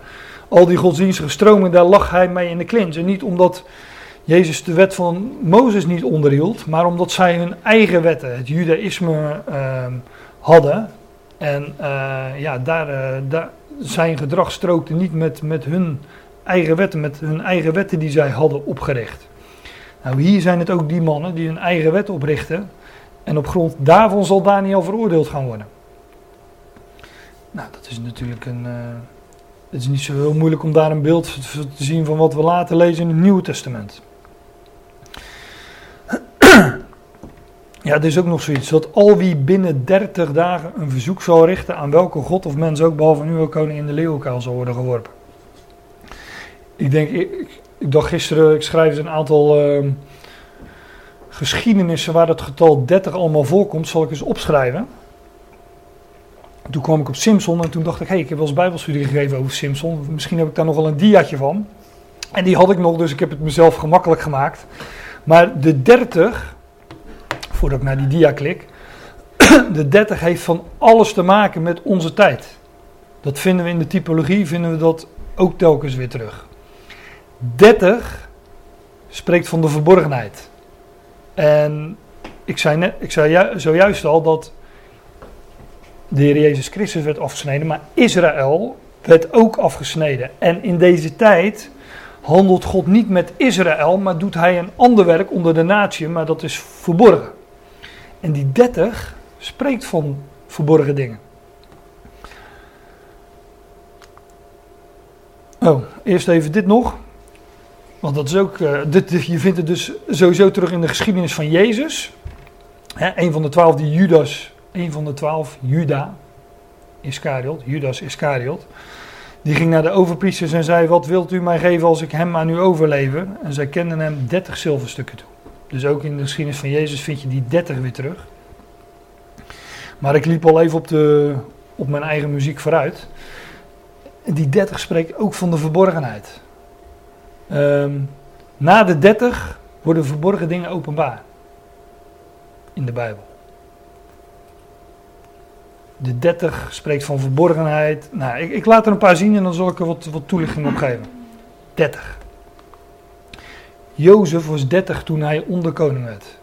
al 0.48 0.66
die 0.66 0.78
godsdienstige 0.78 1.30
stromingen, 1.30 1.72
daar 1.72 1.84
lag 1.84 2.10
hij 2.10 2.30
mee 2.30 2.50
in 2.50 2.58
de 2.58 2.66
clinch. 2.66 2.96
En 2.96 3.06
niet 3.06 3.24
omdat 3.24 3.64
Jezus 4.24 4.64
de 4.64 4.74
wet 4.74 4.96
van 4.96 5.32
Mozes 5.42 5.86
niet 5.86 6.04
onderhield, 6.04 6.66
maar 6.66 6.86
omdat 6.86 7.12
zij 7.12 7.38
hun 7.38 7.56
eigen 7.64 8.02
wetten, 8.02 8.38
het 8.38 8.48
judaïsme, 8.48 9.42
uh, 9.50 9.86
hadden. 10.40 10.90
En 11.38 11.74
uh, 11.82 12.26
ja, 12.38 12.58
daar, 12.58 12.90
uh, 12.90 13.30
daar, 13.30 13.50
zijn 13.80 14.18
gedrag 14.18 14.52
strookte 14.52 14.94
niet 14.94 15.14
met, 15.14 15.42
met 15.42 15.64
hun 15.64 16.00
eigen 16.44 16.76
wetten, 16.76 17.00
met 17.00 17.20
hun 17.20 17.42
eigen 17.42 17.74
wetten 17.74 18.00
die 18.00 18.10
zij 18.10 18.30
hadden 18.30 18.66
opgericht. 18.66 19.28
Nou, 20.08 20.22
hier 20.22 20.42
zijn 20.42 20.60
het 20.60 20.70
ook 20.70 20.90
die 20.90 21.02
mannen 21.02 21.36
die 21.36 21.48
hun 21.48 21.58
eigen 21.58 21.92
wet 21.92 22.10
oprichten. 22.10 22.70
En 23.24 23.38
op 23.38 23.48
grond 23.48 23.76
daarvan 23.78 24.26
zal 24.26 24.42
Daniel 24.42 24.82
veroordeeld 24.82 25.28
gaan 25.28 25.46
worden. 25.46 25.68
Nou, 27.52 27.68
dat 27.72 27.88
is 27.90 28.00
natuurlijk 28.00 28.46
een. 28.46 28.64
Uh, 28.66 28.72
het 29.70 29.82
is 29.82 29.88
niet 29.88 30.00
zo 30.00 30.14
heel 30.14 30.34
moeilijk 30.34 30.64
om 30.64 30.74
daar 30.74 30.92
een 30.92 31.02
beeld 31.02 31.52
te 31.78 31.84
zien 31.84 32.06
van 32.06 32.18
wat 32.18 32.34
we 32.34 32.42
later 32.42 32.76
lezen 32.76 33.04
in 33.04 33.10
het 33.10 33.24
Nieuwe 33.24 33.42
Testament. 33.42 34.02
Ja, 37.82 37.94
er 37.96 38.06
is 38.06 38.18
ook 38.18 38.26
nog 38.26 38.42
zoiets. 38.42 38.70
Dat 38.70 38.94
al 38.94 39.18
wie 39.18 39.36
binnen 39.36 39.86
30 39.86 40.32
dagen 40.32 40.72
een 40.78 40.90
verzoek 40.90 41.22
zal 41.22 41.46
richten 41.46 41.78
aan 41.78 41.92
welke 41.92 42.20
god 42.20 42.46
of 42.46 42.56
mens 42.56 42.82
ook, 42.82 42.96
behalve 42.96 43.24
nu 43.24 43.38
ook 43.38 43.52
koning 43.52 43.80
in 43.80 43.86
de 43.86 43.94
leeuwenkuil 43.94 44.42
zal 44.42 44.54
worden 44.54 44.74
geworpen. 44.74 45.12
Ik 46.76 46.92
denk, 46.92 47.10
ik, 47.10 47.60
ik 47.78 47.92
dacht 47.92 48.08
gisteren, 48.08 48.56
ik 48.56 48.62
schrijf 48.62 48.98
een 48.98 49.10
aantal 49.10 49.70
uh, 49.70 49.86
geschiedenissen 51.30 52.14
waar 52.14 52.28
het 52.28 52.42
getal 52.42 52.86
30 52.86 53.14
allemaal 53.14 53.44
voorkomt, 53.44 53.88
zal 53.88 54.04
ik 54.04 54.10
eens 54.10 54.22
opschrijven. 54.22 54.88
Toen 56.70 56.82
kwam 56.82 57.00
ik 57.00 57.08
op 57.08 57.16
Simpson 57.16 57.64
en 57.64 57.70
toen 57.70 57.84
dacht 57.84 58.02
ik, 58.02 58.08
hé, 58.08 58.14
hey, 58.14 58.24
ik 58.24 58.30
heb 58.30 58.38
wel 58.38 58.48
eens 58.48 58.56
bijbelstudie 58.56 59.04
gegeven 59.04 59.38
over 59.38 59.52
Simpson. 59.52 60.06
Misschien 60.10 60.38
heb 60.38 60.48
ik 60.48 60.56
daar 60.56 60.66
nog 60.66 60.76
wel 60.76 60.88
een 60.88 60.98
diaatje 60.98 61.38
van. 61.38 61.68
En 62.32 62.44
die 62.44 62.56
had 62.56 62.72
ik 62.72 62.78
nog, 62.78 62.98
dus 62.98 63.12
ik 63.12 63.20
heb 63.20 63.30
het 63.30 63.42
mezelf 63.42 63.76
gemakkelijk 63.76 64.22
gemaakt. 64.22 64.66
Maar 65.24 65.60
de 65.60 65.82
30, 65.82 66.56
voordat 67.52 67.80
ik 67.80 67.86
naar 67.86 67.98
die 67.98 68.08
dia 68.08 68.32
klik, 68.32 68.66
de 69.74 69.88
30 69.88 70.20
heeft 70.20 70.42
van 70.42 70.64
alles 70.78 71.14
te 71.14 71.22
maken 71.22 71.62
met 71.62 71.82
onze 71.82 72.14
tijd. 72.14 72.58
Dat 73.22 73.40
vinden 73.40 73.66
we 73.66 73.72
in 73.72 73.80
de 73.80 73.88
typologie, 73.88 74.48
vinden 74.48 74.72
we 74.72 74.78
dat 74.78 75.08
ook 75.36 75.58
telkens 75.58 75.96
weer 75.96 76.10
terug. 76.10 76.47
30 77.38 78.30
spreekt 79.10 79.50
van 79.50 79.62
de 79.62 79.68
verborgenheid. 79.68 80.50
En 81.34 81.98
ik 82.46 82.58
zei, 82.58 82.78
net, 82.78 82.94
ik 83.00 83.12
zei 83.12 83.60
zojuist 83.60 84.06
al 84.06 84.22
dat 84.22 84.52
de 86.08 86.22
Heer 86.22 86.40
Jezus 86.40 86.68
Christus 86.68 87.04
werd 87.04 87.20
afgesneden, 87.20 87.68
maar 87.68 87.82
Israël 87.94 88.78
werd 89.02 89.34
ook 89.34 89.58
afgesneden. 89.58 90.32
En 90.38 90.64
in 90.64 90.78
deze 90.78 91.16
tijd 91.16 91.70
handelt 92.22 92.64
God 92.64 92.88
niet 92.88 93.10
met 93.10 93.34
Israël, 93.38 93.98
maar 93.98 94.18
doet 94.18 94.34
hij 94.34 94.60
een 94.60 94.70
ander 94.76 95.06
werk 95.06 95.32
onder 95.32 95.54
de 95.54 95.64
natie, 95.64 96.08
maar 96.08 96.26
dat 96.26 96.44
is 96.44 96.60
verborgen. 96.60 97.32
En 98.20 98.32
die 98.32 98.52
30 98.52 99.16
spreekt 99.38 99.86
van 99.86 100.18
verborgen 100.48 100.96
dingen. 100.96 101.20
Oh, 105.60 105.82
eerst 106.04 106.28
even 106.28 106.52
dit 106.52 106.66
nog. 106.66 106.98
Want 108.00 108.16
dat 108.16 108.28
is 108.28 108.36
ook, 108.36 108.58
uh, 108.58 108.80
dit, 108.88 109.26
je 109.26 109.40
vindt 109.40 109.58
het 109.58 109.68
dus 109.68 109.92
sowieso 110.10 110.52
terug 110.52 110.72
in 110.72 110.82
de 110.82 110.88
geschiedenis 110.88 111.34
van 111.34 111.50
Jezus. 111.50 112.14
Hè, 112.96 113.12
een 113.16 113.32
van 113.32 113.42
de 113.42 113.50
twaalf 113.50 113.76
die 113.76 113.92
Judas, 113.92 114.54
een 114.72 114.92
van 114.92 115.06
de 115.06 115.14
twaalf, 115.14 115.58
Juda, 115.60 116.16
Iscariot, 117.02 117.62
Judas 117.66 118.02
Iscariot. 118.02 118.66
Die 119.42 119.56
ging 119.56 119.70
naar 119.70 119.82
de 119.82 119.90
overpriesters 119.90 120.52
en 120.54 120.64
zei: 120.64 120.88
Wat 120.88 121.06
wilt 121.06 121.32
u 121.32 121.42
mij 121.42 121.60
geven 121.60 121.88
als 121.88 122.02
ik 122.02 122.12
hem 122.12 122.36
aan 122.36 122.50
u 122.50 122.60
overlever? 122.60 123.28
En 123.44 123.54
zij 123.54 123.68
kenden 123.68 124.00
hem 124.00 124.26
30 124.28 124.58
zilverstukken 124.58 125.16
toe. 125.16 125.28
Dus 125.68 125.86
ook 125.86 126.04
in 126.04 126.18
de 126.18 126.24
geschiedenis 126.24 126.60
van 126.60 126.70
Jezus 126.70 127.02
vind 127.02 127.22
je 127.22 127.28
die 127.28 127.44
30 127.48 127.78
weer 127.78 127.92
terug. 127.92 128.28
Maar 130.00 130.16
ik 130.16 130.26
liep 130.26 130.46
al 130.46 130.62
even 130.62 130.78
op, 130.78 130.88
de, 130.88 131.36
op 131.76 131.88
mijn 131.88 132.04
eigen 132.04 132.34
muziek 132.34 132.60
vooruit. 132.60 133.08
Die 134.26 134.50
30 134.50 134.80
spreekt 134.80 135.16
ook 135.16 135.34
van 135.34 135.52
de 135.52 135.58
verborgenheid. 135.58 136.42
Um, 137.54 138.10
na 138.58 138.84
de 138.84 139.00
30 139.00 139.60
worden 139.82 140.06
verborgen 140.06 140.48
dingen 140.48 140.70
openbaar. 140.70 141.22
In 142.74 142.86
de 142.86 142.92
Bijbel. 142.92 143.24
De 145.98 146.20
30 146.20 146.68
spreekt 146.70 147.04
van 147.04 147.20
verborgenheid. 147.20 148.10
Nou, 148.12 148.40
ik, 148.40 148.52
ik, 148.52 148.66
laat 148.66 148.86
er 148.86 148.92
een 148.92 148.98
paar 148.98 149.16
zien 149.16 149.36
en 149.36 149.44
dan 149.44 149.54
zal 149.54 149.68
ik 149.68 149.80
er 149.80 149.86
wat, 149.86 150.06
wat 150.06 150.22
toelichting 150.26 150.68
op 150.68 150.76
geven. 150.76 151.06
30. 151.74 152.18
Jozef 153.94 154.48
was 154.48 154.68
30 154.68 155.04
toen 155.04 155.22
hij 155.22 155.44
onderkoning 155.48 156.06
werd. 156.06 156.38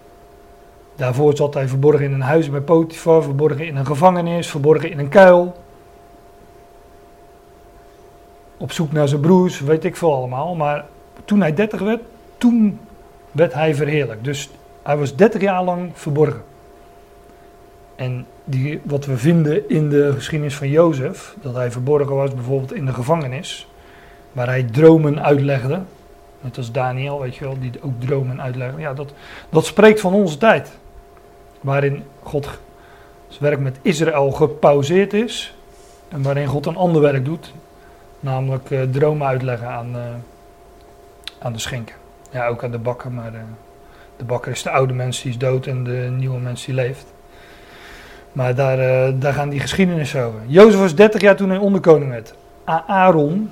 Daarvoor 0.96 1.36
zat 1.36 1.54
hij 1.54 1.68
verborgen 1.68 2.04
in 2.04 2.12
een 2.12 2.20
huis 2.20 2.50
bij 2.50 2.60
Potifar, 2.60 3.22
verborgen 3.22 3.66
in 3.66 3.76
een 3.76 3.86
gevangenis, 3.86 4.50
verborgen 4.50 4.90
in 4.90 4.98
een 4.98 5.08
kuil. 5.08 5.62
Op 8.56 8.72
zoek 8.72 8.92
naar 8.92 9.08
zijn 9.08 9.20
broers, 9.20 9.60
weet 9.60 9.84
ik 9.84 9.96
veel 9.96 10.14
allemaal. 10.14 10.54
Maar 10.54 10.84
toen 11.24 11.40
hij 11.40 11.54
30 11.54 11.80
werd, 11.80 12.00
toen 12.38 12.78
werd 13.32 13.54
hij 13.54 13.74
verheerlijk. 13.74 14.24
Dus 14.24 14.50
hij 14.82 14.96
was 14.96 15.16
30 15.16 15.40
jaar 15.40 15.64
lang 15.64 15.90
verborgen. 15.94 16.42
En 17.96 18.26
die, 18.44 18.80
wat 18.84 19.06
we 19.06 19.16
vinden 19.16 19.68
in 19.68 19.88
de 19.88 20.12
geschiedenis 20.12 20.56
van 20.56 20.68
Jozef, 20.68 21.36
dat 21.42 21.54
hij 21.54 21.70
verborgen 21.70 22.16
was 22.16 22.34
bijvoorbeeld 22.34 22.74
in 22.74 22.86
de 22.86 22.92
gevangenis, 22.92 23.68
waar 24.32 24.46
hij 24.46 24.62
dromen 24.62 25.22
uitlegde. 25.22 25.80
Net 26.40 26.56
als 26.56 26.72
Daniel, 26.72 27.20
weet 27.20 27.36
je 27.36 27.44
wel, 27.44 27.56
die 27.60 27.72
ook 27.80 28.00
dromen 28.00 28.42
uitlegde. 28.42 28.80
Ja, 28.80 28.94
dat, 28.94 29.12
dat 29.48 29.66
spreekt 29.66 30.00
van 30.00 30.12
onze 30.12 30.36
tijd. 30.36 30.78
Waarin 31.60 32.02
God 32.22 32.48
zijn 33.28 33.50
werk 33.50 33.60
met 33.60 33.78
Israël 33.82 34.30
gepauzeerd 34.30 35.12
is. 35.12 35.54
En 36.08 36.22
waarin 36.22 36.46
God 36.46 36.66
een 36.66 36.76
ander 36.76 37.02
werk 37.02 37.24
doet. 37.24 37.52
Namelijk 38.20 38.70
uh, 38.70 38.82
dromen 38.82 39.26
uitleggen 39.26 39.68
aan, 39.68 39.96
uh, 39.96 40.02
aan 41.44 41.52
de 41.52 41.58
schenken. 41.58 41.94
Ja, 42.30 42.46
ook 42.46 42.64
aan 42.64 42.70
de 42.70 42.78
bakker, 42.78 43.12
maar 43.12 43.32
uh, 43.32 43.40
de 44.16 44.24
bakker 44.24 44.52
is 44.52 44.62
de 44.62 44.70
oude 44.70 44.92
mens 44.92 45.22
die 45.22 45.30
is 45.30 45.38
dood 45.38 45.66
en 45.66 45.84
de 45.84 46.08
nieuwe 46.16 46.38
mens 46.38 46.64
die 46.64 46.74
leeft. 46.74 47.06
Maar 48.32 48.54
daar, 48.54 48.78
uh, 48.78 49.20
daar 49.20 49.32
gaan 49.32 49.48
die 49.48 49.60
geschiedenissen 49.60 50.24
over. 50.24 50.40
Jozef 50.46 50.80
was 50.80 50.94
30 50.94 51.20
jaar 51.20 51.36
toen 51.36 51.48
hij 51.48 51.58
onderkoning 51.58 52.10
werd. 52.10 52.34
Aaron 52.86 53.50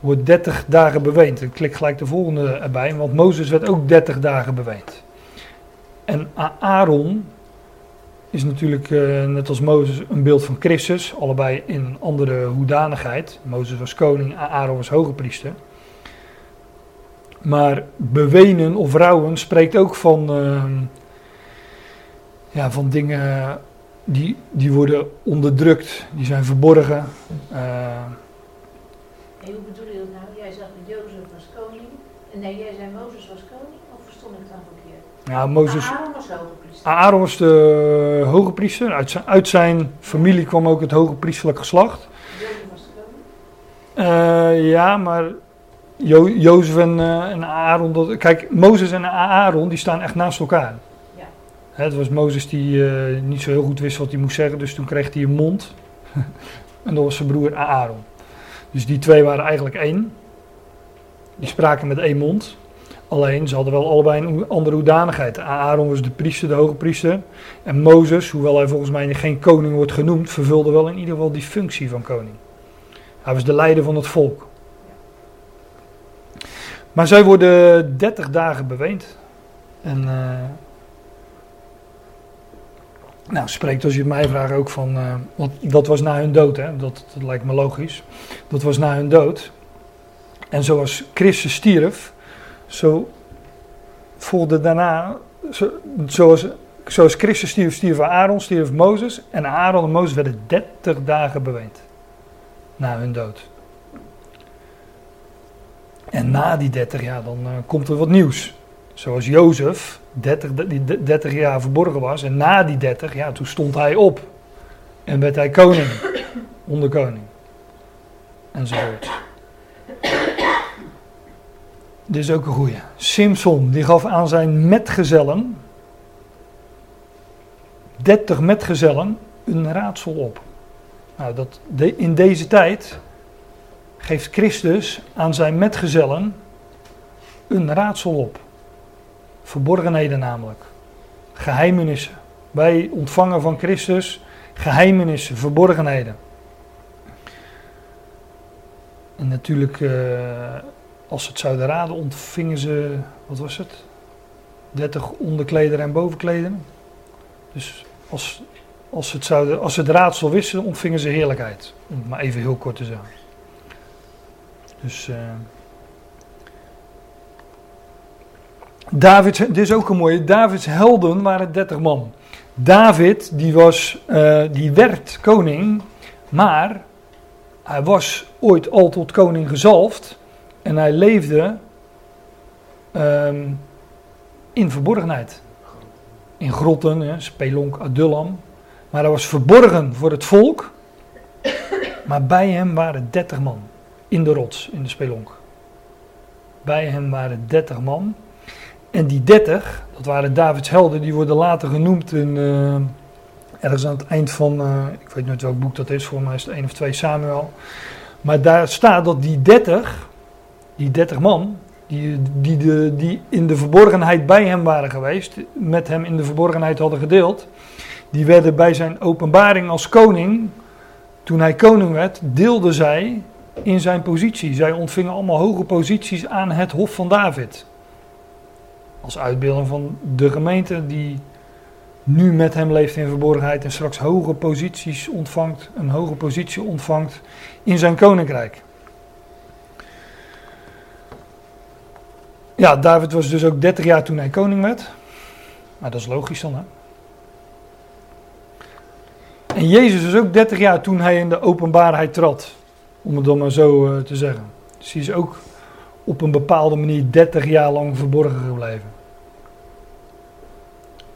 wordt 0.00 0.26
30 0.26 0.64
dagen 0.66 1.02
beweend. 1.02 1.42
Ik 1.42 1.52
klik 1.52 1.74
gelijk 1.74 1.98
de 1.98 2.06
volgende 2.06 2.52
erbij, 2.52 2.94
want 2.94 3.14
Mozes 3.14 3.48
werd 3.48 3.68
ook 3.68 3.88
30 3.88 4.18
dagen 4.18 4.54
beweend. 4.54 5.02
En 6.04 6.30
Aaron 6.58 7.24
is 8.30 8.44
natuurlijk 8.44 8.90
uh, 8.90 9.24
net 9.24 9.48
als 9.48 9.60
Mozes 9.60 10.02
een 10.10 10.22
beeld 10.22 10.44
van 10.44 10.56
Christus, 10.58 11.14
allebei 11.20 11.62
in 11.66 11.84
een 11.84 11.96
andere 12.00 12.44
hoedanigheid. 12.44 13.38
Mozes 13.42 13.78
was 13.78 13.94
koning, 13.94 14.36
Aaron 14.36 14.76
was 14.76 14.88
hoge 14.88 15.12
priester. 15.12 15.52
Maar 17.42 17.82
bewenen 17.96 18.76
of 18.76 18.94
rouwen 18.94 19.36
spreekt 19.36 19.76
ook 19.76 19.94
van, 19.94 20.38
uh, 20.38 20.64
ja, 22.50 22.70
van 22.70 22.88
dingen 22.88 23.60
die, 24.04 24.36
die 24.50 24.72
worden 24.72 25.10
onderdrukt, 25.22 26.06
die 26.12 26.24
zijn 26.24 26.44
verborgen. 26.44 27.04
Uh, 27.52 27.58
hoe 29.44 29.54
bedoel 29.54 29.86
je 29.92 29.98
dat 29.98 30.08
nou? 30.12 30.24
Jij 30.36 30.52
zag 30.52 30.58
dat 30.58 30.86
Jozef 30.86 31.32
was 31.34 31.48
koning. 31.54 31.82
En 32.34 32.40
nee, 32.40 32.58
jij 32.58 32.74
zei 32.76 32.90
Mozes 32.90 33.28
was 33.28 33.42
koning? 33.50 33.80
Of 33.96 34.00
verstond 34.04 34.32
ik 34.32 34.48
dan 34.48 34.58
verkeerd? 34.74 35.04
Ja, 35.24 35.46
Mozes, 35.46 35.90
Aaron 35.90 36.12
was 36.12 36.28
hoge 36.28 36.52
priester. 36.64 36.90
Aaron 36.90 37.20
was 37.20 37.36
de 37.36 38.22
hoge 38.26 38.52
priester. 38.52 38.92
Uit 38.92 39.10
zijn, 39.10 39.24
uit 39.26 39.48
zijn 39.48 39.94
familie 40.00 40.44
kwam 40.44 40.68
ook 40.68 40.80
het 40.80 40.90
hoge 40.90 41.14
priesterlijk 41.14 41.58
geslacht. 41.58 42.08
Jozef 42.40 42.56
was 42.70 42.80
de 42.80 43.02
koning. 43.94 44.08
Eh, 44.08 44.70
ja, 44.70 44.96
maar 44.96 45.24
jo 46.02 46.28
Jozef 46.28 46.76
en, 46.76 47.00
eh, 47.00 47.30
en 47.30 47.44
Aaron, 47.44 47.92
dat, 47.92 48.16
kijk, 48.16 48.50
Mozes 48.50 48.92
en 48.92 49.04
Aaron 49.10 49.68
die 49.68 49.78
staan 49.78 50.00
echt 50.00 50.14
naast 50.14 50.40
elkaar. 50.40 50.74
Ja. 51.16 51.24
Hè, 51.72 51.84
het 51.84 51.94
was 51.94 52.08
Mozes 52.08 52.48
die 52.48 52.86
eh, 52.86 53.20
niet 53.22 53.42
zo 53.42 53.50
heel 53.50 53.62
goed 53.62 53.80
wist 53.80 53.96
wat 53.96 54.10
hij 54.10 54.20
moest 54.20 54.34
zeggen, 54.34 54.58
dus 54.58 54.74
toen 54.74 54.84
kreeg 54.84 55.14
hij 55.14 55.22
een 55.22 55.34
mond. 55.34 55.74
en 56.86 56.94
dat 56.94 57.04
was 57.04 57.16
zijn 57.16 57.28
broer 57.28 57.54
Aaron. 57.54 58.04
Dus 58.70 58.86
die 58.86 58.98
twee 58.98 59.22
waren 59.22 59.44
eigenlijk 59.44 59.74
één. 59.74 60.12
Die 61.36 61.48
spraken 61.48 61.88
met 61.88 61.98
één 61.98 62.18
mond. 62.18 62.56
Alleen, 63.08 63.48
ze 63.48 63.54
hadden 63.54 63.72
wel 63.72 63.90
allebei 63.90 64.26
een 64.26 64.48
andere 64.48 64.74
hoedanigheid. 64.76 65.38
Aaron 65.38 65.88
was 65.88 66.02
de 66.02 66.10
priester, 66.10 66.48
de 66.48 66.54
hoge 66.54 66.74
priester. 66.74 67.20
En 67.62 67.80
Mozes, 67.80 68.30
hoewel 68.30 68.56
hij 68.56 68.68
volgens 68.68 68.90
mij 68.90 69.14
geen 69.14 69.38
koning 69.38 69.74
wordt 69.74 69.92
genoemd, 69.92 70.30
vervulde 70.30 70.70
wel 70.70 70.88
in 70.88 70.98
ieder 70.98 71.14
geval 71.14 71.32
die 71.32 71.42
functie 71.42 71.90
van 71.90 72.02
koning. 72.02 72.34
Hij 73.22 73.34
was 73.34 73.44
de 73.44 73.52
leider 73.52 73.84
van 73.84 73.96
het 73.96 74.06
volk. 74.06 74.46
Maar 76.92 77.06
zij 77.06 77.24
worden 77.24 77.96
30 77.98 78.30
dagen 78.30 78.66
beweend. 78.66 79.16
En 79.82 80.08
eh, 80.08 80.44
nou, 83.28 83.48
spreekt 83.48 83.84
als 83.84 83.94
je 83.94 84.04
mij 84.04 84.28
vraagt 84.28 84.52
ook 84.52 84.70
van, 84.70 84.96
eh, 84.96 85.14
want 85.34 85.52
dat 85.60 85.86
was 85.86 86.00
na 86.00 86.16
hun 86.16 86.32
dood, 86.32 86.56
hè? 86.56 86.76
Dat, 86.76 87.04
dat 87.14 87.22
lijkt 87.22 87.44
me 87.44 87.52
logisch. 87.52 88.02
Dat 88.48 88.62
was 88.62 88.78
na 88.78 88.94
hun 88.94 89.08
dood. 89.08 89.52
En 90.48 90.64
zoals 90.64 91.04
Christus 91.14 91.54
stierf, 91.54 92.12
zo 92.66 93.10
volgde 94.16 94.60
daarna, 94.60 95.16
zo, 95.50 95.70
zoals, 96.06 96.46
zoals 96.86 97.14
Christus 97.14 97.50
stierf, 97.50 97.74
stierf 97.74 98.00
Aaron, 98.00 98.40
stierf 98.40 98.72
Mozes. 98.72 99.22
En 99.30 99.46
Aaron 99.46 99.84
en 99.84 99.90
Mozes 99.90 100.14
werden 100.14 100.40
30 100.46 101.04
dagen 101.04 101.42
beweend. 101.42 101.80
Na 102.76 102.98
hun 102.98 103.12
dood. 103.12 103.50
En 106.12 106.30
na 106.30 106.56
die 106.56 106.70
30 106.70 107.02
jaar, 107.02 107.24
dan 107.24 107.38
uh, 107.42 107.50
komt 107.66 107.88
er 107.88 107.96
wat 107.96 108.08
nieuws. 108.08 108.54
Zoals 108.94 109.26
Jozef 109.26 110.00
30, 110.12 110.50
die 110.54 111.02
30 111.02 111.32
jaar 111.32 111.60
verborgen 111.60 112.00
was. 112.00 112.22
En 112.22 112.36
na 112.36 112.62
die 112.62 112.76
30, 112.76 113.14
ja, 113.14 113.32
toen 113.32 113.46
stond 113.46 113.74
hij 113.74 113.94
op. 113.94 114.20
En 115.04 115.20
werd 115.20 115.34
hij 115.34 115.50
koning. 115.50 115.86
Onderkoning. 116.64 117.24
Enzovoort. 118.50 119.10
Dit 122.06 122.22
is 122.22 122.30
ook 122.30 122.46
een 122.46 122.52
goeie. 122.52 122.78
Simpson, 122.96 123.70
die 123.70 123.84
gaf 123.84 124.04
aan 124.04 124.28
zijn 124.28 124.68
metgezellen, 124.68 125.56
30 127.96 128.40
metgezellen, 128.40 129.18
een 129.44 129.72
raadsel 129.72 130.12
op. 130.12 130.40
Nou, 131.16 131.34
dat, 131.34 131.60
in 131.96 132.14
deze 132.14 132.46
tijd 132.46 132.98
geeft 134.02 134.32
Christus 134.32 135.00
aan 135.14 135.34
zijn 135.34 135.58
metgezellen 135.58 136.34
een 137.48 137.74
raadsel 137.74 138.16
op. 138.16 138.40
Verborgenheden 139.42 140.18
namelijk. 140.18 140.64
Geheimenissen. 141.32 142.14
Wij 142.50 142.88
ontvangen 142.92 143.40
van 143.40 143.58
Christus 143.58 144.20
geheimenissen, 144.54 145.36
verborgenheden. 145.36 146.16
En 149.16 149.28
natuurlijk, 149.28 149.80
uh, 149.80 149.90
als 151.08 151.24
ze 151.24 151.30
het 151.30 151.38
zouden 151.38 151.66
raden, 151.66 151.94
ontvingen 151.94 152.58
ze, 152.58 152.98
wat 153.26 153.38
was 153.38 153.56
het? 153.56 153.84
30 154.70 155.10
onderkleder 155.10 155.80
en 155.80 155.92
bovenklederen. 155.92 156.64
Dus 157.52 157.84
als, 158.08 158.42
als, 158.90 159.12
het 159.12 159.24
zouden, 159.24 159.60
als 159.60 159.74
ze 159.74 159.80
het 159.80 159.88
raadsel 159.90 160.30
wisten, 160.30 160.64
ontvingen 160.64 160.98
ze 160.98 161.08
heerlijkheid. 161.08 161.74
Om 161.86 161.96
het 161.96 162.08
maar 162.08 162.20
even 162.20 162.40
heel 162.40 162.56
kort 162.56 162.76
te 162.76 162.84
zeggen. 162.84 163.21
Dus. 164.82 165.08
Uh, 165.08 165.16
Davids, 168.90 169.38
dit 169.38 169.58
is 169.58 169.72
ook 169.72 169.88
een 169.88 169.96
mooie. 169.96 170.24
Davids 170.24 170.66
helden 170.66 171.22
waren 171.22 171.52
30 171.52 171.78
man. 171.78 172.12
David, 172.54 173.38
die, 173.38 173.52
was, 173.52 174.02
uh, 174.08 174.42
die 174.50 174.72
werd 174.72 175.18
koning, 175.20 175.82
maar 176.28 176.82
hij 177.62 177.82
was 177.82 178.26
ooit 178.38 178.70
al 178.70 178.88
tot 178.88 179.12
koning 179.12 179.48
gezalfd. 179.48 180.18
En 180.62 180.76
hij 180.76 180.92
leefde 180.92 181.56
um, 182.92 183.60
in 184.52 184.70
verborgenheid. 184.70 185.42
In 186.36 186.52
grotten, 186.52 187.00
hè, 187.00 187.20
Spelonk, 187.20 187.76
Adullam. 187.76 188.40
Maar 188.90 189.02
hij 189.02 189.10
was 189.10 189.26
verborgen 189.26 189.94
voor 189.94 190.10
het 190.10 190.24
volk. 190.24 190.70
Maar 192.06 192.26
bij 192.26 192.50
hem 192.50 192.74
waren 192.74 193.08
30 193.10 193.40
man. 193.40 193.58
In 194.12 194.24
de 194.24 194.32
rots, 194.32 194.68
in 194.72 194.82
de 194.82 194.88
Spelonk. 194.88 195.30
Bij 196.62 196.86
hem 196.86 197.10
waren 197.10 197.44
30 197.46 197.80
man. 197.80 198.14
En 198.90 199.06
die 199.06 199.22
30, 199.24 199.86
dat 199.96 200.06
waren 200.06 200.34
Davids 200.34 200.70
helden, 200.70 201.00
die 201.00 201.14
worden 201.14 201.36
later 201.36 201.68
genoemd 201.68 202.12
in, 202.12 202.36
uh, 202.36 202.74
ergens 203.60 203.86
aan 203.86 203.96
het 203.96 204.06
eind 204.06 204.30
van, 204.30 204.60
uh, 204.60 204.86
ik 205.00 205.08
weet 205.08 205.26
niet 205.26 205.42
welk 205.42 205.58
boek 205.58 205.74
dat 205.74 205.90
is, 205.90 206.04
voor 206.04 206.22
mij 206.22 206.34
is 206.34 206.44
het 206.44 206.54
1 206.54 206.64
of 206.64 206.72
2 206.72 206.92
Samuel. 206.92 207.50
Maar 208.20 208.40
daar 208.40 208.68
staat 208.68 209.04
dat 209.04 209.22
die 209.22 209.42
30, 209.42 210.08
die 210.76 210.90
30 210.90 211.20
man, 211.20 211.56
die, 211.86 212.18
die, 212.40 212.56
de, 212.56 212.96
die 212.96 213.20
in 213.28 213.46
de 213.46 213.56
verborgenheid 213.56 214.26
bij 214.26 214.46
hem 214.46 214.62
waren 214.62 214.90
geweest, 214.90 215.36
met 215.52 215.88
hem 215.88 216.04
in 216.04 216.16
de 216.16 216.24
verborgenheid 216.24 216.78
hadden 216.78 216.98
gedeeld, 216.98 217.48
die 218.10 218.26
werden 218.26 218.54
bij 218.54 218.74
zijn 218.74 219.00
openbaring 219.00 219.68
als 219.68 219.88
koning, 219.88 220.48
toen 221.22 221.40
hij 221.40 221.54
koning 221.54 221.92
werd, 221.92 222.20
deelden 222.22 222.74
zij 222.74 223.22
in 223.62 223.80
zijn 223.80 224.02
positie. 224.02 224.54
Zij 224.54 224.72
ontvingen 224.72 225.12
allemaal 225.12 225.38
hoge 225.38 225.64
posities 225.64 226.26
aan 226.26 226.50
het 226.50 226.72
hof 226.72 226.94
van 226.94 227.08
David. 227.08 227.66
Als 229.00 229.18
uitbeelding 229.18 229.68
van 229.68 229.98
de 230.14 230.30
gemeente 230.30 230.86
die 230.86 231.18
nu 232.02 232.32
met 232.32 232.54
hem 232.54 232.72
leeft 232.72 232.96
in 232.96 233.08
verborgenheid 233.08 233.64
en 233.64 233.72
straks 233.72 233.98
hoge 233.98 234.34
posities 234.34 235.08
ontvangt, 235.08 235.70
een 235.74 235.90
hoge 235.90 236.14
positie 236.14 236.62
ontvangt 236.62 237.20
in 237.62 237.78
zijn 237.78 237.94
koninkrijk. 237.94 238.62
Ja, 242.54 242.76
David 242.76 243.12
was 243.12 243.28
dus 243.28 243.44
ook 243.44 243.60
30 243.60 243.84
jaar 243.84 244.02
toen 244.02 244.18
hij 244.18 244.28
koning 244.28 244.62
werd. 244.62 244.90
Maar 245.78 245.90
dat 245.90 246.00
is 246.00 246.06
logisch 246.06 246.40
dan, 246.40 246.54
hè? 246.54 246.62
En 249.54 249.68
Jezus 249.68 250.04
was 250.04 250.20
ook 250.20 250.32
30 250.32 250.58
jaar 250.58 250.80
toen 250.80 251.00
hij 251.00 251.18
in 251.18 251.28
de 251.28 251.40
openbaarheid 251.40 252.14
trad. 252.14 252.54
Om 253.02 253.16
het 253.16 253.24
dan 253.24 253.38
maar 253.38 253.52
zo 253.52 253.86
uh, 253.86 254.00
te 254.02 254.16
zeggen. 254.16 254.44
Dus 254.78 254.92
hij 254.92 255.02
is 255.02 255.12
ook 255.12 255.38
op 256.04 256.20
een 256.20 256.30
bepaalde 256.30 256.76
manier 256.76 257.04
30 257.10 257.46
jaar 257.46 257.72
lang 257.72 257.98
verborgen 257.98 258.40
gebleven. 258.46 258.90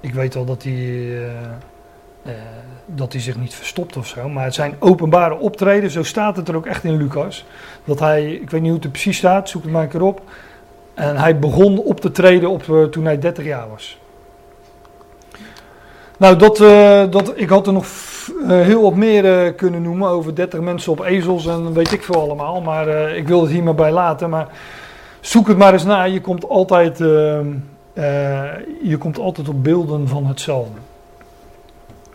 Ik 0.01 0.15
weet 0.15 0.35
wel 0.35 0.45
dat 0.45 0.63
hij, 0.63 0.73
uh, 0.73 1.23
uh, 2.27 2.33
dat 2.87 3.13
hij 3.13 3.23
zich 3.23 3.37
niet 3.37 3.55
verstopt 3.55 3.97
of 3.97 4.07
zo, 4.07 4.29
maar 4.29 4.45
het 4.45 4.55
zijn 4.55 4.75
openbare 4.79 5.39
optreden, 5.39 5.91
zo 5.91 6.03
staat 6.03 6.37
het 6.37 6.49
er 6.49 6.57
ook 6.57 6.67
echt 6.67 6.85
in 6.85 6.97
Lucas. 6.97 7.45
Dat 7.85 7.99
hij, 7.99 8.33
ik 8.33 8.51
weet 8.51 8.61
niet 8.61 8.71
hoe 8.71 8.79
het 8.79 8.85
er 8.85 8.91
precies 8.91 9.17
staat, 9.17 9.49
zoek 9.49 9.63
het 9.63 9.73
maar 9.73 9.83
een 9.83 9.89
keer 9.89 10.03
op. 10.03 10.23
En 10.95 11.17
hij 11.17 11.39
begon 11.39 11.79
op 11.79 12.01
te 12.01 12.11
treden 12.11 12.51
op, 12.51 12.89
toen 12.91 13.05
hij 13.05 13.19
30 13.19 13.45
jaar 13.45 13.69
was. 13.69 13.99
Nou, 16.17 16.37
dat, 16.37 16.57
dat, 17.13 17.33
ik 17.35 17.49
had 17.49 17.67
er 17.67 17.73
nog 17.73 17.87
heel 18.47 18.83
wat 18.83 18.95
meer 18.95 19.55
kunnen 19.55 19.83
noemen 19.83 20.09
over 20.09 20.35
30 20.35 20.61
mensen 20.61 20.93
op 20.93 21.05
ezels 21.05 21.47
en 21.47 21.73
weet 21.73 21.93
ik 21.93 22.03
veel 22.03 22.21
allemaal. 22.21 22.61
Maar 22.61 22.89
ik 23.17 23.29
wil 23.29 23.41
het 23.43 23.51
hier 23.51 23.63
maar 23.63 23.75
bij 23.75 23.93
laten. 23.93 24.31
Maar 24.31 24.49
zoek 25.21 25.49
het 25.49 25.57
maar 25.57 25.73
eens 25.73 25.85
na. 25.85 26.05
Je 26.05 26.21
komt 26.21 26.49
altijd, 26.49 26.99
je 28.83 28.97
komt 28.99 29.19
altijd 29.19 29.49
op 29.49 29.65
beelden 29.65 30.09
van 30.09 30.27
hetzelfde. 30.27 30.79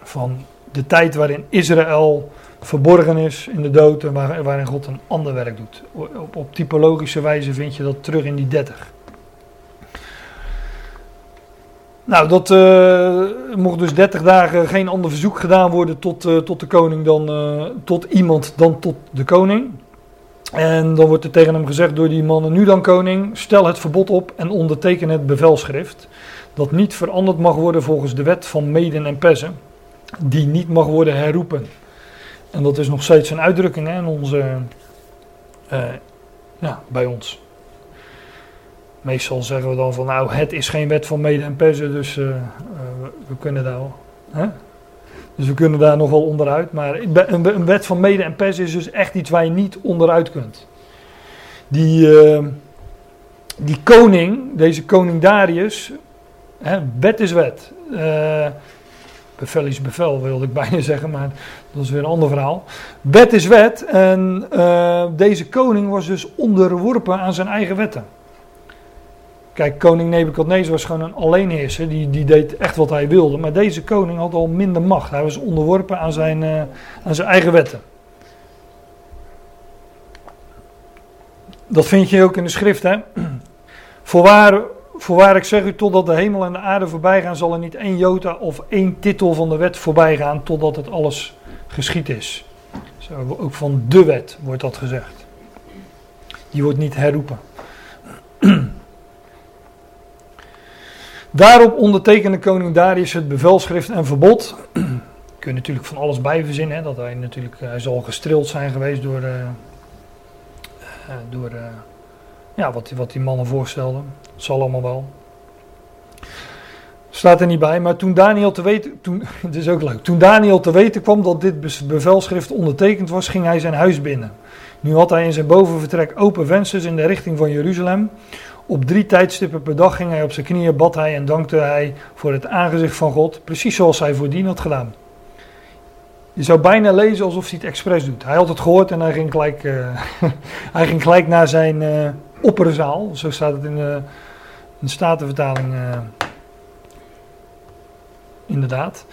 Van 0.01 0.37
de 0.71 0.87
tijd 0.87 1.15
waarin 1.15 1.45
Israël 1.49 2.31
verborgen 2.61 3.17
is 3.17 3.47
in 3.47 3.61
de 3.61 3.69
dood 3.69 4.03
en 4.03 4.13
waar, 4.13 4.43
waarin 4.43 4.65
God 4.65 4.87
een 4.87 4.99
ander 5.07 5.33
werk 5.33 5.57
doet. 5.57 5.83
Op, 5.91 6.35
op 6.35 6.55
typologische 6.55 7.21
wijze 7.21 7.53
vind 7.53 7.75
je 7.75 7.83
dat 7.83 8.03
terug 8.03 8.23
in 8.23 8.35
die 8.35 8.47
30. 8.47 8.91
Nou, 12.11 12.27
dat 12.27 12.49
uh, 12.49 13.23
mocht 13.55 13.79
dus 13.79 13.93
30 13.93 14.21
dagen 14.21 14.67
geen 14.67 14.87
ander 14.87 15.09
verzoek 15.09 15.39
gedaan 15.39 15.71
worden 15.71 15.99
tot, 15.99 16.25
uh, 16.25 16.37
tot 16.37 16.59
de 16.59 16.65
koning 16.65 17.05
dan 17.05 17.29
tot 17.83 18.03
iemand 18.03 18.53
dan 18.55 18.79
tot 18.79 18.95
de 19.11 19.23
koning. 19.23 19.71
En 20.51 20.95
dan 20.95 21.05
wordt 21.05 21.23
er 21.23 21.29
tegen 21.29 21.53
hem 21.53 21.65
gezegd 21.65 21.95
door 21.95 22.09
die 22.09 22.23
mannen, 22.23 22.51
nu 22.51 22.65
dan 22.65 22.81
koning, 22.81 23.37
stel 23.37 23.65
het 23.65 23.79
verbod 23.79 24.09
op 24.09 24.33
en 24.35 24.49
onderteken 24.49 25.09
het 25.09 25.25
bevelschrift, 25.25 26.07
dat 26.53 26.71
niet 26.71 26.93
veranderd 26.93 27.39
mag 27.39 27.55
worden 27.55 27.83
volgens 27.83 28.15
de 28.15 28.23
wet 28.23 28.45
van 28.45 28.71
Meden 28.71 29.05
en 29.05 29.17
Pessen, 29.17 29.59
die 30.19 30.45
niet 30.45 30.69
mag 30.69 30.85
worden 30.85 31.17
herroepen. 31.17 31.65
En 32.49 32.63
dat 32.63 32.77
is 32.77 32.89
nog 32.89 33.03
steeds 33.03 33.29
een 33.29 33.41
uitdrukking 33.41 33.87
hè, 33.87 33.97
in 33.97 34.05
onze 34.05 34.43
eh, 35.67 35.83
bij 36.87 37.05
ons. 37.05 37.41
Meestal 39.01 39.43
zeggen 39.43 39.69
we 39.69 39.75
dan 39.75 39.93
van 39.93 40.05
nou 40.05 40.31
het 40.31 40.53
is 40.53 40.69
geen 40.69 40.87
wet 40.87 41.05
van 41.05 41.21
mede 41.21 41.43
en 41.43 41.55
persen, 41.55 41.91
dus 41.91 42.17
eh, 42.17 42.29
eh, 42.29 42.35
we 43.27 43.35
kunnen 43.39 43.63
daar. 43.63 43.79
Hè? 44.31 44.47
Dus 45.35 45.47
we 45.47 45.53
kunnen 45.53 45.79
daar 45.79 45.97
nog 45.97 46.09
wel 46.09 46.23
onderuit. 46.23 46.71
Maar 46.71 46.99
een, 46.99 47.65
wet 47.65 47.85
van 47.85 47.99
mede 47.99 48.23
en 48.23 48.35
persen 48.35 48.63
is 48.63 48.73
dus 48.73 48.91
echt 48.91 49.15
iets 49.15 49.29
waar 49.29 49.45
je 49.45 49.51
niet 49.51 49.77
onderuit 49.81 50.31
kunt. 50.31 50.67
Die, 51.67 52.21
eh, 52.21 52.43
die 53.57 53.77
koning, 53.83 54.39
deze 54.53 54.85
koning 54.85 55.21
Darius, 55.21 55.91
hè, 56.61 56.79
wet 56.99 57.19
is 57.19 57.31
wet. 57.31 57.71
Eh, 57.95 58.47
bevel 59.35 59.65
is 59.65 59.81
bevel, 59.81 60.21
wilde 60.21 60.45
ik 60.45 60.53
bijna 60.63 60.81
zeggen, 60.81 61.09
maar 61.09 61.29
dat 61.71 61.83
is 61.83 61.89
weer 61.89 61.99
een 61.99 62.05
ander 62.05 62.29
verhaal. 62.29 62.63
Wet 63.01 63.33
is 63.33 63.47
wet 63.47 63.85
en 63.85 64.45
deze 65.15 65.49
koning 65.49 65.89
was 65.89 66.07
dus 66.07 66.35
onderworpen 66.35 67.19
aan 67.19 67.33
zijn 67.33 67.47
eigen 67.47 67.75
wetten. 67.75 68.05
Kijk, 69.53 69.79
koning 69.79 70.09
Nebukadnezar 70.09 70.71
was 70.71 70.85
gewoon 70.85 71.01
een 71.01 71.15
alleenheerser, 71.15 71.89
die, 71.89 72.09
die 72.09 72.25
deed 72.25 72.57
echt 72.57 72.75
wat 72.75 72.89
hij 72.89 73.07
wilde. 73.07 73.37
Maar 73.37 73.53
deze 73.53 73.83
koning 73.83 74.17
had 74.17 74.33
al 74.33 74.47
minder 74.47 74.81
macht. 74.81 75.11
Hij 75.11 75.23
was 75.23 75.37
onderworpen 75.37 75.99
aan 75.99 76.13
zijn, 76.13 76.41
uh, 76.41 76.61
aan 77.03 77.15
zijn 77.15 77.27
eigen 77.27 77.51
wetten. 77.51 77.81
Dat 81.67 81.85
vind 81.85 82.09
je 82.09 82.23
ook 82.23 82.37
in 82.37 82.43
de 82.43 82.49
schrift, 82.49 82.83
hè. 82.83 82.97
Voorwaar, 84.03 84.61
voorwaar 84.95 85.35
ik 85.35 85.43
zeg 85.43 85.63
u, 85.63 85.75
totdat 85.75 86.05
de 86.05 86.13
hemel 86.13 86.45
en 86.45 86.51
de 86.51 86.59
aarde 86.59 86.87
voorbij 86.87 87.21
gaan, 87.21 87.35
zal 87.35 87.53
er 87.53 87.59
niet 87.59 87.75
één 87.75 87.97
jota 87.97 88.33
of 88.33 88.61
één 88.69 88.99
titel 88.99 89.33
van 89.33 89.49
de 89.49 89.55
wet 89.55 89.77
voorbij 89.77 90.17
gaan, 90.17 90.43
totdat 90.43 90.75
het 90.75 90.91
alles 90.91 91.37
geschied 91.67 92.09
is. 92.09 92.45
Zo, 92.97 93.37
ook 93.39 93.53
van 93.53 93.83
de 93.87 94.05
wet 94.05 94.37
wordt 94.43 94.61
dat 94.61 94.77
gezegd. 94.77 95.25
Die 96.49 96.63
wordt 96.63 96.77
niet 96.77 96.95
herroepen. 96.95 97.39
Daarop 101.31 101.77
ondertekende 101.77 102.39
koning 102.39 102.73
Darius 102.73 103.13
het 103.13 103.27
bevelschrift 103.27 103.89
en 103.89 104.05
verbod. 104.05 104.55
Kun 105.39 105.51
je 105.51 105.53
natuurlijk 105.53 105.87
van 105.87 105.97
alles 105.97 106.21
bij 106.21 106.45
verzinnen. 106.45 106.77
Hè, 106.77 106.83
dat 106.83 106.97
hij 106.97 107.13
natuurlijk, 107.13 107.55
hij 107.59 107.79
zal 107.79 108.01
gestreeld 108.01 108.47
zijn 108.47 108.71
geweest 108.71 109.01
door, 109.01 109.21
uh, 109.21 109.29
uh, 111.09 111.15
door 111.29 111.51
ja, 112.53 112.71
wat, 112.71 112.91
wat 112.95 113.11
die 113.11 113.21
mannen 113.21 113.45
voorstelden. 113.45 114.05
Dat 114.21 114.43
zal 114.43 114.61
allemaal 114.61 114.81
wel. 114.81 115.05
Staat 117.09 117.41
er 117.41 117.47
niet 117.47 117.59
bij, 117.59 117.79
maar 117.79 117.95
toen 117.95 118.13
Daniel 118.13 118.51
te 118.51 118.61
weten, 118.61 119.01
toen, 119.01 119.23
het 119.47 119.55
is 119.55 119.69
ook 119.69 119.81
leuk, 119.81 120.03
toen 120.03 120.17
Daniel 120.17 120.59
te 120.59 120.71
weten 120.71 121.01
kwam 121.01 121.23
dat 121.23 121.41
dit 121.41 121.87
bevelschrift 121.87 122.51
ondertekend 122.51 123.09
was, 123.09 123.27
ging 123.27 123.45
hij 123.45 123.59
zijn 123.59 123.73
huis 123.73 124.01
binnen. 124.01 124.31
Nu 124.79 124.95
had 124.95 125.09
hij 125.09 125.25
in 125.25 125.33
zijn 125.33 125.47
bovenvertrek 125.47 126.13
open 126.15 126.47
vensters 126.47 126.83
in 126.83 126.95
de 126.95 127.05
richting 127.05 127.37
van 127.37 127.51
Jeruzalem. 127.51 128.09
Op 128.71 128.85
drie 128.85 129.05
tijdstippen 129.05 129.61
per 129.61 129.75
dag 129.75 129.95
ging 129.95 130.09
hij 130.11 130.23
op 130.23 130.31
zijn 130.31 130.45
knieën, 130.45 130.75
bad 130.75 130.95
hij 130.95 131.15
en 131.15 131.25
dankte 131.25 131.55
hij 131.55 131.93
voor 132.13 132.33
het 132.33 132.47
aangezicht 132.47 132.95
van 132.95 133.11
God, 133.11 133.41
precies 133.43 133.75
zoals 133.75 133.99
hij 133.99 134.13
voordien 134.13 134.45
had 134.45 134.59
gedaan. 134.59 134.93
Je 136.33 136.43
zou 136.43 136.59
bijna 136.59 136.91
lezen 136.91 137.25
alsof 137.25 137.49
hij 137.49 137.59
het 137.59 137.67
expres 137.67 138.05
doet. 138.05 138.23
Hij 138.23 138.35
had 138.35 138.47
het 138.47 138.59
gehoord 138.59 138.91
en 138.91 138.99
hij 138.99 139.13
ging 139.13 139.31
gelijk, 139.31 139.63
uh, 139.63 139.87
hij 140.77 140.87
ging 140.87 141.01
gelijk 141.01 141.27
naar 141.27 141.47
zijn 141.47 141.81
uh, 141.81 142.09
opperzaal. 142.41 143.09
Zo 143.13 143.31
staat 143.31 143.53
het 143.53 143.63
in 143.63 143.75
de, 143.75 143.99
in 144.79 144.85
de 144.85 144.89
Statenvertaling. 144.89 145.73
Uh, 145.73 145.97
inderdaad. 148.45 149.05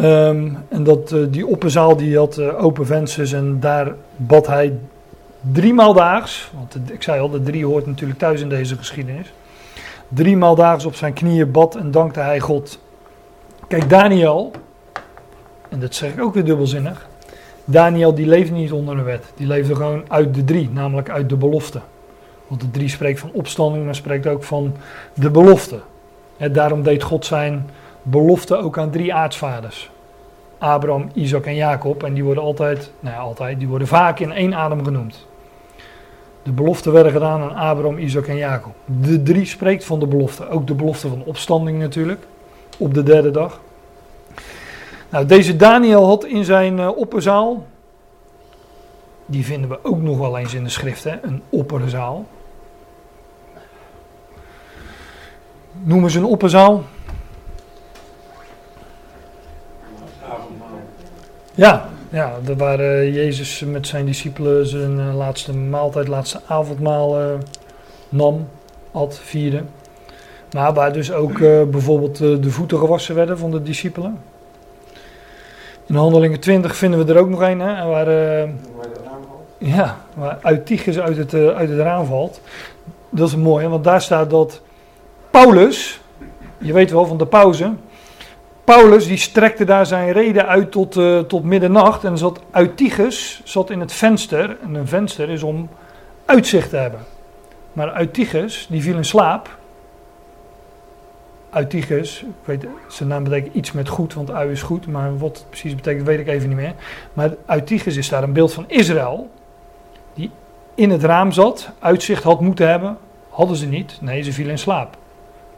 Um, 0.00 0.58
en 0.68 0.84
dat, 0.84 1.14
die 1.28 1.46
opperzaal 1.46 1.96
die 1.96 2.18
had 2.18 2.40
open 2.40 2.86
vensters 2.86 3.32
en 3.32 3.60
daar 3.60 3.94
bad 4.16 4.46
hij 4.46 4.78
driemaal 5.40 5.92
daags, 5.92 6.50
want 6.54 6.90
ik 6.92 7.02
zei 7.02 7.20
al, 7.20 7.30
de 7.30 7.42
drie 7.42 7.66
hoort 7.66 7.86
natuurlijk 7.86 8.18
thuis 8.18 8.40
in 8.40 8.48
deze 8.48 8.76
geschiedenis. 8.76 9.32
Driemaal 10.08 10.54
daags 10.54 10.84
op 10.84 10.94
zijn 10.94 11.12
knieën 11.12 11.50
bad 11.50 11.76
en 11.76 11.90
dankte 11.90 12.20
hij 12.20 12.40
God. 12.40 12.78
Kijk, 13.68 13.90
Daniel, 13.90 14.50
en 15.68 15.80
dat 15.80 15.94
zeg 15.94 16.12
ik 16.12 16.22
ook 16.22 16.34
weer 16.34 16.44
dubbelzinnig. 16.44 17.06
Daniel 17.64 18.14
die 18.14 18.26
leefde 18.26 18.54
niet 18.54 18.72
onder 18.72 18.96
de 18.96 19.02
wet, 19.02 19.32
die 19.34 19.46
leefde 19.46 19.74
gewoon 19.74 20.04
uit 20.08 20.34
de 20.34 20.44
drie, 20.44 20.70
namelijk 20.70 21.10
uit 21.10 21.28
de 21.28 21.36
belofte. 21.36 21.80
Want 22.46 22.60
de 22.60 22.70
drie 22.70 22.88
spreekt 22.88 23.20
van 23.20 23.30
opstanding, 23.32 23.84
maar 23.84 23.94
spreekt 23.94 24.26
ook 24.26 24.44
van 24.44 24.74
de 25.14 25.30
belofte. 25.30 25.80
En 26.36 26.52
daarom 26.52 26.82
deed 26.82 27.02
God 27.02 27.26
zijn 27.26 27.66
belofte 28.02 28.56
ook 28.56 28.78
aan 28.78 28.90
drie 28.90 29.14
aartsvaders. 29.14 29.90
Abraham, 30.58 31.10
Isaac 31.14 31.46
en 31.46 31.54
Jacob. 31.54 32.02
En 32.02 32.14
die 32.14 32.24
worden 32.24 32.42
altijd, 32.42 32.92
nou 33.00 33.14
ja, 33.14 33.20
altijd, 33.20 33.58
die 33.58 33.68
worden 33.68 33.88
vaak 33.88 34.18
in 34.18 34.32
één 34.32 34.54
adem 34.54 34.84
genoemd. 34.84 35.26
De 36.42 36.52
beloften 36.52 36.92
werden 36.92 37.12
gedaan 37.12 37.40
aan 37.40 37.54
Abraham, 37.54 37.98
Isaac 37.98 38.26
en 38.26 38.36
Jacob. 38.36 38.74
De 38.84 39.22
drie 39.22 39.44
spreekt 39.44 39.84
van 39.84 40.00
de 40.00 40.06
belofte. 40.06 40.48
Ook 40.48 40.66
de 40.66 40.74
belofte 40.74 41.08
van 41.08 41.22
opstanding 41.24 41.78
natuurlijk. 41.78 42.26
Op 42.78 42.94
de 42.94 43.02
derde 43.02 43.30
dag. 43.30 43.60
Nou, 45.10 45.26
deze 45.26 45.56
Daniel 45.56 46.06
had 46.06 46.24
in 46.24 46.44
zijn 46.44 46.78
uh, 46.78 46.96
opperzaal. 46.96 47.66
Die 49.26 49.44
vinden 49.44 49.70
we 49.70 49.78
ook 49.82 50.02
nog 50.02 50.18
wel 50.18 50.38
eens 50.38 50.54
in 50.54 50.64
de 50.64 50.70
schrift, 50.70 51.04
hè? 51.04 51.22
een 51.22 51.42
opperzaal. 51.48 52.26
Noemen 55.72 56.10
ze 56.10 56.18
een 56.18 56.24
opperzaal? 56.24 56.84
Ja, 61.54 61.88
ja, 62.10 62.38
daar 62.44 62.56
waar 62.56 63.06
Jezus 63.06 63.64
met 63.66 63.86
zijn 63.86 64.06
discipelen 64.06 64.66
zijn 64.66 64.98
uh, 64.98 65.16
laatste 65.16 65.56
maaltijd, 65.56 66.08
laatste 66.08 66.40
avondmaal 66.46 67.20
uh, 67.20 67.26
nam, 68.08 68.48
at, 68.92 69.20
vierde. 69.22 69.62
Maar 70.52 70.74
waar 70.74 70.92
dus 70.92 71.12
ook 71.12 71.38
bijvoorbeeld 71.70 72.16
de 72.18 72.50
voeten 72.50 72.78
gewassen 72.78 73.14
werden 73.14 73.38
van 73.38 73.50
de 73.50 73.62
discipelen. 73.62 74.18
In 75.86 75.94
Handelingen 75.94 76.40
20 76.40 76.76
vinden 76.76 77.06
we 77.06 77.12
er 77.12 77.20
ook 77.20 77.28
nog 77.28 77.40
een, 77.40 77.60
hè, 77.60 77.86
waar, 77.86 78.08
ja, 79.58 79.96
waar 80.14 80.38
uit 80.40 80.68
het, 81.16 81.34
uit 81.34 81.68
het 81.68 81.78
raam 81.78 82.06
valt. 82.06 82.40
Dat 83.10 83.28
is 83.28 83.36
mooi, 83.36 83.68
want 83.68 83.84
daar 83.84 84.02
staat 84.02 84.30
dat 84.30 84.60
Paulus, 85.30 86.00
je 86.58 86.72
weet 86.72 86.90
wel 86.90 87.06
van 87.06 87.18
de 87.18 87.26
pauze, 87.26 87.72
Paulus 88.68 89.06
die 89.06 89.16
strekte 89.16 89.64
daar 89.64 89.86
zijn 89.86 90.12
reden 90.12 90.46
uit 90.46 90.70
tot, 90.70 90.96
uh, 90.96 91.18
tot 91.18 91.44
middernacht 91.44 92.04
en 92.04 92.18
zat 92.18 92.40
Eutychus 92.52 93.40
zat 93.44 93.70
in 93.70 93.80
het 93.80 93.92
venster. 93.92 94.56
En 94.62 94.74
een 94.74 94.88
venster 94.88 95.28
is 95.28 95.42
om 95.42 95.68
uitzicht 96.24 96.70
te 96.70 96.76
hebben. 96.76 97.00
Maar 97.72 98.00
Eutychus 98.00 98.66
die 98.70 98.82
viel 98.82 98.96
in 98.96 99.04
slaap. 99.04 99.56
Eutychus, 101.54 102.22
ik 102.22 102.28
weet, 102.44 102.66
zijn 102.88 103.08
naam 103.08 103.24
betekent 103.24 103.54
iets 103.54 103.72
met 103.72 103.88
goed, 103.88 104.14
want 104.14 104.30
ui 104.30 104.50
is 104.50 104.62
goed, 104.62 104.86
maar 104.86 105.18
wat 105.18 105.36
het 105.36 105.46
precies 105.48 105.74
betekent 105.74 106.06
weet 106.06 106.18
ik 106.18 106.28
even 106.28 106.48
niet 106.48 106.58
meer. 106.58 106.74
Maar 107.12 107.34
Eutychus 107.46 107.96
is 107.96 108.08
daar 108.08 108.22
een 108.22 108.32
beeld 108.32 108.52
van 108.52 108.64
Israël, 108.66 109.30
die 110.14 110.30
in 110.74 110.90
het 110.90 111.04
raam 111.04 111.32
zat, 111.32 111.70
uitzicht 111.78 112.22
had 112.22 112.40
moeten 112.40 112.68
hebben, 112.68 112.98
hadden 113.28 113.56
ze 113.56 113.66
niet. 113.66 113.98
Nee, 114.00 114.22
ze 114.22 114.32
viel 114.32 114.48
in 114.48 114.58
slaap. 114.58 114.96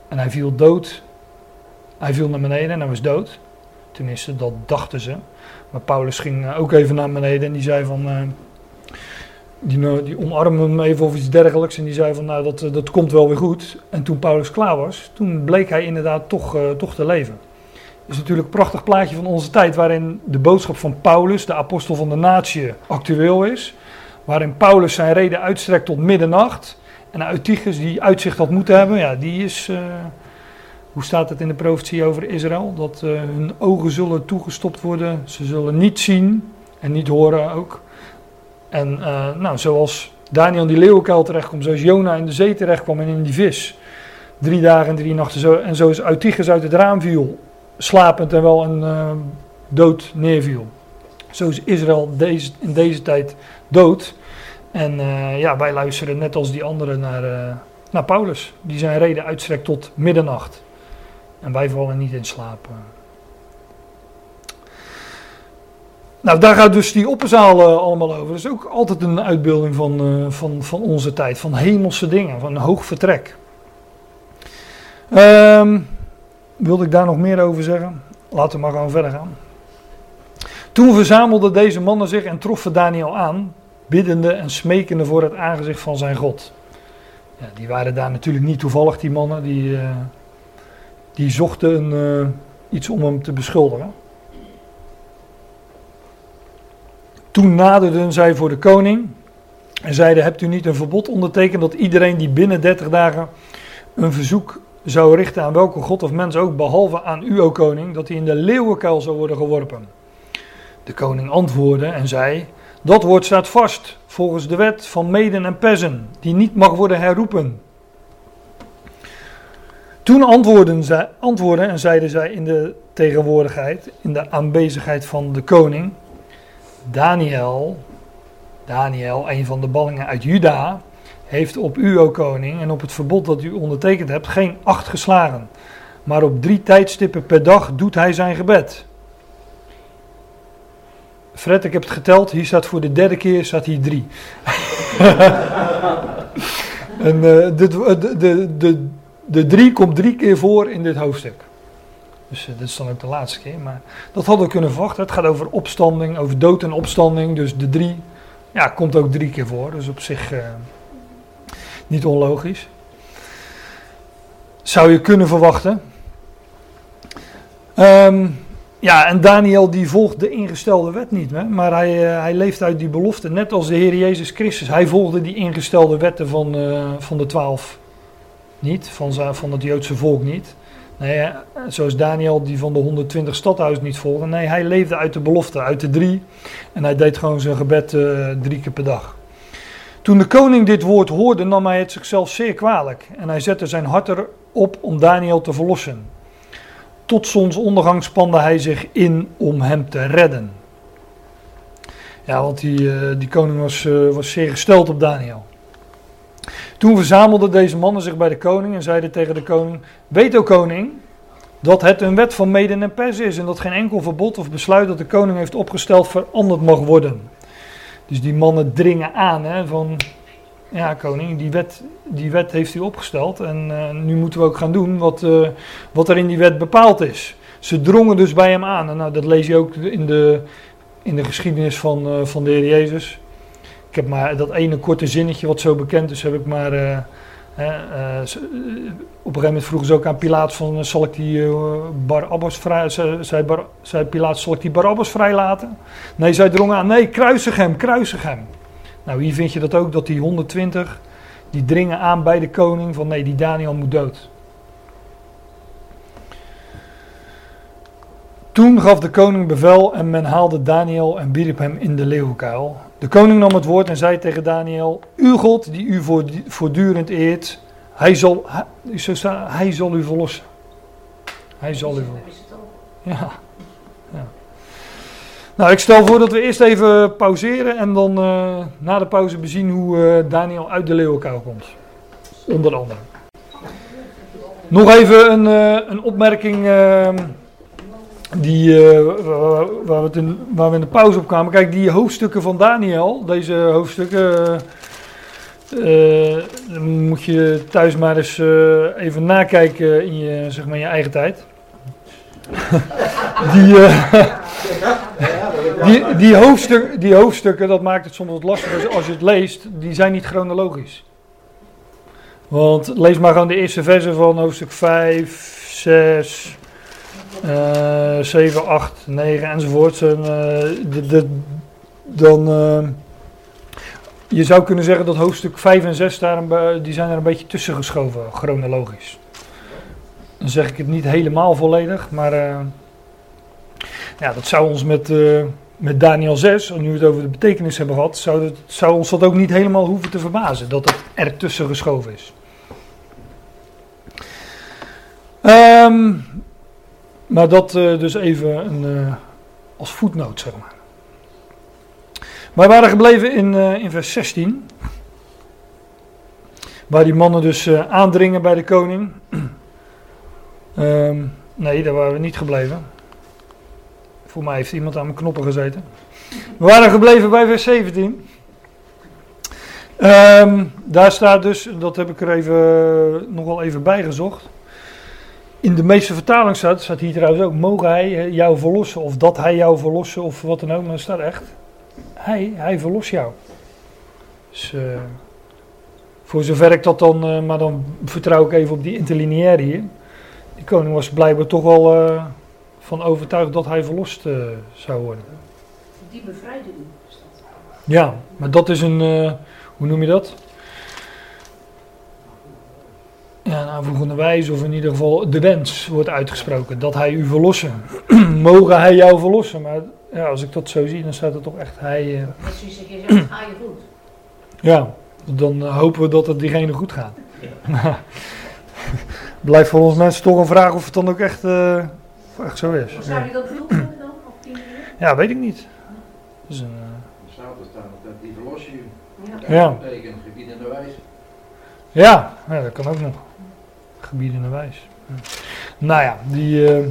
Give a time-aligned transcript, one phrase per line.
[0.09, 1.03] En hij viel dood
[2.01, 3.39] hij viel naar beneden en hij was dood.
[3.93, 5.15] Tenminste, dat dachten ze.
[5.71, 8.09] Maar Paulus ging eh, ook even naar beneden en die zei van.
[8.09, 8.23] Uh,
[9.61, 11.79] die, die omarmde hem even of iets dergelijks.
[11.79, 13.77] En die zei van nou dat, dat komt wel weer goed.
[13.91, 17.39] En toen Paulus klaar was, toen bleek hij inderdaad toch, toch te leven.
[18.07, 21.95] Is natuurlijk een prachtig plaatje van onze tijd waarin de boodschap van Paulus, de apostel
[21.95, 23.75] van de natie, actueel is.
[24.25, 26.81] Waarin Paulus zijn reden uitstrekt tot middernacht.
[27.11, 29.71] En Eutychus, die uitzicht had moeten hebben, ja, die is,
[30.93, 32.75] hoe staat het in de profetie over Israël?
[32.77, 35.23] Dat uh, hun ogen zullen toegestopt worden.
[35.25, 37.81] Ze zullen niet zien en niet horen ook.
[38.69, 43.07] En uh, nou, zoals Daniel die leeuwenkuil terechtkomt, zoals Jona in de zee terechtkwam en
[43.07, 43.79] in die vis.
[44.39, 45.41] Drie dagen en drie nachten.
[45.41, 47.39] Zo, en zoals Eutychus uit het raam viel,
[47.79, 49.11] slapend en wel een uh,
[49.69, 50.67] dood neerviel.
[51.31, 53.37] Zo is Israël deze, in deze tijd
[53.69, 54.15] dood.
[54.71, 55.01] En
[55.39, 57.23] ja, wij luisteren net als die anderen naar,
[57.91, 58.53] naar Paulus.
[58.61, 60.63] Die zijn reden uitstrekt tot middernacht.
[61.41, 62.69] En wij vallen niet in slaap.
[66.21, 68.27] nou, daar gaat dus die opperzaal uh, allemaal over.
[68.27, 72.41] Dat is ook altijd een uitbeelding van, uh, van, van onze tijd, van hemelse dingen,
[72.41, 73.37] van hoog vertrek.
[75.15, 75.89] Um,
[76.57, 78.03] wilde ik daar nog meer over zeggen?
[78.29, 79.37] Laten we maar gewoon verder gaan.
[80.73, 83.55] Toen verzamelden deze mannen zich en troffen Daniel aan,
[83.87, 86.53] biddende en smekende voor het aangezicht van zijn God.
[87.37, 89.43] Ja, die waren daar natuurlijk niet toevallig, die mannen.
[89.43, 89.91] Die, uh,
[91.15, 92.27] die zochten uh,
[92.69, 93.93] iets om hem te beschuldigen.
[97.31, 99.09] Toen naderden zij voor de koning
[99.83, 103.29] en zeiden: Hebt u niet een verbod ondertekend dat iedereen die binnen 30 dagen
[103.95, 107.95] een verzoek zou richten aan welke god of mens ook, behalve aan u, o koning,
[107.95, 109.87] dat hij in de leeuwenkuil zou worden geworpen?
[110.85, 112.47] De koning antwoordde en zei:
[112.83, 117.01] Dat woord staat vast volgens de wet van Meden en Pezen, die niet mag worden
[117.01, 117.61] herroepen.
[120.03, 125.43] Toen antwoordden, zij, antwoordden en zeiden zij in de tegenwoordigheid, in de aanwezigheid van de
[125.43, 125.93] koning:
[126.91, 127.79] Daniel,
[128.65, 130.81] Daniel, een van de ballingen uit Juda,
[131.27, 134.89] heeft op u, o koning, en op het verbod dat u ondertekend hebt, geen acht
[134.89, 135.49] geslagen.
[136.05, 138.85] Maar op drie tijdstippen per dag doet hij zijn gebed.
[141.35, 142.31] Fred, ik heb het geteld.
[142.31, 144.07] Hier staat voor de derde keer staat hier drie.
[147.09, 148.89] en uh, de, de, de, de,
[149.31, 151.45] de drie komt drie keer voor in dit hoofdstuk.
[152.29, 153.59] Dus uh, dit is dan ook de laatste keer.
[153.59, 153.81] Maar
[154.13, 155.03] dat hadden we kunnen verwachten.
[155.03, 157.37] Het gaat over opstanding, over dood en opstanding.
[157.37, 157.97] Dus de drie
[158.53, 159.71] ja, komt ook drie keer voor.
[159.71, 160.39] Dus op zich uh,
[161.87, 162.69] niet onlogisch.
[164.63, 165.83] Zou je kunnen verwachten.
[167.77, 168.39] Um,
[168.79, 171.45] ja, en Daniel die volgt de ingestelde wet niet, hè?
[171.45, 174.69] maar hij, uh, hij leeft uit die belofte, net als de Heer Jezus Christus.
[174.69, 176.57] Hij volgde die ingestelde wetten van,
[176.99, 177.80] van de twaalf
[178.61, 180.55] niet, van, van het Joodse volk niet.
[181.01, 181.29] Nee,
[181.69, 184.27] zoals Daniel die van de 120 stadhuis niet volgde.
[184.27, 186.23] Nee, hij leefde uit de belofte, uit de drie.
[186.73, 189.17] En hij deed gewoon zijn gebed uh, drie keer per dag.
[190.03, 193.09] Toen de koning dit woord hoorde, nam hij het zichzelf zeer kwalijk.
[193.19, 196.07] En hij zette zijn hart erop om Daniel te verlossen.
[197.05, 200.53] Tot zonsondergang spande hij zich in om hem te redden.
[202.25, 205.45] Ja, want die, uh, die koning was, uh, was zeer gesteld op Daniel.
[206.81, 210.43] Toen verzamelden deze mannen zich bij de koning en zeiden tegen de koning: Weet o
[210.43, 210.91] koning,
[211.61, 214.51] dat het een wet van mede en pers is en dat geen enkel verbod of
[214.51, 217.21] besluit dat de koning heeft opgesteld veranderd mag worden.
[218.07, 219.97] Dus die mannen dringen aan hè, van,
[220.69, 224.57] ja koning, die wet, die wet heeft u opgesteld en uh, nu moeten we ook
[224.57, 225.49] gaan doen wat, uh,
[225.93, 227.37] wat er in die wet bepaald is.
[227.59, 230.41] Ze drongen dus bij hem aan en nou, dat lees je ook in de,
[231.03, 233.21] in de geschiedenis van, uh, van de Heer Jezus.
[233.91, 236.73] Ik heb maar dat ene korte zinnetje wat zo bekend is, heb ik maar...
[236.73, 236.99] Uh,
[237.59, 237.67] uh,
[239.23, 241.49] op een gegeven moment vroegen ze ook aan Pilatus van, zal ik die
[242.07, 242.89] Barabbas vrij...
[243.81, 245.77] Zei, Pilatus, zal ik die Barabbas vrijlaten?
[246.17, 248.47] Nee, zij drongen aan, nee, kruisig hem, kruisig hem.
[249.05, 251.01] Nou, hier vind je dat ook, dat die 120,
[251.51, 254.29] die dringen aan bij de koning van, nee, die Daniel moet dood.
[258.53, 262.77] Toen gaf de koning bevel en men haalde Daniel en wierp hem in de leeuwenkuil.
[263.01, 266.03] De koning nam het woord en zei tegen Daniel: Uw God, die u
[266.47, 267.61] voortdurend eert,
[267.93, 268.65] hij zal, hij,
[269.49, 270.45] hij zal u verlossen.
[271.59, 272.45] Hij zal u verlossen.
[273.03, 273.31] Ja.
[274.13, 274.27] ja.
[275.55, 279.39] Nou, ik stel voor dat we eerst even pauzeren en dan uh, na de pauze
[279.39, 281.65] bezien hoe uh, Daniel uit de leeuwenkuil komt.
[282.47, 282.99] Onder andere.
[284.69, 287.17] Nog even een, uh, een opmerking ehm,
[288.37, 289.01] die, uh,
[289.85, 291.53] waar, we in, waar, we in, de pauze op kwamen.
[291.53, 294.61] Kijk, die hoofdstukken van Daniel, deze hoofdstukken,
[295.71, 296.37] uh,
[296.81, 298.39] moet je thuis maar eens
[298.97, 301.45] even nakijken in je, zeg maar, in je eigen tijd.
[303.53, 303.75] die,
[305.87, 309.67] die, die, hoofdstuk, die hoofdstukken, dat maakt het soms wat lastiger als je het leest,
[309.69, 311.05] die zijn niet chronologisch.
[312.49, 316.53] Want lees maar gewoon de eerste versen van hoofdstuk 5, 6, uh,
[318.21, 320.03] 7, 8, 9 enzovoort.
[320.03, 320.27] En, uh,
[320.91, 321.27] de, de,
[322.05, 322.89] dan, uh,
[324.29, 327.23] je zou kunnen zeggen dat hoofdstuk 5 en 6 daar een, die zijn er een
[327.23, 329.19] beetje tussen geschoven, chronologisch.
[330.39, 332.59] Dan zeg ik het niet helemaal volledig, maar uh,
[334.19, 335.13] ja, dat zou ons met,
[335.77, 339.11] met Daniel 6, nu we het over de betekenis hebben gehad, zou, dat, zou ons
[339.11, 342.33] dat ook niet helemaal hoeven te verbazen dat het er tussen geschoven is.
[345.43, 346.25] Um,
[347.31, 349.15] maar dat uh, dus even een, uh,
[349.77, 350.73] als voetnoot, zeg maar.
[352.53, 354.67] Wij waren gebleven in, uh, in vers 16.
[356.87, 359.13] Waar die mannen dus aandringen bij de koning.
[360.79, 362.87] um, nee, daar waren we niet gebleven.
[364.27, 365.85] Voor mij heeft iemand aan mijn knoppen gezeten.
[366.57, 368.29] We waren gebleven bij vers 17.
[369.97, 374.49] Ehm, daar staat dus, dat heb ik er even, nog wel even bijgezocht.
[375.61, 379.17] In de meeste vertalingen staat, staat hier trouwens ook, mogen hij eh, jou verlossen, of
[379.17, 380.83] dat hij jou verlossen, of wat dan ook.
[380.83, 381.43] Maar er staat echt,
[382.15, 383.33] hij, hij verlost jou.
[384.51, 384.83] Dus uh,
[386.25, 389.83] voor zover ik dat dan, uh, maar dan vertrouw ik even op die interlineaire hier.
[390.55, 392.25] Die koning was blijkbaar toch wel uh,
[392.79, 394.23] van overtuigd dat hij verlost
[394.75, 395.25] zou worden.
[396.11, 396.87] Die bevrijdde u.
[397.85, 399.01] Ja, maar dat is een,
[399.77, 400.35] hoe noem je dat?
[403.43, 407.25] Ja, nou, volgende wijze, of in ieder geval de wens wordt uitgesproken dat hij u
[407.25, 407.83] verlossen.
[408.43, 409.63] Mogen hij jou verlossen?
[409.63, 409.81] Maar
[410.13, 412.21] ja, als ik dat zo zie, dan staat er toch echt hij.
[412.21, 412.23] Uh...
[412.41, 413.81] Precies, ik zeg, ga je goed.
[414.61, 417.13] Ja, dan uh, hopen we dat het diegene goed gaat.
[417.67, 417.99] Ja.
[419.41, 421.77] Blijft voor ons mensen toch een vraag of het dan ook echt, uh,
[422.45, 422.99] echt zo is.
[423.01, 424.11] Zou je dat bedoeld hebben dan?
[424.27, 424.53] Op die
[424.99, 425.67] ja, weet ik niet.
[426.47, 426.75] Dat is een,
[427.27, 428.83] er staat er staan dat die verlos je.
[429.49, 429.55] Ja.
[429.55, 429.71] ja.
[429.71, 430.93] betekent gebiedende wijs.
[431.93, 433.15] Ja, ja, dat kan ook nog.
[434.11, 434.89] Gebiedende wijs.
[435.07, 435.15] Ja.
[435.79, 436.81] Nou ja, die.
[436.81, 436.87] Uh,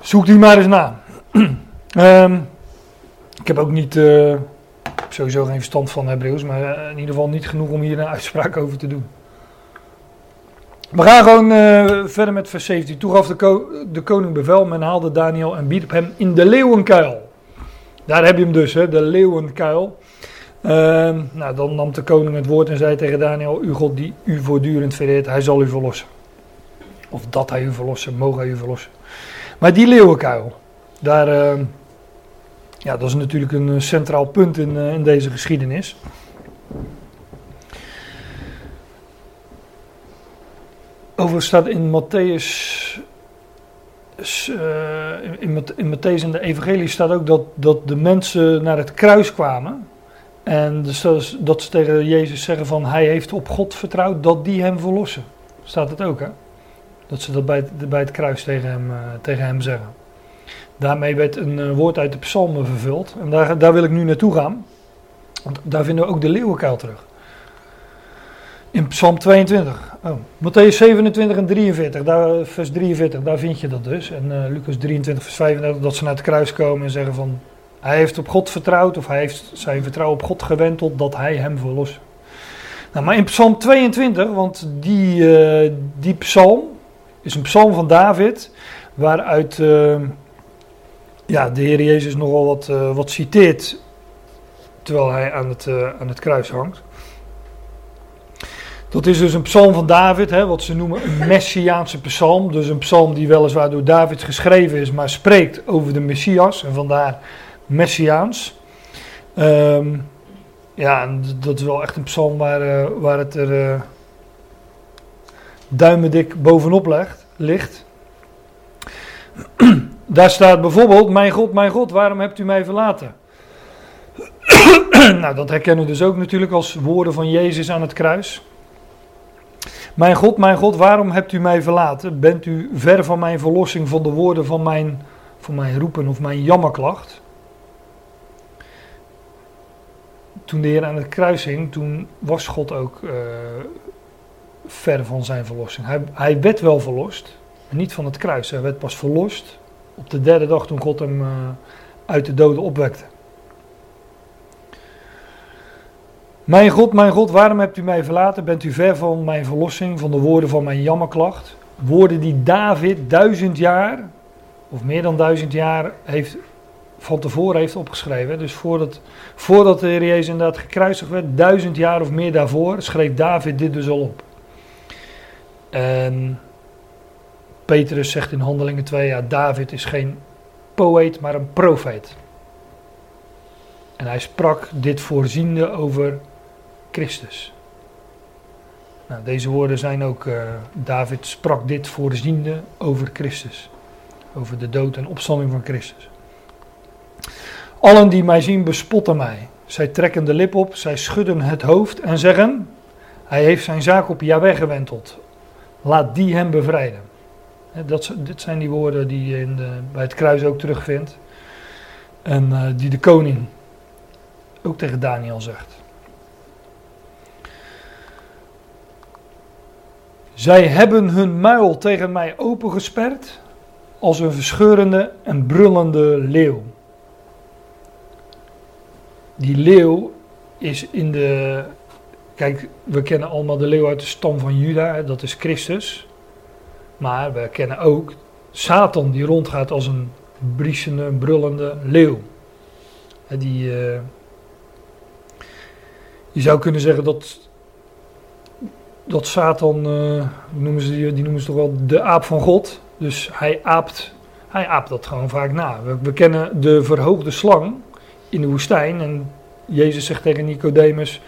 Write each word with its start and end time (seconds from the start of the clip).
zoek 0.00 0.26
die 0.26 0.38
maar 0.38 0.56
eens 0.56 0.66
na. 0.66 1.00
um, 1.98 2.48
ik 3.42 3.46
heb 3.46 3.58
ook 3.58 3.70
niet. 3.70 3.96
Uh, 3.96 4.34
sowieso 5.08 5.44
geen 5.44 5.54
verstand 5.54 5.90
van 5.90 6.08
Hebreeuws, 6.08 6.42
maar 6.42 6.90
in 6.90 6.98
ieder 6.98 7.14
geval 7.14 7.28
niet 7.28 7.48
genoeg 7.48 7.68
om 7.68 7.80
hier 7.80 7.98
een 7.98 8.06
uitspraak 8.06 8.56
over 8.56 8.78
te 8.78 8.86
doen. 8.86 9.06
We 10.90 11.02
gaan 11.02 11.24
gewoon 11.24 11.48
verder 12.08 12.34
met 12.34 12.48
vers 12.48 12.64
17. 12.64 12.98
Toen 12.98 13.12
gaf 13.12 13.26
de, 13.26 13.34
ko 13.34 13.66
de, 13.92 14.00
koning 14.00 14.34
bevel, 14.34 14.64
men 14.64 14.82
haalde 14.82 15.12
Daniel 15.12 15.56
en 15.56 15.68
bied 15.68 15.92
hem 15.92 16.12
in 16.16 16.34
de 16.34 16.46
leeuwenkuil. 16.46 17.30
Daar 18.04 18.24
heb 18.24 18.36
je 18.36 18.42
hem 18.42 18.52
dus, 18.52 18.74
hè, 18.74 18.88
de 18.88 19.02
leeuwenkuil. 19.02 19.98
Uh, 20.62 20.70
nou, 21.32 21.54
dan 21.54 21.74
nam 21.74 21.92
de 21.92 22.02
koning 22.02 22.34
het 22.34 22.46
woord 22.46 22.68
en 22.68 22.76
zei 22.76 22.96
tegen 22.96 23.18
Daniel: 23.18 23.58
Uw 23.62 23.74
God 23.74 23.96
die 23.96 24.12
u 24.24 24.40
voortdurend 24.40 24.94
vereert, 24.94 25.26
hij 25.26 25.40
zal 25.40 25.62
u 25.62 25.68
verlossen. 25.68 26.06
Of 27.08 27.26
dat 27.30 27.50
hij 27.50 27.62
u 27.62 27.72
verlossen, 27.72 28.16
mogen 28.16 28.38
hij 28.38 28.48
u 28.48 28.56
verlossen. 28.56 28.90
Maar 29.58 29.72
die 29.72 29.86
leeuwenkuil, 29.86 30.52
daar, 31.00 31.28
uh, 31.28 31.64
ja, 32.78 32.96
dat 32.96 33.08
is 33.08 33.14
natuurlijk 33.14 33.52
een 33.52 33.82
centraal 33.82 34.24
punt 34.24 34.58
in, 34.58 34.74
uh, 34.74 34.92
in 34.92 35.02
deze 35.02 35.30
geschiedenis. 35.30 35.96
Overigens 41.14 41.46
staat 41.46 41.66
in 41.66 41.90
Matthäus, 41.90 42.46
in, 45.38 45.64
in 45.76 45.96
Matthäus 45.96 46.22
en 46.22 46.30
de 46.30 46.40
Evangelie 46.40 46.88
staat 46.88 47.10
ook 47.10 47.26
dat, 47.26 47.42
dat 47.54 47.88
de 47.88 47.96
mensen 47.96 48.62
naar 48.62 48.76
het 48.76 48.94
kruis 48.94 49.34
kwamen. 49.34 49.86
En 50.42 50.82
dus 50.82 51.36
dat 51.38 51.62
ze 51.62 51.70
tegen 51.70 52.06
Jezus 52.06 52.42
zeggen 52.42 52.66
van 52.66 52.84
hij 52.84 53.06
heeft 53.06 53.32
op 53.32 53.48
God 53.48 53.74
vertrouwd 53.74 54.22
dat 54.22 54.44
die 54.44 54.62
hem 54.62 54.78
verlossen. 54.78 55.24
Staat 55.62 55.90
het 55.90 56.02
ook 56.02 56.20
hè? 56.20 56.28
Dat 57.06 57.20
ze 57.20 57.32
dat 57.32 57.46
bij 57.46 57.56
het, 57.56 57.88
bij 57.88 58.00
het 58.00 58.10
kruis 58.10 58.44
tegen 58.44 58.70
hem, 58.70 58.90
uh, 58.90 58.96
tegen 59.20 59.44
hem 59.44 59.60
zeggen. 59.60 59.88
Daarmee 60.76 61.16
werd 61.16 61.36
een 61.36 61.58
uh, 61.58 61.70
woord 61.70 61.98
uit 61.98 62.12
de 62.12 62.18
psalmen 62.18 62.66
vervuld. 62.66 63.16
En 63.20 63.30
daar, 63.30 63.58
daar 63.58 63.72
wil 63.72 63.84
ik 63.84 63.90
nu 63.90 64.04
naartoe 64.04 64.34
gaan. 64.34 64.64
Want 65.42 65.60
daar 65.62 65.84
vinden 65.84 66.04
we 66.04 66.10
ook 66.10 66.20
de 66.20 66.28
leeuwenkuil 66.28 66.76
terug. 66.76 67.04
In 68.70 68.86
Psalm 68.86 69.18
22. 69.18 69.96
Oh, 70.04 70.10
Matthäus 70.38 70.76
27 70.76 71.36
en 71.36 71.46
43, 71.46 72.02
daar, 72.02 72.46
vers 72.46 72.70
43, 72.70 73.22
daar 73.22 73.38
vind 73.38 73.60
je 73.60 73.68
dat 73.68 73.84
dus. 73.84 74.10
En 74.10 74.24
uh, 74.24 74.44
Lucas 74.48 74.76
23, 74.76 75.24
vers 75.24 75.36
35, 75.36 75.82
dat 75.82 75.96
ze 75.96 76.04
naar 76.04 76.12
het 76.12 76.22
kruis 76.22 76.52
komen 76.52 76.84
en 76.84 76.90
zeggen 76.90 77.14
van... 77.14 77.40
Hij 77.82 77.96
heeft 77.96 78.18
op 78.18 78.28
God 78.28 78.50
vertrouwd 78.50 78.96
of 78.96 79.06
hij 79.06 79.18
heeft 79.18 79.50
zijn 79.52 79.82
vertrouwen 79.82 80.18
op 80.18 80.24
God 80.24 80.42
gewend 80.42 80.78
totdat 80.78 81.16
hij 81.16 81.36
hem 81.36 81.58
verlost. 81.58 82.00
Nou, 82.92 83.04
maar 83.04 83.16
in 83.16 83.24
Psalm 83.24 83.58
22, 83.58 84.28
want 84.28 84.68
die, 84.80 85.16
uh, 85.16 85.72
die 85.98 86.14
psalm 86.14 86.62
is 87.22 87.34
een 87.34 87.42
psalm 87.42 87.72
van 87.72 87.86
David, 87.86 88.50
waaruit 88.94 89.58
uh, 89.58 89.96
ja, 91.26 91.50
de 91.50 91.60
Heer 91.60 91.82
Jezus 91.82 92.16
nogal 92.16 92.46
wat, 92.46 92.68
uh, 92.70 92.96
wat 92.96 93.10
citeert 93.10 93.80
terwijl 94.82 95.10
hij 95.10 95.32
aan 95.32 95.48
het, 95.48 95.68
aan 96.00 96.08
het 96.08 96.20
kruis 96.20 96.50
hangt. 96.50 96.82
Dat 98.88 99.06
is 99.06 99.18
dus 99.18 99.34
een 99.34 99.42
psalm 99.42 99.74
van 99.74 99.86
David, 99.86 100.30
hè, 100.30 100.46
wat 100.46 100.62
ze 100.62 100.74
noemen 100.74 101.02
een 101.02 101.28
messiaanse 101.28 102.00
psalm. 102.00 102.52
Dus 102.52 102.68
een 102.68 102.78
psalm 102.78 103.14
die 103.14 103.28
weliswaar 103.28 103.70
door 103.70 103.84
David 103.84 104.22
geschreven 104.22 104.78
is, 104.78 104.90
maar 104.90 105.10
spreekt 105.10 105.68
over 105.68 105.92
de 105.92 106.00
Messias. 106.00 106.64
En 106.64 106.74
vandaar 106.74 107.18
Messiaans. 107.72 108.60
Um, 109.38 110.08
ja, 110.74 111.08
dat 111.38 111.58
is 111.58 111.64
wel 111.64 111.82
echt 111.82 111.96
een 111.96 112.02
psalm 112.02 112.38
waar, 112.38 112.62
uh, 112.62 112.86
waar 113.00 113.18
het 113.18 113.34
er 113.34 113.72
uh, 113.72 113.80
duimendik 115.68 116.42
bovenop 116.42 116.86
legt, 116.86 117.26
ligt. 117.36 117.84
Daar 120.06 120.30
staat 120.30 120.60
bijvoorbeeld: 120.60 121.10
Mijn 121.10 121.30
God, 121.30 121.52
mijn 121.52 121.70
God, 121.70 121.90
waarom 121.90 122.20
hebt 122.20 122.38
u 122.38 122.44
mij 122.44 122.64
verlaten? 122.64 123.14
nou, 125.22 125.34
dat 125.34 125.48
herkennen 125.48 125.84
we 125.84 125.90
dus 125.90 126.02
ook 126.02 126.16
natuurlijk 126.16 126.52
als 126.52 126.74
woorden 126.74 127.12
van 127.12 127.30
Jezus 127.30 127.70
aan 127.70 127.80
het 127.80 127.92
kruis. 127.92 128.42
Mijn 129.94 130.14
God, 130.14 130.36
mijn 130.36 130.56
God, 130.56 130.76
waarom 130.76 131.10
hebt 131.10 131.32
u 131.32 131.40
mij 131.40 131.62
verlaten? 131.62 132.20
Bent 132.20 132.46
u 132.46 132.70
ver 132.74 133.04
van 133.04 133.18
mijn 133.18 133.38
verlossing 133.38 133.88
van 133.88 134.02
de 134.02 134.10
woorden 134.10 134.46
van 134.46 134.62
mijn, 134.62 135.02
van 135.38 135.54
mijn 135.54 135.78
roepen 135.78 136.08
of 136.08 136.20
mijn 136.20 136.42
jammerklacht? 136.42 137.20
Toen 140.52 140.60
de 140.60 140.68
Heer 140.68 140.84
aan 140.84 140.96
het 140.96 141.08
kruis 141.08 141.44
hing, 141.44 141.72
toen 141.72 142.08
was 142.18 142.46
God 142.46 142.72
ook 142.72 143.00
uh, 143.02 143.10
ver 144.66 145.04
van 145.04 145.24
zijn 145.24 145.44
verlossing. 145.46 145.86
Hij, 145.86 146.02
hij 146.12 146.40
werd 146.40 146.60
wel 146.60 146.80
verlost, 146.80 147.38
maar 147.68 147.78
niet 147.78 147.92
van 147.92 148.04
het 148.04 148.16
kruis. 148.16 148.50
Hij 148.50 148.60
werd 148.60 148.78
pas 148.78 148.96
verlost 148.96 149.58
op 149.94 150.10
de 150.10 150.20
derde 150.20 150.46
dag 150.46 150.66
toen 150.66 150.80
God 150.80 150.98
hem 150.98 151.20
uh, 151.20 151.26
uit 152.06 152.26
de 152.26 152.34
doden 152.34 152.62
opwekte. 152.62 153.04
Mijn 156.44 156.70
God, 156.70 156.92
mijn 156.92 157.12
God, 157.12 157.30
waarom 157.30 157.60
hebt 157.60 157.76
u 157.76 157.82
mij 157.82 158.04
verlaten? 158.04 158.44
Bent 158.44 158.64
u 158.64 158.72
ver 158.72 158.96
van 158.96 159.24
mijn 159.24 159.44
verlossing, 159.44 160.00
van 160.00 160.10
de 160.10 160.18
woorden 160.18 160.48
van 160.48 160.64
mijn 160.64 160.82
jammerklacht? 160.82 161.56
Woorden 161.74 162.20
die 162.20 162.42
David 162.42 163.10
duizend 163.10 163.58
jaar, 163.58 164.08
of 164.68 164.84
meer 164.84 165.02
dan 165.02 165.16
duizend 165.16 165.52
jaar, 165.52 165.92
heeft 166.02 166.36
van 167.02 167.18
tevoren 167.18 167.60
heeft 167.60 167.76
opgeschreven. 167.76 168.38
Dus 168.38 168.52
voordat, 168.52 169.00
voordat 169.34 169.80
de 169.80 169.86
Heer 169.86 170.04
Jezus 170.04 170.28
inderdaad 170.28 170.58
gekruisigd 170.58 171.10
werd, 171.10 171.36
duizend 171.36 171.76
jaar 171.76 172.00
of 172.00 172.10
meer 172.10 172.32
daarvoor, 172.32 172.82
schreef 172.82 173.14
David 173.14 173.58
dit 173.58 173.72
dus 173.72 173.88
al 173.88 174.00
op. 174.00 174.22
En 175.70 176.40
Petrus 177.64 178.10
zegt 178.10 178.32
in 178.32 178.40
Handelingen 178.40 178.84
2, 178.84 179.06
ja, 179.06 179.20
David 179.20 179.72
is 179.72 179.84
geen 179.84 180.18
poëet, 180.74 181.20
maar 181.20 181.34
een 181.34 181.52
profeet. 181.52 182.16
En 183.96 184.06
hij 184.06 184.18
sprak 184.18 184.68
dit 184.72 185.00
voorziende 185.00 185.70
over 185.70 186.18
Christus. 186.90 187.52
Nou, 189.06 189.24
deze 189.24 189.48
woorden 189.50 189.78
zijn 189.78 190.04
ook, 190.04 190.24
uh, 190.24 190.42
David 190.72 191.26
sprak 191.26 191.68
dit 191.68 191.88
voorziende 191.88 192.60
over 192.78 193.10
Christus. 193.12 193.70
Over 194.34 194.58
de 194.58 194.68
dood 194.68 194.96
en 194.96 195.06
opstanding 195.06 195.50
van 195.50 195.60
Christus. 195.64 196.10
Allen 197.82 198.08
die 198.08 198.24
mij 198.24 198.40
zien 198.40 198.64
bespotten 198.64 199.16
mij. 199.16 199.48
Zij 199.66 199.86
trekken 199.86 200.24
de 200.24 200.34
lip 200.34 200.54
op, 200.54 200.74
zij 200.74 200.96
schudden 200.96 201.40
het 201.40 201.62
hoofd 201.62 202.00
en 202.00 202.18
zeggen: 202.18 202.68
Hij 203.24 203.44
heeft 203.44 203.64
zijn 203.64 203.82
zaak 203.82 204.08
op 204.08 204.20
Jahweh 204.20 204.56
gewenteld. 204.56 205.18
Laat 205.80 206.14
die 206.14 206.34
hem 206.34 206.50
bevrijden. 206.50 207.00
Dat, 207.86 208.12
dit 208.16 208.40
zijn 208.40 208.58
die 208.58 208.70
woorden 208.70 209.08
die 209.08 209.26
je 209.26 209.40
in 209.40 209.56
de, 209.56 209.68
bij 209.92 210.02
het 210.02 210.14
kruis 210.14 210.44
ook 210.44 210.58
terugvindt. 210.58 211.18
En 212.22 212.48
uh, 212.52 212.62
die 212.76 212.90
de 212.90 212.98
koning 212.98 213.38
ook 214.62 214.78
tegen 214.78 215.00
Daniel 215.00 215.40
zegt. 215.40 215.80
Zij 220.34 220.66
hebben 220.66 221.08
hun 221.08 221.40
muil 221.40 221.78
tegen 221.78 222.12
mij 222.12 222.34
opengesperd 222.36 223.40
als 223.98 224.20
een 224.20 224.32
verscheurende 224.32 225.10
en 225.22 225.46
brullende 225.46 226.18
leeuw. 226.18 226.62
Die 229.42 229.56
leeuw 229.56 230.12
is 230.58 230.86
in 230.90 231.12
de. 231.12 231.62
Kijk, 232.34 232.68
we 232.84 233.02
kennen 233.02 233.28
allemaal 233.28 233.56
de 233.56 233.66
leeuw 233.66 233.86
uit 233.86 234.00
de 234.00 234.06
stam 234.06 234.38
van 234.38 234.58
Juda, 234.58 235.02
dat 235.02 235.22
is 235.22 235.34
Christus. 235.34 236.06
Maar 236.96 237.32
we 237.32 237.48
kennen 237.48 237.78
ook 237.78 238.12
Satan 238.50 239.10
die 239.10 239.24
rondgaat 239.24 239.70
als 239.70 239.86
een 239.86 240.12
briesende, 240.56 241.10
brullende 241.10 241.76
leeuw. 241.84 242.18
Die, 243.28 243.70
eh, 243.70 244.00
je 246.32 246.40
zou 246.40 246.58
kunnen 246.58 246.80
zeggen 246.80 247.04
dat, 247.04 247.48
dat 249.04 249.26
Satan, 249.26 249.84
hoe 249.84 250.28
noemen 250.52 250.82
ze 250.82 250.90
die, 250.90 251.12
die 251.12 251.22
noemen 251.22 251.40
ze 251.40 251.46
toch 251.46 251.56
wel 251.56 251.74
de 251.86 252.00
aap 252.02 252.24
van 252.24 252.40
God. 252.40 252.80
Dus 252.96 253.30
hij 253.32 253.60
aapt, 253.62 254.14
hij 254.48 254.66
aapt 254.66 254.88
dat 254.88 255.06
gewoon 255.06 255.28
vaak 255.28 255.52
na. 255.52 255.82
We, 255.82 255.96
we 256.02 256.12
kennen 256.12 256.60
de 256.60 256.82
verhoogde 256.82 257.30
slang 257.30 257.74
in 258.32 258.40
de 258.40 258.46
woestijn. 258.46 259.00
En 259.00 259.30
Jezus 259.64 260.06
zegt 260.06 260.22
tegen 260.22 260.44
Nicodemus 260.44 261.20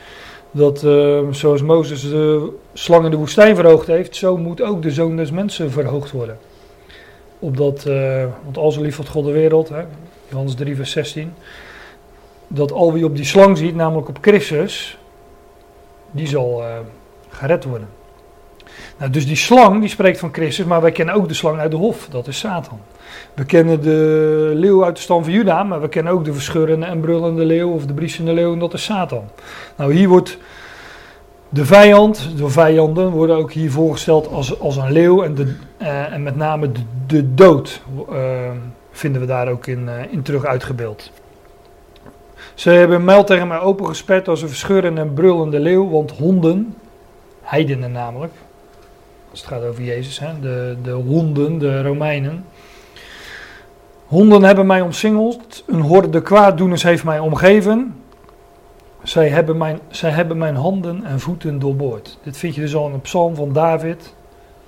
dat 0.51 0.85
eh, 0.85 1.21
zoals 1.31 1.63
Mozes 1.63 2.03
de 2.03 2.53
slang 2.73 3.05
in 3.05 3.11
de 3.11 3.17
woestijn 3.17 3.57
verhoogd 3.57 3.87
heeft, 3.87 4.17
zo 4.17 4.37
moet 4.37 4.63
ook 4.63 4.83
de 4.83 4.91
zoon 4.91 5.17
des 5.17 5.31
mensen 5.31 5.71
verhoogd 5.71 6.11
worden. 6.11 6.39
Opdat, 7.39 7.87
eh 7.87 8.25
want 8.45 8.57
al 8.57 8.73
zo 8.73 8.83
lief 8.83 8.97
God 9.09 9.25
de 9.25 9.33
wereld, 9.33 9.69
hè, 9.69 9.83
Johannes 10.29 10.55
3 10.55 10.77
vers 10.77 10.91
16, 10.91 11.33
dat 12.49 12.73
al 12.73 12.93
wie 12.93 13.05
op 13.05 13.17
die 13.17 13.25
slang 13.25 13.59
ziet, 13.59 13.75
namelijk 13.75 14.09
op 14.09 14.19
Christus, 14.21 14.99
die 16.11 16.27
zal 16.27 16.63
eh, 16.63 16.79
gered 17.29 17.65
worden. 17.65 17.89
Nou, 18.99 19.11
dus 19.11 19.27
die 19.27 19.37
slang 19.37 19.81
die 19.81 19.89
spreekt 19.89 20.19
van 20.19 20.33
Christus, 20.33 20.65
maar 20.65 20.81
wij 20.81 20.93
kennen 20.93 21.15
ook 21.15 21.29
de 21.29 21.35
slang 21.35 21.59
uit 21.59 21.71
de 21.71 21.77
hof, 21.77 22.09
dat 22.11 22.27
is 22.27 22.39
Satan. 22.39 22.81
We 23.35 23.45
kennen 23.45 23.83
de 23.83 24.51
leeuw 24.55 24.85
uit 24.85 24.97
de 24.97 25.03
stam 25.03 25.25
van 25.25 25.33
Juda, 25.33 25.63
maar 25.63 25.81
we 25.81 25.89
kennen 25.89 26.13
ook 26.13 26.25
de 26.25 26.33
verscheurende 26.33 26.87
en 26.87 27.01
brullende 27.01 27.45
leeuw 27.45 27.71
of 27.71 27.87
de 27.87 27.95
briesende 27.95 28.33
leeuw 28.33 28.53
en 28.53 28.59
dat 28.59 28.75
is 28.75 28.85
Satan. 28.85 29.25
Nou, 29.77 29.95
hier 29.95 30.09
wordt 30.09 30.39
de 31.49 31.65
vijand, 31.65 32.29
de 32.37 32.49
vijanden 32.49 33.11
worden 33.11 33.37
ook 33.37 33.53
hier 33.53 33.71
voorgesteld 33.71 34.29
als, 34.29 34.61
als 34.61 34.77
een 34.77 34.93
leeuw 34.93 35.23
en, 35.23 35.35
de, 35.35 35.55
eh, 35.77 36.13
en 36.13 36.23
met 36.23 36.37
name 36.37 36.71
de, 37.07 37.35
dood 37.35 37.83
eh, 38.11 38.51
vinden 38.91 39.21
we 39.21 39.27
daar 39.27 39.49
ook 39.49 39.67
in, 39.67 39.89
eh, 39.89 40.13
in 40.13 40.23
terug 40.23 40.45
uitgebeeld. 40.45 41.13
Ze 42.55 42.71
hebben 42.71 42.97
een 42.97 43.05
mijl 43.05 43.25
tegen 43.25 43.49
mij 43.49 43.61
opengesperd 43.61 44.29
als 44.29 44.43
een 44.43 44.49
verscheurende 44.49 45.01
en 45.01 45.15
brullende 45.15 45.61
leeuw, 45.61 45.91
want 45.91 46.11
honden, 46.11 46.77
heidenen 47.43 47.93
namelijk, 47.93 48.33
het 49.41 49.51
gaat 49.51 49.63
over 49.63 49.83
Jezus, 49.83 50.19
hè, 50.19 50.41
de, 50.41 50.77
de 50.83 50.91
honden, 50.91 51.59
de 51.59 51.83
Romeinen. 51.83 52.45
Honden 54.07 54.43
hebben 54.43 54.67
mij 54.67 54.81
omsingeld, 54.81 55.65
een 55.67 55.81
horde 55.81 56.23
kwaaddoeners 56.23 56.83
heeft 56.83 57.05
mij 57.05 57.19
omgeven. 57.19 57.95
Zij 59.03 59.29
hebben, 59.29 59.57
mijn, 59.57 59.79
zij 59.89 60.11
hebben 60.11 60.39
mijn 60.39 60.57
handen 60.57 61.05
en 61.05 61.21
voeten 61.21 61.59
doorboord. 61.59 62.19
Dit 62.23 62.37
vind 62.37 62.55
je 62.55 62.61
dus 62.61 62.75
al 62.75 62.87
in 62.87 62.93
een 62.93 63.01
psalm 63.01 63.35
van 63.35 63.53
David, 63.53 64.15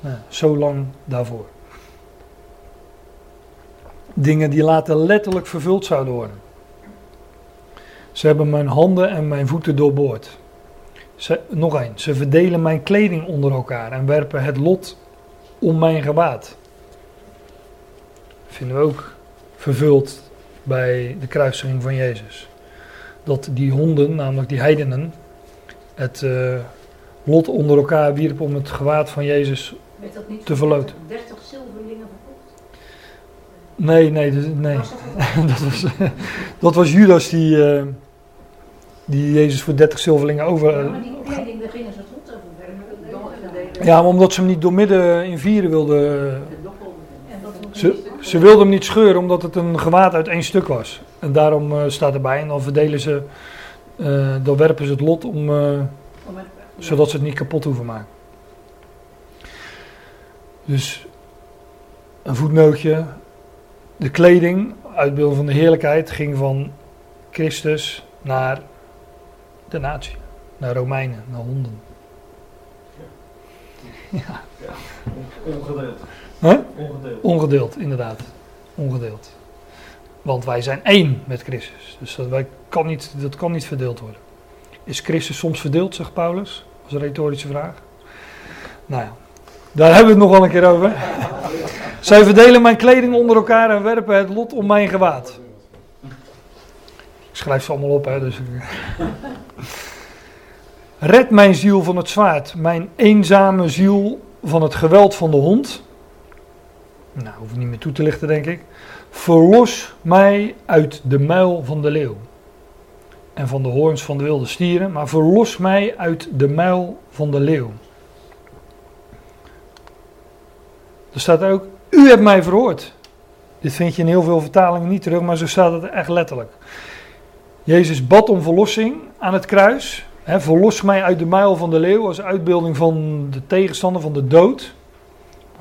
nou, 0.01 0.17
zo 0.29 0.57
lang 0.57 0.85
daarvoor. 1.05 1.47
Dingen 4.15 4.51
die 4.51 4.63
later 4.63 4.97
letterlijk 4.97 5.47
vervuld 5.47 5.85
zouden 5.85 6.13
worden. 6.13 6.37
Ze 8.13 8.27
hebben 8.27 8.51
mijn 8.51 8.67
handen 8.67 9.11
en 9.11 9.29
mijn 9.29 9.47
voeten 9.47 9.77
doorboord. 9.77 10.39
Ze, 11.17 11.41
nog 11.49 11.75
een, 11.75 11.93
ze 11.95 12.15
verdelen 12.15 12.63
mijn 12.63 12.83
kleding 12.83 13.27
onder 13.27 13.53
elkaar 13.53 13.93
en 13.93 14.07
werpen 14.07 14.45
het 14.45 14.57
lot 14.57 14.97
om 15.59 15.79
mijn 15.79 16.03
gewaad. 16.03 16.57
Vinden 18.47 18.77
we 18.77 18.83
ook 18.83 19.15
vervuld 19.57 20.23
bij 20.63 21.17
de 21.21 21.27
kruisiging 21.27 21.83
van 21.83 21.95
Jezus. 21.95 22.49
Dat 23.25 23.49
die 23.53 23.71
honden, 23.71 24.15
namelijk 24.15 24.49
die 24.49 24.61
heidenen, 24.61 25.13
het 25.95 26.23
eh, 26.23 26.55
lot 27.23 27.49
onder 27.49 27.77
elkaar 27.77 28.15
wierpen 28.15 28.45
om 28.45 28.55
het 28.55 28.71
gewaad 28.71 29.11
van 29.11 29.25
Jezus. 29.25 29.75
Werd 30.01 30.15
dat 30.15 30.29
niet 30.29 30.47
Te 30.47 30.57
verloot. 30.57 30.95
30 31.07 31.37
zilverlingen 31.43 32.07
verkocht? 32.07 32.63
Nee, 33.75 34.11
nee, 34.11 34.31
nee. 34.33 34.77
Was 34.77 34.91
dat 34.91 34.99
het? 35.15 35.49
dat, 35.49 35.61
was, 35.61 35.85
dat 36.59 36.75
was 36.75 36.93
Judas 36.93 37.29
die, 37.29 37.65
eh, 37.65 37.83
die 39.07 39.33
Jezus 39.33 39.63
voor 39.63 39.77
30 39.77 39.99
zilverlingen 39.99 40.45
over. 40.45 40.85
Ja, 40.85 40.91
maar 40.91 41.03
die 41.03 41.13
kleding, 41.25 41.61
daar 41.61 41.71
gingen 41.71 41.93
ze 41.93 41.99
over. 43.13 43.85
Ja, 43.87 43.95
maar 44.01 44.11
omdat 44.11 44.33
ze 44.33 44.41
hem 44.41 44.49
niet 44.49 44.61
door 44.61 44.73
midden 44.73 45.25
in 45.27 45.39
vieren 45.39 45.71
wilden. 45.71 46.43
Moet 47.43 47.77
Ze, 47.79 48.03
ze 48.21 48.39
wilden 48.39 48.61
hem 48.61 48.69
niet 48.69 48.85
scheuren 48.85 49.21
omdat 49.21 49.43
het 49.43 49.57
een 49.57 49.79
gewaad 49.81 50.15
uit 50.15 50.29
één 50.29 50.43
stuk 50.43 50.67
was. 50.67 51.01
En 51.19 51.33
daarom 51.33 51.73
eh, 51.73 51.83
staat 51.87 52.15
erbij. 52.15 52.41
En 52.41 52.49
dan 52.49 52.63
verdelen 52.63 53.01
ze. 53.01 53.23
eh, 53.97 54.35
dan 54.43 54.57
werpen 54.57 54.85
ze 54.87 54.91
het 54.93 55.01
lot 55.01 55.25
om. 55.25 55.49
eh, 55.51 55.81
zodat 56.79 57.11
ze 57.11 57.17
het 57.17 57.25
niet 57.25 57.35
kapot 57.35 57.65
hoeven 57.65 57.85
maken. 57.85 58.07
Dus 60.65 61.07
een 62.23 62.37
voetnootje. 62.37 63.05
De 63.97 64.11
kleding, 64.11 64.75
uitbeelding 64.95 65.37
van 65.37 65.47
de 65.47 65.53
heerlijkheid, 65.53 66.11
ging 66.11 66.37
van 66.37 66.71
Christus 67.31 68.07
naar 68.23 68.61
de 69.81 69.87
natie. 69.87 70.17
Naar 70.57 70.75
Romeinen, 70.75 71.25
naar 71.31 71.41
honden. 71.41 71.81
Ongedeeld. 75.45 76.01
Huh? 76.41 76.59
Ongedeeld. 76.77 77.23
Ongedeeld, 77.23 77.79
inderdaad. 77.79 78.21
Ongedeeld. 78.75 79.33
Want 80.23 80.45
wij 80.45 80.63
zijn 80.63 80.85
één 80.85 81.23
met 81.25 81.43
Christus. 81.43 81.97
Dus 82.01 82.15
dat, 82.15 82.27
wij 82.27 82.47
kan 82.69 82.87
niet, 82.87 83.13
dat 83.17 83.37
kan 83.37 83.53
niet 83.53 83.65
verdeeld 83.67 84.01
worden. 84.01 84.21
Is 84.85 85.01
Christus 85.01 85.39
soms 85.39 85.61
verdeeld, 85.61 85.95
zegt 85.95 86.13
Paulus? 86.13 86.67
Dat 86.83 86.87
is 86.87 86.93
een 86.93 87.07
retorische 87.07 87.49
vraag. 87.49 87.75
Nou 88.87 89.03
ja, 89.03 89.13
daar 89.73 89.95
hebben 89.95 90.15
we 90.15 90.21
het 90.21 90.31
nog 90.31 90.31
wel 90.31 90.45
een 90.45 90.51
keer 90.51 90.65
over. 90.65 90.93
Zij 92.01 92.25
verdelen 92.25 92.63
mijn 92.63 92.77
kleding 92.77 93.15
onder 93.15 93.37
elkaar 93.37 93.71
en 93.71 93.83
werpen 93.83 94.17
het 94.17 94.29
lot 94.29 94.53
om 94.53 94.67
mijn 94.67 94.89
gewaad. 94.89 95.41
Schrijf 97.37 97.65
ze 97.65 97.71
allemaal 97.71 97.91
op, 97.91 98.05
hè. 98.05 98.21
Dus 98.21 98.41
Red 100.99 101.31
mijn 101.31 101.55
ziel 101.55 101.83
van 101.83 101.97
het 101.97 102.09
zwaard, 102.09 102.55
mijn 102.55 102.89
eenzame 102.97 103.69
ziel 103.69 104.21
van 104.45 104.63
het 104.63 104.75
geweld 104.75 105.15
van 105.15 105.31
de 105.31 105.37
hond. 105.37 105.83
Nou, 107.13 107.37
hoef 107.39 107.51
ik 107.51 107.57
niet 107.57 107.67
meer 107.67 107.79
toe 107.79 107.93
te 107.93 108.03
lichten, 108.03 108.29
denk 108.29 108.47
ik. 108.47 108.61
Verlos 109.11 109.95
mij 110.03 110.55
uit 110.65 111.01
de 111.05 111.19
muil 111.19 111.63
van 111.65 111.83
de 111.83 111.91
leeuw. 111.91 112.17
En 113.35 113.49
van 113.49 113.63
de 113.63 113.69
hoorns 113.69 114.03
van 114.03 114.19
de 114.19 114.25
wilde 114.25 114.47
stieren. 114.47 114.93
Maar 114.93 115.09
verlos 115.09 115.57
mij 115.57 115.95
uit 115.97 116.29
de 116.33 116.49
muil 116.49 116.99
van 117.11 117.31
de 117.31 117.41
leeuw. 117.41 117.71
Er 121.13 121.21
staat 121.21 121.43
ook, 121.43 121.65
u 121.91 122.09
hebt 122.09 122.23
mij 122.23 122.43
verhoord. 122.43 122.95
Dit 123.61 123.73
vind 123.73 123.97
je 123.97 124.03
in 124.03 124.09
heel 124.09 124.23
veel 124.23 124.41
vertalingen 124.41 124.89
niet 124.89 125.03
terug, 125.03 125.21
maar 125.21 125.37
zo 125.37 125.47
staat 125.47 125.83
het 125.83 125.91
echt 125.91 126.09
letterlijk. 126.09 126.53
Jezus 127.67 128.07
bad 128.07 128.29
om 128.29 128.43
verlossing 128.43 128.95
aan 129.19 129.33
het 129.33 129.47
kruis. 129.47 130.07
Hè, 130.23 130.41
verlos 130.41 130.83
mij 130.83 131.03
uit 131.03 131.19
de 131.19 131.27
muil 131.27 131.57
van 131.57 131.71
de 131.71 131.79
leeuw 131.79 132.07
als 132.07 132.21
uitbeelding 132.21 132.77
van 132.77 133.27
de 133.31 133.47
tegenstander, 133.47 134.03
van 134.03 134.13
de 134.13 134.27
dood. 134.27 134.75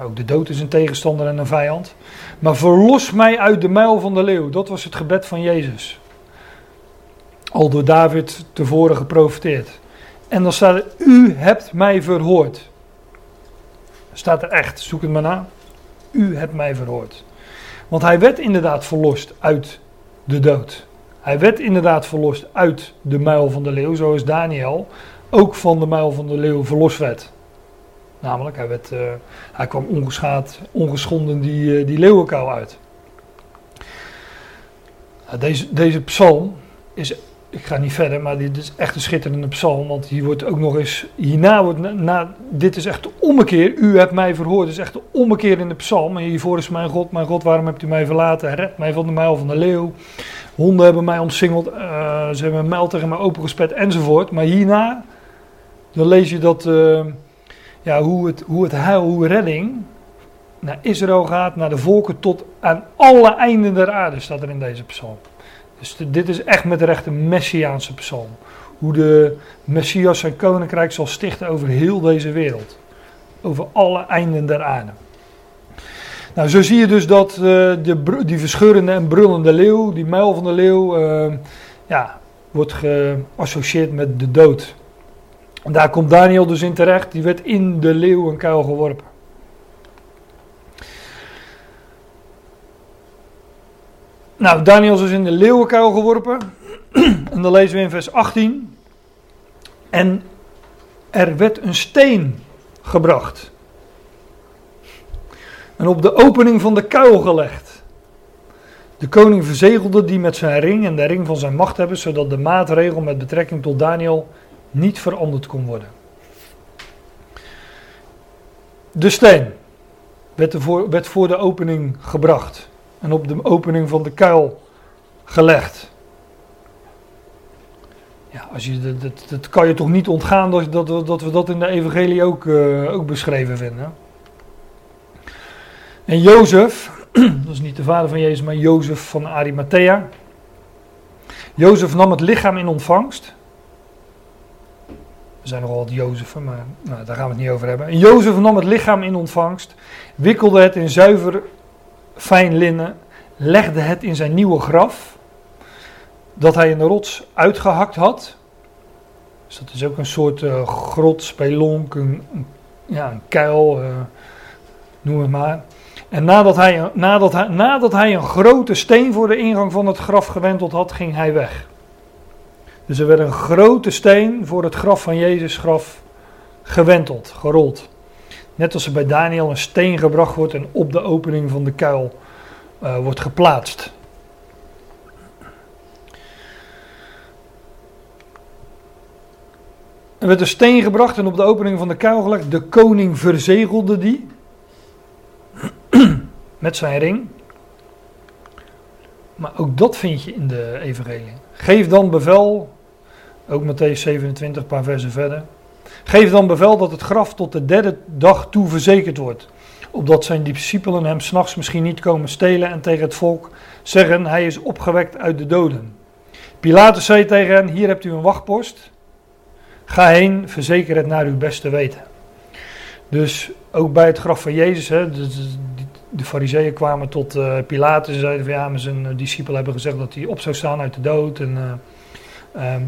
Ook 0.01 0.15
de 0.15 0.25
dood 0.25 0.49
is 0.49 0.59
een 0.59 0.67
tegenstander 0.67 1.27
en 1.27 1.37
een 1.37 1.45
vijand. 1.45 1.95
Maar 2.39 2.55
verlos 2.55 3.11
mij 3.11 3.39
uit 3.39 3.61
de 3.61 3.67
muil 3.67 3.99
van 3.99 4.13
de 4.13 4.23
leeuw. 4.23 4.49
Dat 4.49 4.67
was 4.67 4.83
het 4.83 4.95
gebed 4.95 5.25
van 5.25 5.41
Jezus. 5.41 5.99
Al 7.51 7.69
door 7.69 7.85
David 7.85 8.45
tevoren 8.53 8.97
geprofiteerd. 8.97 9.79
En 10.27 10.43
dan 10.43 10.53
staat 10.53 10.75
er, 10.75 10.85
u 10.97 11.33
hebt 11.37 11.73
mij 11.73 12.01
verhoord. 12.01 12.69
Staat 14.13 14.43
er 14.43 14.49
echt, 14.49 14.79
zoek 14.79 15.01
het 15.01 15.11
maar 15.11 15.21
na. 15.21 15.47
U 16.11 16.37
hebt 16.37 16.53
mij 16.53 16.75
verhoord. 16.75 17.23
Want 17.87 18.01
hij 18.01 18.19
werd 18.19 18.39
inderdaad 18.39 18.85
verlost 18.85 19.33
uit 19.39 19.79
de 20.23 20.39
dood. 20.39 20.85
Hij 21.25 21.39
werd 21.39 21.59
inderdaad 21.59 22.05
verlost 22.05 22.45
uit 22.51 22.93
de 23.01 23.19
muil 23.19 23.49
van 23.49 23.63
de 23.63 23.71
leeuw, 23.71 23.95
zoals 23.95 24.25
Daniel 24.25 24.87
ook 25.29 25.55
van 25.55 25.79
de 25.79 25.85
muil 25.85 26.11
van 26.11 26.27
de 26.27 26.37
leeuw 26.37 26.63
verlost 26.63 26.97
werd. 26.97 27.31
Namelijk, 28.19 28.55
hij, 28.55 28.67
werd, 28.67 28.91
eh, 28.91 28.99
hij 29.51 29.67
kwam 29.67 29.85
ongeschaad, 29.85 30.59
ongeschonden 30.71 31.41
die, 31.41 31.79
eh, 31.79 31.87
die 31.87 31.97
leeuwenkou 31.97 32.49
uit. 32.49 32.79
Nou, 35.25 35.37
deze, 35.37 35.73
deze 35.73 36.01
psalm 36.01 36.55
is, 36.93 37.15
ik 37.55 37.65
ga 37.65 37.77
niet 37.77 37.93
verder, 37.93 38.21
maar 38.21 38.37
dit 38.37 38.57
is 38.57 38.73
echt 38.75 38.95
een 38.95 39.01
schitterende 39.01 39.47
psalm. 39.47 39.87
Want 39.87 40.05
hier 40.05 40.23
wordt 40.23 40.45
ook 40.45 40.59
nog 40.59 40.77
eens, 40.77 41.05
hierna 41.15 41.63
wordt, 41.63 41.93
na, 41.93 42.33
dit 42.49 42.75
is 42.75 42.85
echt 42.85 43.03
de 43.03 43.09
ommekeer. 43.19 43.73
U 43.73 43.97
hebt 43.97 44.11
mij 44.11 44.35
verhoord, 44.35 44.65
dit 44.65 44.75
is 44.75 44.81
echt 44.81 44.93
de 44.93 45.01
ommekeer 45.11 45.59
in 45.59 45.69
de 45.69 45.75
psalm. 45.75 46.17
En 46.17 46.23
hiervoor 46.23 46.57
is 46.57 46.69
mijn 46.69 46.89
God, 46.89 47.11
mijn 47.11 47.25
God, 47.25 47.43
waarom 47.43 47.65
hebt 47.65 47.81
u 47.81 47.87
mij 47.87 48.05
verlaten? 48.05 48.55
Red 48.55 48.77
mij 48.77 48.93
van 48.93 49.05
de 49.05 49.11
muil 49.11 49.35
van 49.35 49.47
de 49.47 49.55
leeuw. 49.55 49.93
Honden 50.55 50.85
hebben 50.85 51.03
mij 51.03 51.19
omsingeld, 51.19 51.67
eh, 51.67 52.29
ze 52.31 52.43
hebben 52.43 52.59
een 52.59 52.67
mijl 52.67 52.87
tegen 52.87 53.09
mij 53.09 53.17
opengespet 53.17 53.71
enzovoort. 53.71 54.31
Maar 54.31 54.43
hierna, 54.43 55.03
dan 55.93 56.07
lees 56.07 56.29
je 56.29 56.39
dat... 56.39 56.65
eh, 56.65 56.99
ja, 57.85 58.01
hoe, 58.01 58.27
het, 58.27 58.43
hoe 58.45 58.63
het 58.63 58.71
heil, 58.71 59.01
hoe 59.01 59.27
redding 59.27 59.71
naar 60.59 60.77
Israël 60.81 61.23
gaat, 61.23 61.55
naar 61.55 61.69
de 61.69 61.77
volken, 61.77 62.19
tot 62.19 62.45
aan 62.59 62.83
alle 62.95 63.35
einden 63.35 63.73
der 63.73 63.91
aarde, 63.91 64.19
staat 64.19 64.41
er 64.41 64.49
in 64.49 64.59
deze 64.59 64.83
psalm. 64.83 65.17
Dus 65.79 65.97
dit 66.07 66.29
is 66.29 66.43
echt 66.43 66.63
met 66.63 66.81
recht 66.81 67.05
een 67.05 67.27
messiaanse 67.27 67.93
psalm. 67.93 68.29
Hoe 68.79 68.93
de 68.93 69.37
Messias 69.63 70.19
zijn 70.19 70.35
koninkrijk 70.35 70.91
zal 70.91 71.07
stichten 71.07 71.47
over 71.47 71.67
heel 71.67 71.99
deze 71.99 72.31
wereld. 72.31 72.77
Over 73.41 73.67
alle 73.71 74.05
einden 74.05 74.45
der 74.45 74.63
aarde. 74.63 74.91
Nou, 76.33 76.49
zo 76.49 76.61
zie 76.61 76.77
je 76.77 76.87
dus 76.87 77.07
dat 77.07 77.31
eh, 77.31 77.39
de, 77.39 78.21
die 78.25 78.39
verscheurende 78.39 78.91
en 78.91 79.07
brullende 79.07 79.53
leeuw, 79.53 79.93
die 79.93 80.05
muil 80.05 80.33
van 80.33 80.43
de 80.43 80.51
leeuw, 80.51 80.95
eh, 80.97 81.33
ja, 81.87 82.19
wordt 82.51 82.73
geassocieerd 82.73 83.91
met 83.91 84.19
de 84.19 84.31
dood. 84.31 84.75
En 85.63 85.71
daar 85.71 85.89
komt 85.89 86.09
Daniel 86.09 86.45
dus 86.45 86.61
in 86.61 86.73
terecht. 86.73 87.11
Die 87.11 87.23
werd 87.23 87.43
in 87.43 87.79
de 87.79 87.93
leeuwenkuil 87.93 88.63
geworpen. 88.63 89.05
Nou, 94.37 94.61
Daniel 94.61 95.03
is 95.03 95.11
in 95.11 95.23
de 95.23 95.31
leeuwenkuil 95.31 95.91
geworpen. 95.91 96.39
en 97.33 97.41
dan 97.41 97.51
lezen 97.51 97.77
we 97.77 97.83
in 97.83 97.89
vers 97.89 98.11
18. 98.11 98.75
En 99.89 100.23
er 101.09 101.37
werd 101.37 101.61
een 101.61 101.75
steen 101.75 102.39
gebracht. 102.81 103.51
En 105.75 105.87
op 105.87 106.01
de 106.01 106.15
opening 106.15 106.61
van 106.61 106.73
de 106.73 106.83
kuil 106.83 107.19
gelegd. 107.19 107.83
De 108.97 109.07
koning 109.07 109.45
verzegelde 109.45 110.05
die 110.05 110.19
met 110.19 110.35
zijn 110.35 110.59
ring 110.59 110.85
en 110.85 110.95
de 110.95 111.05
ring 111.05 111.25
van 111.25 111.37
zijn 111.37 111.55
macht 111.55 111.77
hebben, 111.77 111.97
zodat 111.97 112.29
de 112.29 112.37
maatregel 112.37 113.01
met 113.01 113.17
betrekking 113.17 113.61
tot 113.61 113.79
Daniel 113.79 114.27
niet 114.71 114.99
veranderd 114.99 115.47
kon 115.47 115.65
worden. 115.65 115.87
De 118.91 119.09
steen 119.09 119.47
werd, 120.35 120.53
ervoor, 120.53 120.89
werd 120.89 121.07
voor 121.07 121.27
de 121.27 121.37
opening 121.37 121.97
gebracht 121.99 122.69
en 122.99 123.11
op 123.11 123.27
de 123.27 123.45
opening 123.45 123.89
van 123.89 124.03
de 124.03 124.11
kuil 124.11 124.61
gelegd. 125.23 125.93
Ja, 128.29 128.47
als 128.53 128.65
je, 128.65 128.81
dat, 128.81 129.01
dat, 129.01 129.25
dat 129.29 129.49
kan 129.49 129.67
je 129.67 129.73
toch 129.73 129.89
niet 129.89 130.07
ontgaan 130.07 130.51
dat, 130.51 130.71
dat, 130.71 131.07
dat 131.07 131.21
we 131.21 131.31
dat 131.31 131.49
in 131.49 131.59
de 131.59 131.67
evangelie 131.67 132.23
ook, 132.23 132.45
eh, 132.45 132.93
ook 132.93 133.05
beschreven 133.05 133.57
vinden. 133.57 133.93
En 136.05 136.21
Jozef, 136.21 136.91
dat 137.45 137.53
is 137.53 137.61
niet 137.61 137.75
de 137.75 137.83
vader 137.83 138.09
van 138.09 138.19
Jezus, 138.19 138.41
maar 138.41 138.55
Jozef 138.55 139.09
van 139.09 139.27
Arimathea. 139.27 140.07
Jozef 141.53 141.95
nam 141.95 142.11
het 142.11 142.19
lichaam 142.19 142.57
in 142.57 142.67
ontvangst. 142.67 143.33
Er 145.41 145.51
zijn 145.51 145.61
nogal 145.61 145.77
wat 145.77 145.91
Jozefen, 145.91 146.43
maar 146.43 146.65
nou, 146.81 147.05
daar 147.05 147.15
gaan 147.15 147.25
we 147.25 147.31
het 147.31 147.41
niet 147.41 147.49
over 147.49 147.67
hebben. 147.67 147.87
En 147.87 147.97
Jozef 147.97 148.37
nam 148.37 148.55
het 148.55 148.65
lichaam 148.65 149.03
in 149.03 149.15
ontvangst, 149.15 149.75
wikkelde 150.15 150.61
het 150.61 150.75
in 150.75 150.89
zuiver 150.89 151.41
fijn 152.15 152.57
linnen, 152.57 152.97
legde 153.35 153.79
het 153.79 154.03
in 154.03 154.15
zijn 154.15 154.33
nieuwe 154.33 154.59
graf, 154.59 155.17
dat 156.33 156.55
hij 156.55 156.69
in 156.69 156.77
de 156.77 156.83
rots 156.83 157.27
uitgehakt 157.33 157.95
had. 157.95 158.35
Dus 159.47 159.57
dat 159.59 159.69
is 159.73 159.85
ook 159.85 159.97
een 159.97 160.05
soort 160.05 160.43
eh, 160.43 160.67
grot, 160.67 161.23
spelonk, 161.23 161.95
een, 161.95 162.23
een- 162.33 162.45
ja, 162.85 163.11
een 163.11 163.21
kuil, 163.27 163.81
eh, 163.81 163.87
noem 165.01 165.21
het 165.21 165.29
maar. 165.29 165.63
En 166.09 166.23
nadat 166.23 166.55
hij, 166.55 166.89
nadat, 166.93 167.33
hij, 167.33 167.47
nadat 167.47 167.91
hij 167.91 168.15
een 168.15 168.23
grote 168.23 168.73
steen 168.73 169.13
voor 169.13 169.27
de 169.27 169.37
ingang 169.37 169.71
van 169.71 169.85
het 169.85 169.97
graf 169.97 170.25
gewenteld 170.25 170.71
had, 170.71 170.91
ging 170.91 171.15
hij 171.15 171.33
weg. 171.33 171.67
Dus 172.85 172.99
er 172.99 173.07
werd 173.07 173.19
een 173.19 173.31
grote 173.31 173.89
steen 173.89 174.45
voor 174.47 174.63
het 174.63 174.75
graf 174.75 175.01
van 175.01 175.17
Jezus 175.17 175.57
graf 175.57 176.01
gewenteld, 176.63 177.33
gerold. 177.37 177.89
Net 178.55 178.73
als 178.73 178.85
er 178.85 178.91
bij 178.91 179.05
Daniel 179.05 179.49
een 179.49 179.57
steen 179.57 179.97
gebracht 179.97 180.35
wordt 180.35 180.53
en 180.53 180.65
op 180.71 180.91
de 180.91 181.01
opening 181.01 181.49
van 181.49 181.63
de 181.63 181.71
kuil 181.71 182.19
eh, 182.79 182.97
wordt 182.97 183.19
geplaatst. 183.19 183.93
Er 190.17 190.27
werd 190.27 190.41
een 190.41 190.47
steen 190.47 190.81
gebracht 190.81 191.17
en 191.17 191.25
op 191.25 191.35
de 191.35 191.43
opening 191.43 191.77
van 191.77 191.87
de 191.87 191.95
kuil 191.95 192.21
gelegd. 192.21 192.51
De 192.51 192.61
koning 192.61 193.19
verzegelde 193.19 193.97
die 193.97 194.27
met 196.57 196.75
zijn 196.75 196.99
ring. 196.99 197.27
Maar 199.35 199.51
ook 199.57 199.77
dat 199.77 199.97
vind 199.97 200.23
je 200.23 200.33
in 200.33 200.47
de 200.47 200.79
evangelie. 200.79 201.33
Geef 201.51 201.87
dan 201.87 202.09
bevel, 202.09 202.73
ook 203.49 203.63
Matthäus 203.63 203.97
27, 203.97 204.61
een 204.61 204.67
paar 204.67 204.83
versen 204.83 205.11
verder. 205.11 205.43
Geef 206.07 206.31
dan 206.31 206.47
bevel 206.47 206.77
dat 206.77 206.91
het 206.91 207.01
graf 207.01 207.33
tot 207.33 207.51
de 207.51 207.65
derde 207.65 207.97
dag 208.05 208.47
toe 208.49 208.67
verzekerd 208.67 209.17
wordt. 209.17 209.47
Opdat 209.91 210.25
zijn 210.25 210.43
discipelen 210.43 211.03
hem 211.03 211.19
s'nachts 211.19 211.55
misschien 211.55 211.83
niet 211.83 211.99
komen 211.99 212.29
stelen 212.29 212.69
en 212.69 212.81
tegen 212.81 213.03
het 213.03 213.13
volk 213.13 213.49
zeggen, 213.83 214.25
hij 214.25 214.45
is 214.45 214.57
opgewekt 214.57 215.17
uit 215.17 215.37
de 215.37 215.45
doden. 215.45 215.95
Pilatus 216.59 217.05
zei 217.05 217.25
tegen 217.25 217.55
hen, 217.55 217.67
hier 217.67 217.87
hebt 217.87 218.03
u 218.03 218.11
een 218.11 218.21
wachtpost. 218.21 218.91
Ga 219.85 220.07
heen, 220.07 220.49
verzeker 220.49 220.95
het 220.95 221.07
naar 221.07 221.25
uw 221.25 221.37
beste 221.37 221.69
weten. 221.69 222.01
Dus 223.09 223.51
ook 223.71 223.93
bij 223.93 224.05
het 224.05 224.17
graf 224.17 224.41
van 224.41 224.53
Jezus, 224.53 224.89
hè, 224.89 225.09
de, 225.09 225.27
de, 226.09 226.23
fariseeën 226.23 226.73
kwamen 226.73 227.09
tot 227.09 227.35
eh, 227.35 227.57
Pilatus 227.67 228.13
en 228.13 228.19
zeiden 228.19 228.45
van 228.45 228.53
ja, 228.53 228.69
maar 228.69 228.79
zijn 228.79 229.05
eh, 229.05 229.17
discipelen 229.17 229.55
hebben 229.55 229.73
gezegd 229.73 229.97
dat 229.97 230.13
hij 230.13 230.25
op 230.25 230.39
zou 230.39 230.55
staan 230.55 230.81
uit 230.81 230.93
de 230.93 231.01
dood 231.01 231.39
en 231.39 231.79
eh, 232.53 232.73
ehm, 232.73 232.83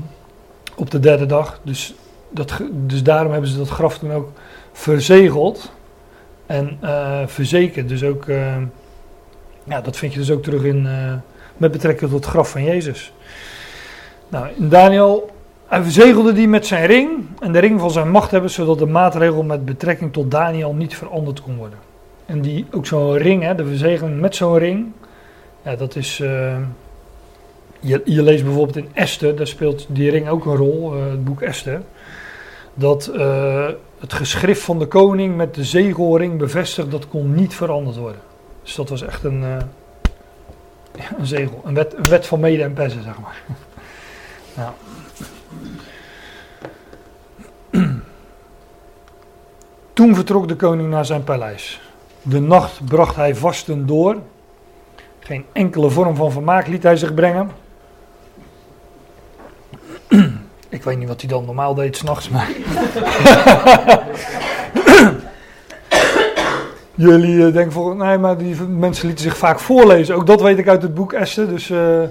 op 0.75 0.91
de 0.91 0.99
derde 0.99 1.25
dag. 1.25 1.59
Dus, 1.63 1.95
dat, 2.29 2.61
dus 2.71 3.03
daarom 3.03 3.31
hebben 3.31 3.49
ze 3.49 3.57
dat 3.57 3.69
graf 3.69 3.97
toen 3.97 4.11
ook 4.11 4.31
verzegeld 4.71 5.71
en 6.45 6.77
eh, 6.81 7.21
verzekerd. 7.25 7.89
Dus 7.89 8.03
ook, 8.03 8.27
eh, 8.27 8.55
ja, 9.63 9.81
dat 9.81 9.97
vind 9.97 10.13
je 10.13 10.19
dus 10.19 10.31
ook 10.31 10.43
terug 10.43 10.63
in, 10.63 10.85
eh, 10.85 11.13
met 11.57 11.71
betrekking 11.71 12.11
tot 12.11 12.19
het 12.19 12.29
graf 12.29 12.49
van 12.49 12.63
Jezus. 12.63 13.13
Nou, 14.29 14.47
Daniel, 14.57 15.29
hij 15.67 15.81
verzegelde 15.81 16.33
die 16.33 16.47
met 16.47 16.65
zijn 16.65 16.85
ring 16.85 17.09
en 17.39 17.51
de 17.51 17.59
ring 17.59 17.79
van 17.79 17.91
zijn 17.91 18.11
macht 18.11 18.31
hebben, 18.31 18.49
zodat 18.49 18.79
de 18.79 18.85
maatregel 18.85 19.43
met 19.43 19.65
betrekking 19.65 20.13
tot 20.13 20.31
Daniel 20.31 20.73
niet 20.73 20.95
veranderd 20.95 21.41
kon 21.41 21.57
worden. 21.57 21.79
En 22.25 22.41
die, 22.41 22.65
ook 22.71 22.85
zo'n 22.85 23.17
ring, 23.17 23.43
hè, 23.43 23.55
de 23.55 23.65
verzegeling 23.65 24.19
met 24.19 24.35
zo'n 24.35 24.57
ring, 24.57 24.85
ja, 25.63 25.75
dat 25.75 25.95
is, 25.95 26.17
je, 27.79 28.01
je 28.05 28.23
leest 28.23 28.43
bijvoorbeeld 28.43 28.77
in 28.77 28.89
Esther, 28.93 29.35
daar 29.35 29.47
speelt 29.47 29.85
die 29.89 30.09
ring 30.09 30.29
ook 30.29 30.45
een 30.45 30.55
rol, 30.55 30.93
het 30.93 31.23
boek 31.23 31.41
Esther, 31.41 31.81
dat 32.77 33.07
eh, 33.07 33.67
het 33.99 34.13
geschrift 34.13 34.61
van 34.61 34.79
de 34.79 34.87
koning 34.87 35.35
met 35.35 35.55
de 35.55 35.63
zegelring 35.63 36.37
bevestigd, 36.37 36.91
dat 36.91 37.07
kon 37.07 37.35
niet 37.35 37.55
veranderd 37.55 37.97
worden. 37.97 38.21
Dus 38.63 38.75
dat 38.75 38.89
was 38.89 39.01
echt 39.01 39.23
een, 39.23 39.43
eh, 39.43 39.57
een 41.17 41.25
zegel, 41.25 41.61
een 41.65 41.73
wet, 41.73 41.93
een 41.97 42.09
wet 42.09 42.25
van 42.25 42.39
mede 42.39 42.63
en 42.63 42.73
persen, 42.73 43.03
zeg 43.03 43.19
maar. 43.19 43.43
Toen 49.93 50.15
vertrok 50.15 50.47
de 50.47 50.55
koning 50.55 50.89
naar 50.89 51.05
zijn 51.05 51.23
paleis. 51.23 51.81
De 52.21 52.39
nacht 52.39 52.85
bracht 52.85 53.15
hij 53.15 53.35
vasten 53.35 53.85
door. 53.85 54.17
Geen 55.19 55.45
enkele 55.51 55.89
vorm 55.89 56.15
van 56.15 56.31
vermaak 56.31 56.67
liet 56.67 56.83
hij 56.83 56.95
zich 56.95 57.13
brengen. 57.13 57.51
Ik 60.69 60.76
weet 60.87 60.97
niet 60.97 61.07
wat 61.07 61.21
hij 61.21 61.29
dan 61.29 61.45
normaal 61.45 61.73
deed 61.73 61.97
s'nachts, 61.97 62.29
maar. 62.29 62.49
Jullie 66.95 67.45
eh, 67.45 67.53
denken 67.53 67.71
voor, 67.71 67.95
nee, 67.95 68.17
maar 68.17 68.37
die 68.37 68.61
mensen 68.61 69.07
lieten 69.07 69.23
zich 69.23 69.37
vaak 69.37 69.59
voorlezen. 69.59 70.15
Ook 70.15 70.27
dat 70.27 70.41
weet 70.41 70.57
ik 70.57 70.67
uit 70.67 70.81
het 70.81 70.93
boek 70.93 71.13
Esther. 71.13 71.49
Dus 71.49 71.69
eh, 71.69 72.01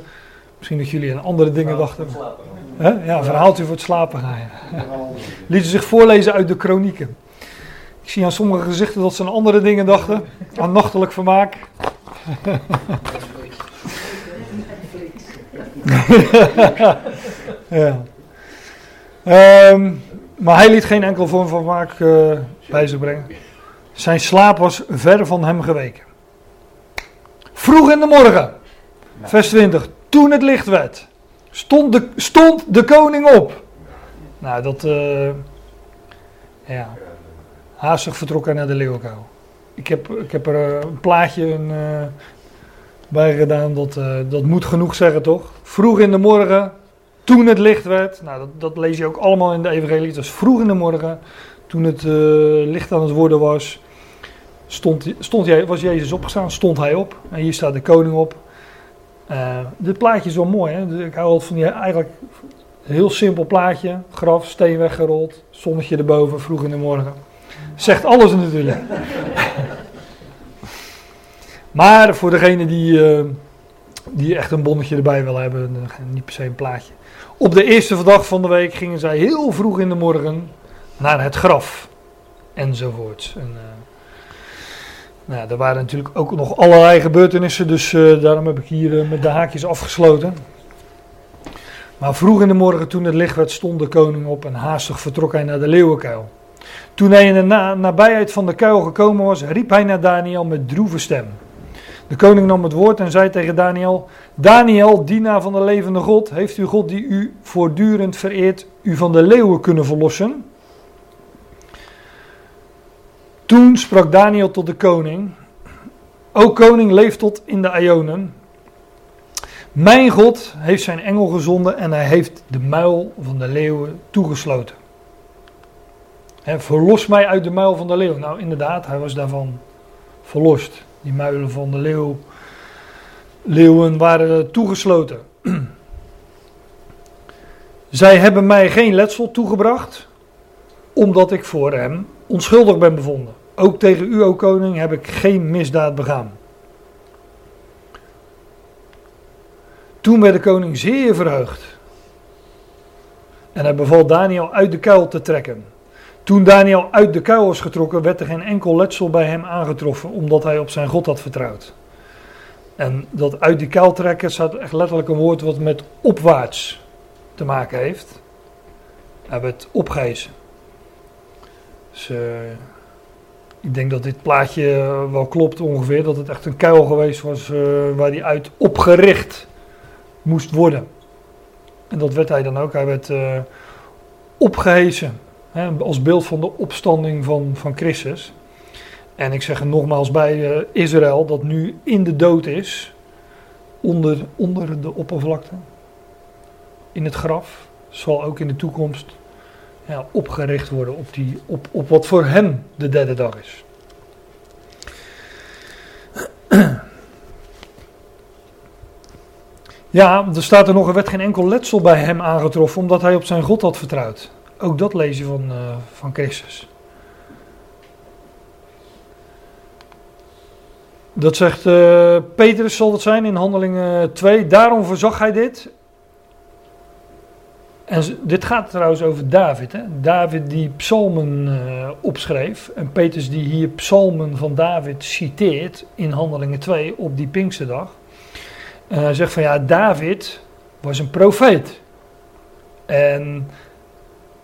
misschien 0.59 0.79
dat 0.79 0.91
jullie 0.91 1.12
aan 1.12 1.24
andere 1.24 1.53
dingen 1.53 1.79
dachten. 1.79 2.07
Hè? 2.77 2.89
Ja, 2.89 3.18
een 3.18 3.24
verhaaltje 3.24 3.62
voor 3.64 3.72
het 3.72 3.83
slapen 3.83 4.20
gaan. 4.20 4.39
ja. 4.72 4.85
Lieten 5.47 5.70
zich 5.70 5.85
voorlezen 5.85 6.33
uit 6.33 6.49
de 6.49 6.57
kronieken. 6.57 7.16
Ik 8.03 8.11
zie 8.11 8.24
aan 8.24 8.33
sommige 8.33 8.64
gezichten 8.64 9.01
dat 9.01 9.14
ze 9.14 9.22
aan 9.22 9.33
andere 9.33 9.61
dingen 9.61 9.87
dachten. 9.87 10.24
Aan 10.57 10.72
nachtelijk 10.72 11.12
vermaak. 11.12 11.57
ja. 17.68 18.03
Ehm, 19.27 19.93
maar 20.37 20.57
hij 20.57 20.70
liet 20.70 20.85
geen 20.85 21.03
enkel 21.03 21.27
vorm 21.27 21.49
van 21.49 21.59
vermaak 21.59 22.01
eh, 22.01 22.39
bij 22.70 22.87
zich 22.87 22.99
brengen. 22.99 23.27
Zijn 23.93 24.20
slaap 24.20 24.59
was 24.59 24.83
ver 24.89 25.27
van 25.27 25.45
hem 25.45 25.62
geweken. 25.62 26.03
Vroeg 27.53 27.91
in 27.91 28.01
de 28.01 28.07
morgen, 28.07 28.55
vers 29.22 29.49
20, 29.49 29.89
toen 30.09 30.31
het 30.31 30.43
licht 30.43 30.66
werd, 30.66 31.07
stond 31.51 31.93
de, 31.93 32.09
stond 32.16 32.64
de 32.68 32.85
koning 32.85 33.31
op. 33.35 33.62
Nou, 34.39 34.62
dat, 34.62 34.85
eh, 34.85 35.31
ja, 36.64 36.95
haastig 37.77 38.16
vertrok 38.16 38.45
hij 38.45 38.55
naar 38.55 38.66
de 38.66 38.74
leeuwenkuil. 38.74 39.27
Ik 39.74 39.87
heb, 39.87 40.09
ik 40.09 40.33
heb 40.33 40.47
er 40.47 40.77
eh, 40.77 40.81
een 40.81 41.01
plaatje 41.01 41.47
een, 41.53 41.72
bij 43.09 43.37
gedaan, 43.37 43.74
dat, 43.74 43.95
dat 44.29 44.43
moet 44.43 44.64
genoeg 44.64 44.95
zeggen 44.95 45.22
toch? 45.22 45.53
Vroeg 45.62 46.01
in 46.01 46.11
de 46.11 46.18
morgen, 46.18 46.72
toen 47.27 47.47
het 47.47 47.59
licht 47.59 47.85
werd, 47.85 48.22
nou 48.22 48.39
dat, 48.39 48.49
dat 48.61 48.77
lees 48.77 48.99
je 48.99 49.07
ook 49.07 49.16
allemaal 49.16 49.53
in 49.53 49.62
de 49.62 49.68
evangelie, 49.68 50.07
het 50.07 50.16
was 50.16 50.31
vroeg 50.31 50.61
in 50.61 50.66
de 50.66 50.74
morgen, 50.74 51.18
toen 51.66 51.85
het 51.85 51.99
eh, 52.05 52.12
licht 52.70 52.93
aan 52.93 53.03
het 53.03 53.11
worden 53.11 53.39
was, 53.39 53.81
stond, 54.66 55.14
stond, 55.18 55.64
was 55.66 55.81
Jezus 55.81 56.12
opgestaan, 56.12 56.51
stond 56.51 56.79
hij 56.79 56.95
op. 56.95 57.16
En 57.31 57.41
hier 57.41 57.53
staat 57.53 57.72
de 57.72 57.81
koning 57.81 58.14
op. 58.14 58.35
Eh, 59.27 59.59
dit 59.77 59.99
plaatje 59.99 60.29
is 60.29 60.37
wel 60.37 60.45
mooi, 60.45 60.72
hè? 60.72 61.05
Ik 61.05 61.14
hou 61.14 61.43
van 61.43 61.57
die 61.57 61.64
eigenlijk 61.64 62.11
heel 62.83 63.11
simpel 63.11 63.45
plaatje. 63.45 63.99
Graf, 64.12 64.47
steen 64.47 64.79
weggerold, 64.79 65.43
zonnetje 65.51 65.97
erboven, 65.97 66.41
vroeg 66.41 66.64
in 66.64 66.70
de 66.70 66.77
morgen. 66.77 67.12
Zegt 67.74 68.05
alles 68.05 68.33
natuurlijk. 68.33 68.79
maar 71.81 72.14
voor 72.14 72.31
degene 72.31 72.66
die, 72.66 73.14
eh, 73.14 73.24
die 74.11 74.37
echt 74.37 74.51
een 74.51 74.62
bonnetje 74.62 74.97
erbij 74.97 75.24
wil 75.24 75.37
hebben, 75.37 75.89
niet 76.12 76.24
per 76.24 76.35
se 76.35 76.45
een 76.45 76.55
plaatje. 76.55 76.93
Op 77.39 77.55
de 77.55 77.64
eerste 77.64 78.03
dag 78.05 78.26
van 78.26 78.43
de 78.43 78.49
week 78.49 78.74
gingen 78.74 78.99
zij 78.99 79.18
heel 79.18 79.53
vroeg 79.53 79.80
in 79.80 79.89
de 79.89 79.95
morgen 79.95 80.51
naar 80.97 81.22
het 81.22 81.34
graf. 81.34 81.89
Enzovoorts. 82.55 83.34
En, 83.39 83.51
eh, 83.55 83.62
nou, 85.24 85.51
er 85.51 85.57
waren 85.57 85.76
natuurlijk 85.76 86.18
ook 86.18 86.37
nog 86.37 86.57
allerlei 86.57 87.01
gebeurtenissen, 87.01 87.66
dus 87.66 87.93
eh, 87.93 88.20
daarom 88.20 88.47
heb 88.47 88.59
ik 88.59 88.66
hier 88.66 89.01
eh, 89.01 89.11
met 89.11 89.22
de 89.22 89.28
haakjes 89.28 89.66
afgesloten. 89.66 90.37
Maar 91.99 92.14
vroeg 92.14 92.43
in 92.43 92.49
de 92.49 92.55
morgen, 92.55 92.89
toen 92.89 93.05
het 93.05 93.14
licht 93.14 93.37
werd, 93.37 93.51
stond 93.51 93.78
de 93.78 93.89
koning 93.89 94.26
op 94.26 94.45
en 94.45 94.55
haastig 94.55 95.01
vertrok 95.01 95.32
hij 95.32 95.45
naar 95.45 95.59
de 95.59 95.68
leeuwenkuil. 95.68 96.28
Toen 96.95 97.11
hij 97.11 97.26
in 97.26 97.34
de 97.34 97.43
na- 97.43 97.74
nabijheid 97.74 98.32
van 98.32 98.47
de 98.47 98.55
kuil 98.55 98.80
gekomen 98.80 99.24
was, 99.24 99.43
riep 99.43 99.70
hij 99.70 99.84
naar 99.84 100.01
Daniel 100.01 100.45
met 100.45 100.68
droeve 100.68 100.99
stem. 100.99 101.26
De 102.09 102.17
koning 102.17 102.47
nam 102.47 102.63
het 102.63 102.73
woord 102.73 103.01
en 103.01 103.11
zei 103.11 103.31
tegen 103.31 103.57
Daniel: 103.57 104.09
Daniel, 104.35 105.05
dienaar 105.05 105.43
van 105.43 105.53
de 105.53 105.61
levende 105.61 106.01
God, 106.01 106.31
heeft 106.31 106.57
uw 106.57 106.67
God 106.67 106.89
die 106.89 107.03
u 107.03 107.35
voortdurend 107.43 108.17
vereert, 108.17 108.67
u 108.83 108.97
van 108.97 109.13
de 109.13 109.23
leeuwen 109.23 109.61
kunnen 109.61 109.85
verlossen? 109.85 110.45
Toen 113.47 113.77
sprak 113.77 114.13
Daniel 114.13 114.51
tot 114.51 114.67
de 114.67 114.75
koning: 114.75 115.31
O 116.33 116.51
koning, 116.51 116.91
leef 116.91 117.17
tot 117.17 117.43
in 117.45 117.63
de 117.63 117.81
Ionen. 117.81 118.35
Mijn 119.73 120.11
God 120.11 120.55
heeft 120.57 120.83
zijn 120.83 121.01
engel 121.01 121.27
gezonden 121.27 121.79
en 121.79 121.93
hij 121.93 122.05
heeft 122.05 122.43
de 122.47 122.59
muil 122.59 123.13
van 123.21 123.39
de 123.39 123.49
leeuwen 123.49 124.01
toegesloten. 124.11 124.77
Hè, 126.43 126.61
verlos 126.61 127.07
mij 127.07 127.27
uit 127.27 127.45
de 127.45 127.51
muil 127.51 127.77
van 127.77 127.87
de 127.87 127.97
leeuw. 127.97 128.19
Nou, 128.19 128.41
inderdaad, 128.41 128.87
hij 128.87 128.99
was 128.99 129.15
daarvan 129.15 129.59
verlost. 130.23 130.86
Die 131.07 131.15
muilen 131.15 131.51
van 131.51 131.71
de 131.71 131.79
leeuw, 131.79 132.19
leeuwen 133.43 133.99
waren 133.99 134.51
toegesloten. 134.51 135.21
Zij 137.89 138.17
hebben 138.17 138.47
mij 138.47 138.71
geen 138.71 138.95
letsel 138.95 139.31
toegebracht, 139.31 140.09
omdat 140.93 141.33
ik 141.33 141.45
voor 141.45 141.73
hem 141.73 142.07
onschuldig 142.27 142.79
ben 142.79 142.95
bevonden. 142.95 143.35
Ook 143.55 143.79
tegen 143.79 144.13
u, 144.13 144.23
o 144.23 144.35
koning, 144.35 144.77
heb 144.77 144.93
ik 144.93 145.07
geen 145.07 145.51
misdaad 145.51 145.95
begaan. 145.95 146.33
Toen 150.01 150.21
werd 150.21 150.35
de 150.35 150.41
koning 150.41 150.79
zeer 150.79 151.15
verheugd. 151.15 151.79
En 153.53 153.65
hij 153.65 153.75
beval 153.75 154.07
Daniel 154.07 154.53
uit 154.53 154.71
de 154.71 154.79
kuil 154.79 155.09
te 155.09 155.23
trekken. 155.23 155.65
Toen 156.27 156.45
Daniel 156.45 156.89
uit 156.91 157.12
de 157.12 157.20
kuil 157.20 157.47
was 157.47 157.61
getrokken, 157.61 158.03
werd 158.03 158.20
er 158.20 158.27
geen 158.27 158.43
enkel 158.43 158.77
letsel 158.77 159.11
bij 159.11 159.24
hem 159.24 159.45
aangetroffen, 159.45 160.11
omdat 160.11 160.43
hij 160.43 160.59
op 160.59 160.70
zijn 160.70 160.89
God 160.89 161.07
had 161.07 161.20
vertrouwd. 161.20 161.74
En 162.77 163.05
dat 163.11 163.41
uit 163.41 163.59
die 163.59 163.68
kuil 163.68 163.93
trekken 163.93 164.31
staat 164.31 164.55
echt 164.55 164.72
letterlijk 164.72 165.09
een 165.09 165.16
woord 165.16 165.41
wat 165.41 165.59
met 165.59 165.83
opwaarts 166.01 166.81
te 167.35 167.45
maken 167.45 167.79
heeft. 167.79 168.20
Hij 169.29 169.41
werd 169.41 169.68
opgehezen. 169.72 170.31
Dus 171.91 172.11
eh, 172.11 172.51
ik 173.61 173.74
denk 173.74 173.91
dat 173.91 174.03
dit 174.03 174.22
plaatje 174.22 174.72
eh, 174.72 175.12
wel 175.12 175.27
klopt 175.27 175.61
ongeveer, 175.61 176.03
dat 176.03 176.16
het 176.16 176.29
echt 176.29 176.45
een 176.47 176.57
kuil 176.57 176.85
geweest 176.85 177.20
was 177.20 177.51
eh, 177.51 177.61
waar 177.97 178.11
hij 178.11 178.24
uit 178.24 178.51
opgericht 178.57 179.47
moest 180.22 180.51
worden. 180.51 180.87
En 181.89 181.99
dat 181.99 182.14
werd 182.14 182.29
hij 182.29 182.43
dan 182.43 182.59
ook. 182.59 182.72
Hij 182.72 182.87
werd 182.87 183.11
eh 183.11 183.39
opgehezen. 184.39 185.26
Als 185.79 186.03
beeld 186.03 186.27
van 186.27 186.41
de 186.41 186.57
opstanding 186.57 187.25
van, 187.25 187.51
van 187.55 187.77
Christus. 187.77 188.33
En 189.15 189.33
ik 189.33 189.43
zeg 189.43 189.61
er 189.61 189.67
nogmaals 189.67 190.11
bij 190.11 190.57
eh, 190.57 190.63
Israël 190.73 191.27
dat 191.27 191.43
nu 191.43 191.79
in 191.83 192.05
de 192.05 192.17
dood 192.17 192.47
is. 192.47 192.95
Onder, 193.81 194.27
onder 194.37 194.81
de 194.81 194.95
oppervlakte. 194.95 195.55
In 196.93 197.05
het 197.05 197.15
graf. 197.15 197.69
Zal 197.89 198.25
ook 198.25 198.41
in 198.41 198.49
de 198.49 198.57
toekomst 198.57 199.07
ja, 199.87 200.07
opgericht 200.11 200.69
worden 200.69 200.97
op, 200.97 201.13
die, 201.15 201.39
op, 201.47 201.69
op 201.71 201.89
wat 201.89 202.07
voor 202.07 202.25
hem 202.25 202.63
de 202.75 202.89
derde 202.89 203.15
dag 203.15 203.39
is. 203.41 203.65
Ja, 209.91 210.27
er 210.35 210.43
staat 210.43 210.69
er 210.69 210.75
nog, 210.75 210.89
er 210.89 210.95
werd 210.95 211.09
geen 211.09 211.21
enkel 211.21 211.49
letsel 211.49 211.81
bij 211.81 211.99
hem 211.99 212.23
aangetroffen, 212.23 212.83
omdat 212.83 213.03
hij 213.03 213.15
op 213.15 213.25
zijn 213.25 213.43
God 213.43 213.63
had 213.63 213.77
vertrouwd. 213.77 214.31
Ook 214.59 214.79
dat 214.79 215.17
je 215.17 215.25
van, 215.25 215.51
eh, 215.51 215.77
van 215.93 216.15
Christus. 216.15 216.69
Dat 221.13 221.37
zegt 221.37 221.67
eh, 221.67 222.17
Petrus, 222.35 222.77
zal 222.77 222.93
het 222.93 223.01
zijn 223.01 223.25
in 223.25 223.35
Handelingen 223.35 224.13
2. 224.13 224.47
Daarom 224.47 224.85
verzag 224.85 225.19
hij 225.19 225.33
dit. 225.33 225.69
En 227.85 228.03
dit 228.23 228.45
gaat 228.45 228.71
trouwens 228.71 229.03
over 229.03 229.29
David. 229.29 229.73
Hè? 229.73 229.81
David 230.01 230.51
die 230.51 230.69
psalmen 230.77 231.49
eh, 231.49 231.91
opschreef. 232.01 232.71
En 232.75 232.93
Petrus 232.93 233.31
die 233.31 233.45
hier 233.45 233.69
psalmen 233.69 234.37
van 234.37 234.55
David 234.55 235.05
citeert 235.05 235.85
in 235.95 236.11
Handelingen 236.11 236.59
2 236.59 236.99
op 236.99 237.17
die 237.17 237.27
Pinksterdag. 237.27 237.91
En 238.89 239.03
hij 239.03 239.15
zegt 239.15 239.33
van 239.33 239.43
ja, 239.43 239.59
David 239.59 240.41
was 240.81 240.99
een 240.99 241.11
profeet. 241.11 241.81
En 242.87 243.51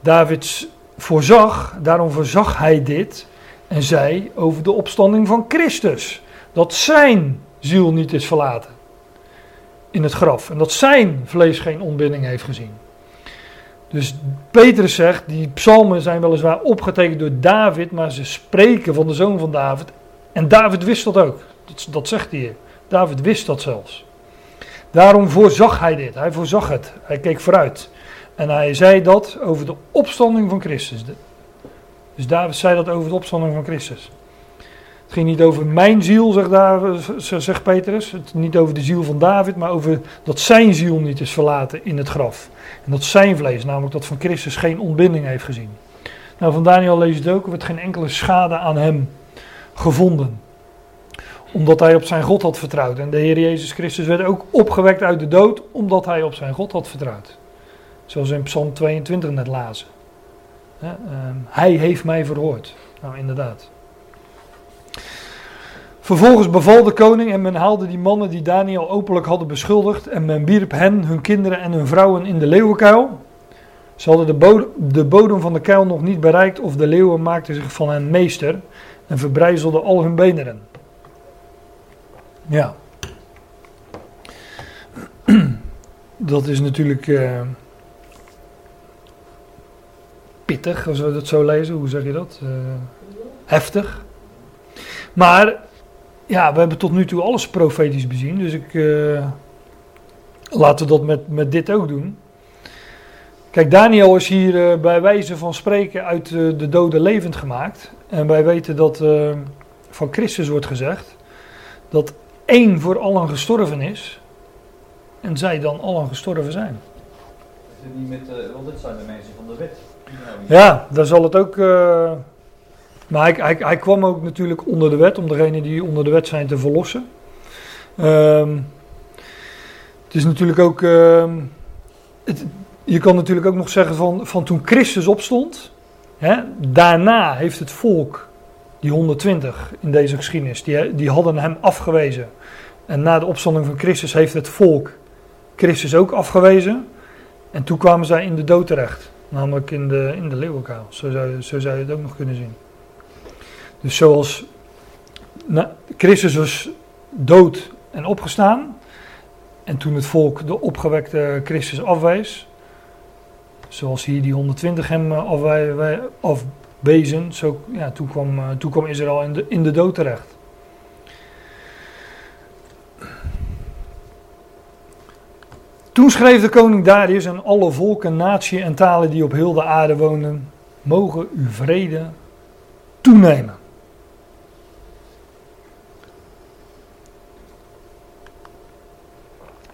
David 0.03 0.69
voorzag, 0.97 1.77
daarom 1.81 2.11
voorzag 2.11 2.59
hij 2.59 2.83
dit 2.83 3.27
en 3.69 3.83
zei 3.83 4.31
over 4.35 4.63
de 4.63 4.73
opstanding 4.73 5.27
van 5.27 5.45
Christus. 5.49 6.23
Dat 6.53 6.75
zijn 6.75 7.41
ziel 7.59 7.93
niet 7.93 8.13
is 8.13 8.27
verlaten 8.27 8.71
in 9.91 10.03
het 10.03 10.13
graf. 10.13 10.51
En 10.51 10.59
dat 10.59 10.73
zijn 10.73 11.23
vlees 11.25 11.59
geen 11.59 11.81
ontbinding 11.81 12.25
heeft 12.25 12.43
gezien. 12.43 12.71
Dus 13.89 14.15
Petrus 14.51 14.95
zegt, 14.95 15.23
die 15.27 15.49
psalmen 15.49 16.01
zijn 16.01 16.21
weliswaar 16.21 16.61
opgetekend 16.61 17.19
door 17.19 17.41
David, 17.41 17.91
maar 17.91 18.13
ze 18.13 18.25
spreken 18.25 18.95
van 18.95 19.07
de 19.07 19.15
zoon 19.15 19.39
van 19.39 19.51
David. 19.51 19.93
En 20.33 20.49
David 20.49 20.85
wist 20.85 21.05
dat 21.05 21.17
ook. 21.17 21.41
Dat, 21.91 22.09
zegt 22.09 22.31
hij. 22.31 22.57
David 22.89 23.20
wist 23.20 23.47
dat 23.47 23.61
zelfs. 23.61 24.05
Daarom 24.91 25.29
voorzag 25.29 25.79
hij 25.79 25.97
dit. 25.97 26.15
Hij 26.15 26.33
voorzag 26.33 26.69
het. 26.69 26.93
Hij 27.03 27.19
keek 27.19 27.41
vooruit. 27.41 27.91
En 28.35 28.49
hij 28.49 28.75
zei 28.75 29.03
dat 29.03 29.39
over 29.41 29.67
de 29.67 29.75
opstanding 29.91 30.51
van 30.51 30.61
Christus. 30.61 31.05
Dus 32.15 32.27
David 32.27 32.57
zei 32.57 32.75
dat 32.75 32.89
over 32.89 33.09
de 33.09 33.15
opstanding 33.15 33.55
van 33.55 33.65
Christus. 33.65 34.11
Het 35.13 35.21
ging 35.21 35.27
niet 35.27 35.43
over 35.43 35.67
mijn 35.67 36.03
ziel, 36.03 36.33
zegt, 36.33 36.51
David, 36.51 37.15
zegt 37.43 37.63
Petrus. 37.63 38.13
Het 38.13 38.35
niet 38.35 38.57
over 38.57 38.75
de 38.75 38.81
ziel 38.81 39.03
van 39.03 39.19
David, 39.19 39.57
maar 39.57 39.71
over 39.71 40.01
dat 40.23 40.41
zijn 40.41 40.75
ziel 40.75 40.99
niet 40.99 41.21
is 41.21 41.33
verlaten 41.33 41.85
in 41.85 41.99
het 41.99 42.09
graf. 42.09 42.49
En 42.85 42.91
dat 42.91 43.05
zijn 43.05 43.37
vlees, 43.37 43.65
namelijk 43.65 43.93
dat 43.93 44.05
van 44.05 44.17
Christus 44.21 44.57
geen 44.57 44.81
ontbinding 44.81 45.27
heeft 45.27 45.45
gezien. 45.45 45.71
Nou, 46.39 46.53
van 46.53 46.63
Daniel 46.63 46.99
lees 46.99 47.17
het 47.17 47.29
ook. 47.29 47.45
Er 47.45 47.51
werd 47.51 47.65
geen 47.65 47.79
enkele 47.79 48.09
schade 48.09 48.59
aan 48.59 48.77
hem 48.77 49.09
gevonden. 49.75 50.41
Omdat 51.53 51.81
hij 51.81 51.95
op 51.95 52.05
zijn 52.05 52.23
God 52.23 52.43
had 52.43 52.59
vertrouwd. 52.59 52.99
En 52.99 53.11
de 53.11 53.17
Heer 53.17 53.39
Jezus 53.39 53.73
Christus 53.73 54.07
werd 54.07 54.25
ook 54.25 54.45
opgewekt 54.51 55.03
uit 55.03 55.19
de 55.19 55.29
dood, 55.29 55.63
omdat 55.73 56.05
hij 56.05 56.23
op 56.23 56.35
zijn 56.35 56.55
God 56.55 56.73
had 56.73 56.89
vertrouwd. 56.89 57.39
Zoals 58.12 58.28
we 58.28 58.34
in 58.34 58.43
Psalm 58.43 58.72
22 58.72 59.30
net 59.30 59.47
lazen. 59.47 59.86
Ehm, 60.80 60.93
hij 61.44 61.70
heeft 61.70 62.05
mij 62.05 62.24
verhoord. 62.24 62.74
Nou, 63.02 63.18
inderdaad. 63.18 63.70
Vervolgens 66.01 66.51
beval 66.51 66.82
de 66.84 66.93
koning 66.93 67.32
en 67.32 67.43
men 67.43 67.55
haalde 67.55 67.86
die 67.86 67.98
mannen 67.98 68.30
die 68.30 68.43
Daniel 68.43 68.90
openlijk 68.90 69.26
hadden 69.26 69.48
beschuldigd 69.48 70.06
en 70.06 70.24
men 70.24 70.44
wierp 70.44 70.70
hen, 70.70 71.05
hun 71.05 71.20
kinderen 71.20 71.60
en 71.60 71.72
hun 71.72 71.86
vrouwen 71.86 72.26
in 72.26 72.39
de 72.39 72.47
leeuwenkuil. 72.47 73.20
Ze 73.97 74.09
hadden 74.09 74.26
de, 74.26 74.34
bodem, 74.34 74.68
de 74.76 75.05
bodem 75.05 75.40
van 75.40 75.52
de 75.52 75.60
kuil 75.60 75.86
nog 75.86 76.02
niet 76.02 76.20
bereikt 76.20 76.60
of 76.60 76.76
de 76.76 76.86
leeuwen 76.86 77.22
maakten 77.22 77.55
zich 77.55 77.72
van 77.72 77.90
hen 77.90 78.10
meester 78.10 78.60
en 79.06 79.18
verbrijzelden 79.18 79.82
al 79.82 80.02
hun 80.02 80.14
beenderen. 80.14 80.62
Ja. 82.47 82.74
Dat 86.16 86.47
is 86.47 86.60
natuurlijk 86.60 87.09
eh, 87.09 87.40
pittig, 90.44 90.89
als 90.89 91.01
we 91.01 91.12
dat 91.12 91.27
zo 91.27 91.44
lezen. 91.44 91.74
Hoe 91.74 91.89
zeg 91.89 92.02
je 92.02 92.12
dat? 92.12 92.39
Eh, 92.43 92.48
heftig. 93.44 94.05
Maar 95.12 95.56
ja, 96.27 96.52
we 96.52 96.59
hebben 96.59 96.78
tot 96.78 96.93
nu 96.93 97.05
toe 97.05 97.23
alles 97.23 97.48
profetisch 97.48 98.06
bezien. 98.06 98.39
Dus 98.39 98.52
ik. 98.52 98.74
eh, 98.74 99.27
laten 100.51 100.86
we 100.86 100.93
dat 100.93 101.02
met, 101.02 101.28
met 101.28 101.52
dit 101.52 101.70
ook 101.70 101.89
doen. 101.89 102.16
Kijk, 103.51 103.70
Daniel 103.70 104.16
is 104.16 104.28
hier 104.28 104.70
eh, 104.70 104.78
bij 104.78 105.01
wijze 105.01 105.36
van 105.36 105.55
spreken 105.55 106.05
uit 106.05 106.28
de 106.28 106.69
doden 106.69 107.01
levend 107.01 107.36
gemaakt. 107.36 107.93
En 108.09 108.27
wij 108.27 108.44
weten 108.44 108.77
dat 108.77 109.05
van 109.90 110.09
Christus 110.10 110.48
wordt 110.48 110.66
gezegd 110.66 111.16
dat 111.89 112.12
één 112.44 112.81
voor 112.81 112.98
allen 112.98 113.28
gestorven 113.28 113.81
is 113.81 114.20
en 115.20 115.36
zij 115.36 115.60
dan 115.60 115.81
allen 115.81 116.09
gestorven 116.09 116.52
zijn. 116.52 116.81
Is 117.82 117.89
niet 117.94 118.09
met, 118.09 118.52
want 118.55 118.66
dit 118.66 118.81
zijn 118.81 118.97
de 118.97 119.05
mensen 119.05 119.32
van 119.36 119.47
de 119.47 119.55
wet. 119.56 119.78
Ja, 120.47 120.86
daar 120.90 121.06
zal 121.06 121.22
het 121.22 121.36
ook. 121.36 121.56
eh, 121.56 122.12
maar 123.06 123.36
hij, 123.36 123.76
kwam 123.76 124.06
ook 124.06 124.22
natuurlijk 124.22 124.66
onder 124.66 124.90
de 124.90 124.97
wet, 124.97 125.18
om 125.18 125.28
degenen 125.28 125.62
die 125.62 125.84
onder 125.84 126.05
de 126.05 126.10
wet 126.10 126.26
zijn 126.26 126.47
te 126.47 126.59
verlossen. 126.59 127.09
Ehm, 127.97 128.56
het 130.05 130.14
is 130.14 130.24
natuurlijk 130.24 130.59
ook. 130.59 130.82
ehm, 130.82 131.30
je 132.84 132.98
kan 132.98 133.14
natuurlijk 133.14 133.47
ook 133.47 133.55
nog 133.55 133.68
zeggen 133.68 133.97
van, 133.97 134.26
van 134.26 134.44
toen 134.44 134.60
Christus 134.64 135.06
opstond. 135.06 135.72
Hè, 136.18 136.36
daarna 136.59 137.34
heeft 137.34 137.59
het 137.59 137.70
volk, 137.70 138.28
die 138.80 138.90
120 138.90 139.72
in 139.80 139.90
deze 139.90 140.16
geschiedenis, 140.16 140.62
die, 140.62 140.94
die 140.94 141.10
hadden 141.10 141.39
hem 141.39 141.56
afgewezen. 141.60 142.28
En 142.86 143.02
na 143.02 143.18
de 143.18 143.26
opstanding 143.26 143.66
van 143.66 143.78
Christus 143.78 144.12
heeft 144.12 144.34
het 144.34 144.48
volk 144.48 144.90
Christus 145.56 145.94
ook 145.94 146.10
afgewezen. 146.10 146.89
En 147.51 147.64
toen 147.64 147.78
kwamen 147.78 148.06
zij 148.06 148.24
in 148.24 148.34
de 148.34 148.44
dood 148.44 148.66
terecht. 148.66 149.11
Namelijk 149.33 149.71
in 149.71 149.89
de, 149.89 150.13
in 150.17 150.29
de 150.29 150.37
leeuwenkuil. 150.37 150.87
Zo 150.89 151.11
zou, 151.11 151.31
je- 151.31 151.43
zo 151.43 151.59
zou 151.61 151.77
je 151.77 151.83
het 151.85 151.93
ook 151.93 152.01
nog 152.03 152.17
kunnen 152.17 152.35
zien. 152.35 152.55
Dus 153.81 153.97
zoals 153.97 154.45
Christus 155.97 156.35
was 156.35 156.69
dood 157.11 157.73
en 157.91 158.05
opgestaan. 158.05 158.77
En 159.65 159.77
toen 159.77 159.95
het 159.95 160.07
volk 160.07 160.47
de 160.47 160.61
opgewekte 160.61 161.41
Christus 161.45 161.83
afwees. 161.83 162.49
Zoals 163.69 164.05
hier 164.05 164.23
die 164.23 164.33
120 164.33 164.89
hem 164.89 165.13
eh, 165.13 165.99
afwezen. 166.21 167.33
Zo, 167.33 167.61
ja, 167.73 167.91
toen, 167.91 168.09
kwam, 168.09 168.39
eh, 168.39 168.51
toen 168.59 168.71
kwam 168.71 168.87
Israël 168.87 169.23
in 169.23 169.33
de, 169.33 169.45
in 169.49 169.63
de 169.63 169.71
dood 169.71 169.95
terecht. 169.95 170.32
Toen 175.93 176.10
schreef 176.10 176.40
de 176.40 176.48
koning 176.48 176.85
Darius 176.85 177.28
aan 177.28 177.44
alle 177.44 177.70
volken, 177.70 178.16
natie 178.16 178.62
en 178.62 178.74
talen 178.74 179.10
die 179.10 179.24
op 179.24 179.32
heel 179.32 179.52
de 179.52 179.64
aarde 179.64 179.97
wonen: 179.97 180.51
Mogen 180.82 181.28
uw 181.36 181.51
vrede 181.51 182.02
toenemen. 183.01 183.60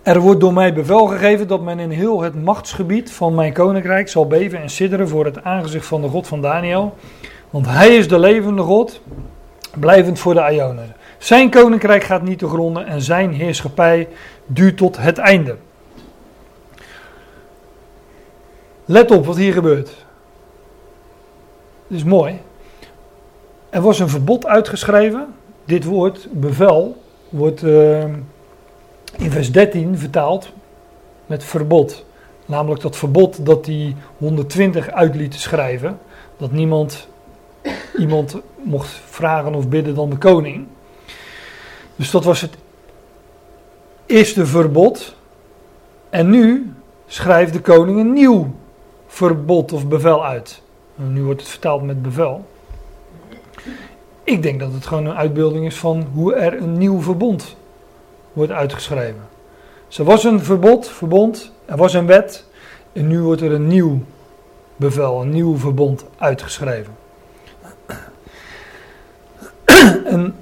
Er 0.03 0.21
wordt 0.21 0.41
door 0.41 0.53
mij 0.53 0.75
bevel 0.75 1.07
gegeven 1.07 1.49
dat 1.49 1.61
men 1.61 1.79
in 1.79 1.91
heel 1.91 2.21
het 2.21 2.45
machtsgebied 2.45 3.13
van 3.13 3.35
mijn 3.35 3.53
koninkrijk 3.53 4.09
zal 4.09 4.27
beven 4.27 4.61
en 4.61 4.71
sidderen 4.71 5.09
voor 5.09 5.25
het 5.25 5.45
aangezicht 5.45 5.87
van 5.87 6.03
de 6.03 6.09
God 6.09 6.27
van 6.27 6.43
Daniel. 6.43 6.95
Want 7.51 7.67
hij 7.67 7.97
is 7.97 8.09
de 8.09 8.19
levende 8.19 8.63
God, 8.63 9.01
blijvend 9.79 10.19
voor 10.19 10.35
de 10.35 10.53
Ionen. 10.53 10.95
Zijn 11.19 11.51
koninkrijk 11.51 12.03
gaat 12.03 12.23
niet 12.23 12.39
te 12.39 12.49
gronden 12.49 12.87
en 12.87 13.03
zijn 13.03 13.33
heerschappij 13.33 14.09
duurt 14.47 14.77
tot 14.77 14.97
het 14.97 15.19
einde. 15.19 15.57
Let 18.91 19.11
op 19.11 19.27
wat 19.27 19.37
hier 19.37 19.53
gebeurt. 19.53 19.87
Dit 21.87 21.99
is 21.99 22.05
mooi. 22.05 22.41
Er 23.71 23.81
was 23.81 23.99
een 23.99 24.09
verbod 24.09 24.47
uitgeschreven. 24.47 25.35
Dit 25.65 25.85
woord, 25.85 26.29
bevel, 26.31 27.03
wordt 27.29 27.63
eh, 27.63 28.05
in 29.17 29.31
vers 29.31 29.53
13 29.53 29.99
vertaald 29.99 30.53
met 31.27 31.45
verbod. 31.45 32.05
Namelijk 32.47 32.81
dat 32.81 32.97
verbod 32.97 33.47
dat 33.47 33.65
die 33.65 33.97
120 34.19 34.91
uit 34.91 35.35
schrijven. 35.35 35.99
Dat 36.37 36.53
niemand 36.53 37.09
iemand 37.99 38.37
mocht 38.63 39.01
vragen 39.05 39.55
of 39.55 39.69
bidden 39.69 39.95
dan 39.95 40.11
de 40.11 40.19
koning. 40.19 40.67
Dus 41.97 42.11
dat 42.11 42.25
was 42.25 42.41
het 42.41 42.57
eerste 44.07 44.47
verbod. 44.47 45.15
En 46.11 46.31
nu 46.31 46.73
schrijft 47.07 47.53
de 47.53 47.61
koning 47.61 47.99
een 47.99 48.13
nieuw 48.13 48.55
verbod 49.09 49.73
of 49.73 49.89
bevel 49.89 50.25
uit. 50.25 50.63
Nu 50.95 51.23
wordt 51.23 51.41
het 51.41 51.51
vertaald 51.51 51.83
met 51.83 52.03
bevel. 52.03 52.47
Ik 54.25 54.43
denk 54.43 54.61
dat 54.61 54.73
het 54.73 54.87
gewoon 54.87 55.07
een 55.07 55.17
uitbeelding 55.17 55.67
is 55.67 55.77
van 55.77 56.07
hoe 56.15 56.35
er 56.35 56.63
een 56.63 56.79
nieuw 56.79 57.01
verbond 57.01 57.57
wordt 58.33 58.53
uitgeschreven. 58.53 59.29
Dus 59.87 59.99
er 59.99 60.05
was 60.05 60.25
een 60.25 60.41
verbod, 60.41 60.89
verbond, 60.89 61.53
er 61.65 61.77
was 61.77 61.95
een 61.95 62.07
wet 62.07 62.45
en 62.93 63.07
nu 63.07 63.21
wordt 63.21 63.41
er 63.41 63.53
een 63.53 63.67
nieuw 63.67 64.01
bevel, 64.77 65.21
een 65.21 65.31
nieuw 65.31 65.57
verbond 65.57 66.05
uitgeschreven. 66.19 66.97
En 70.05 70.35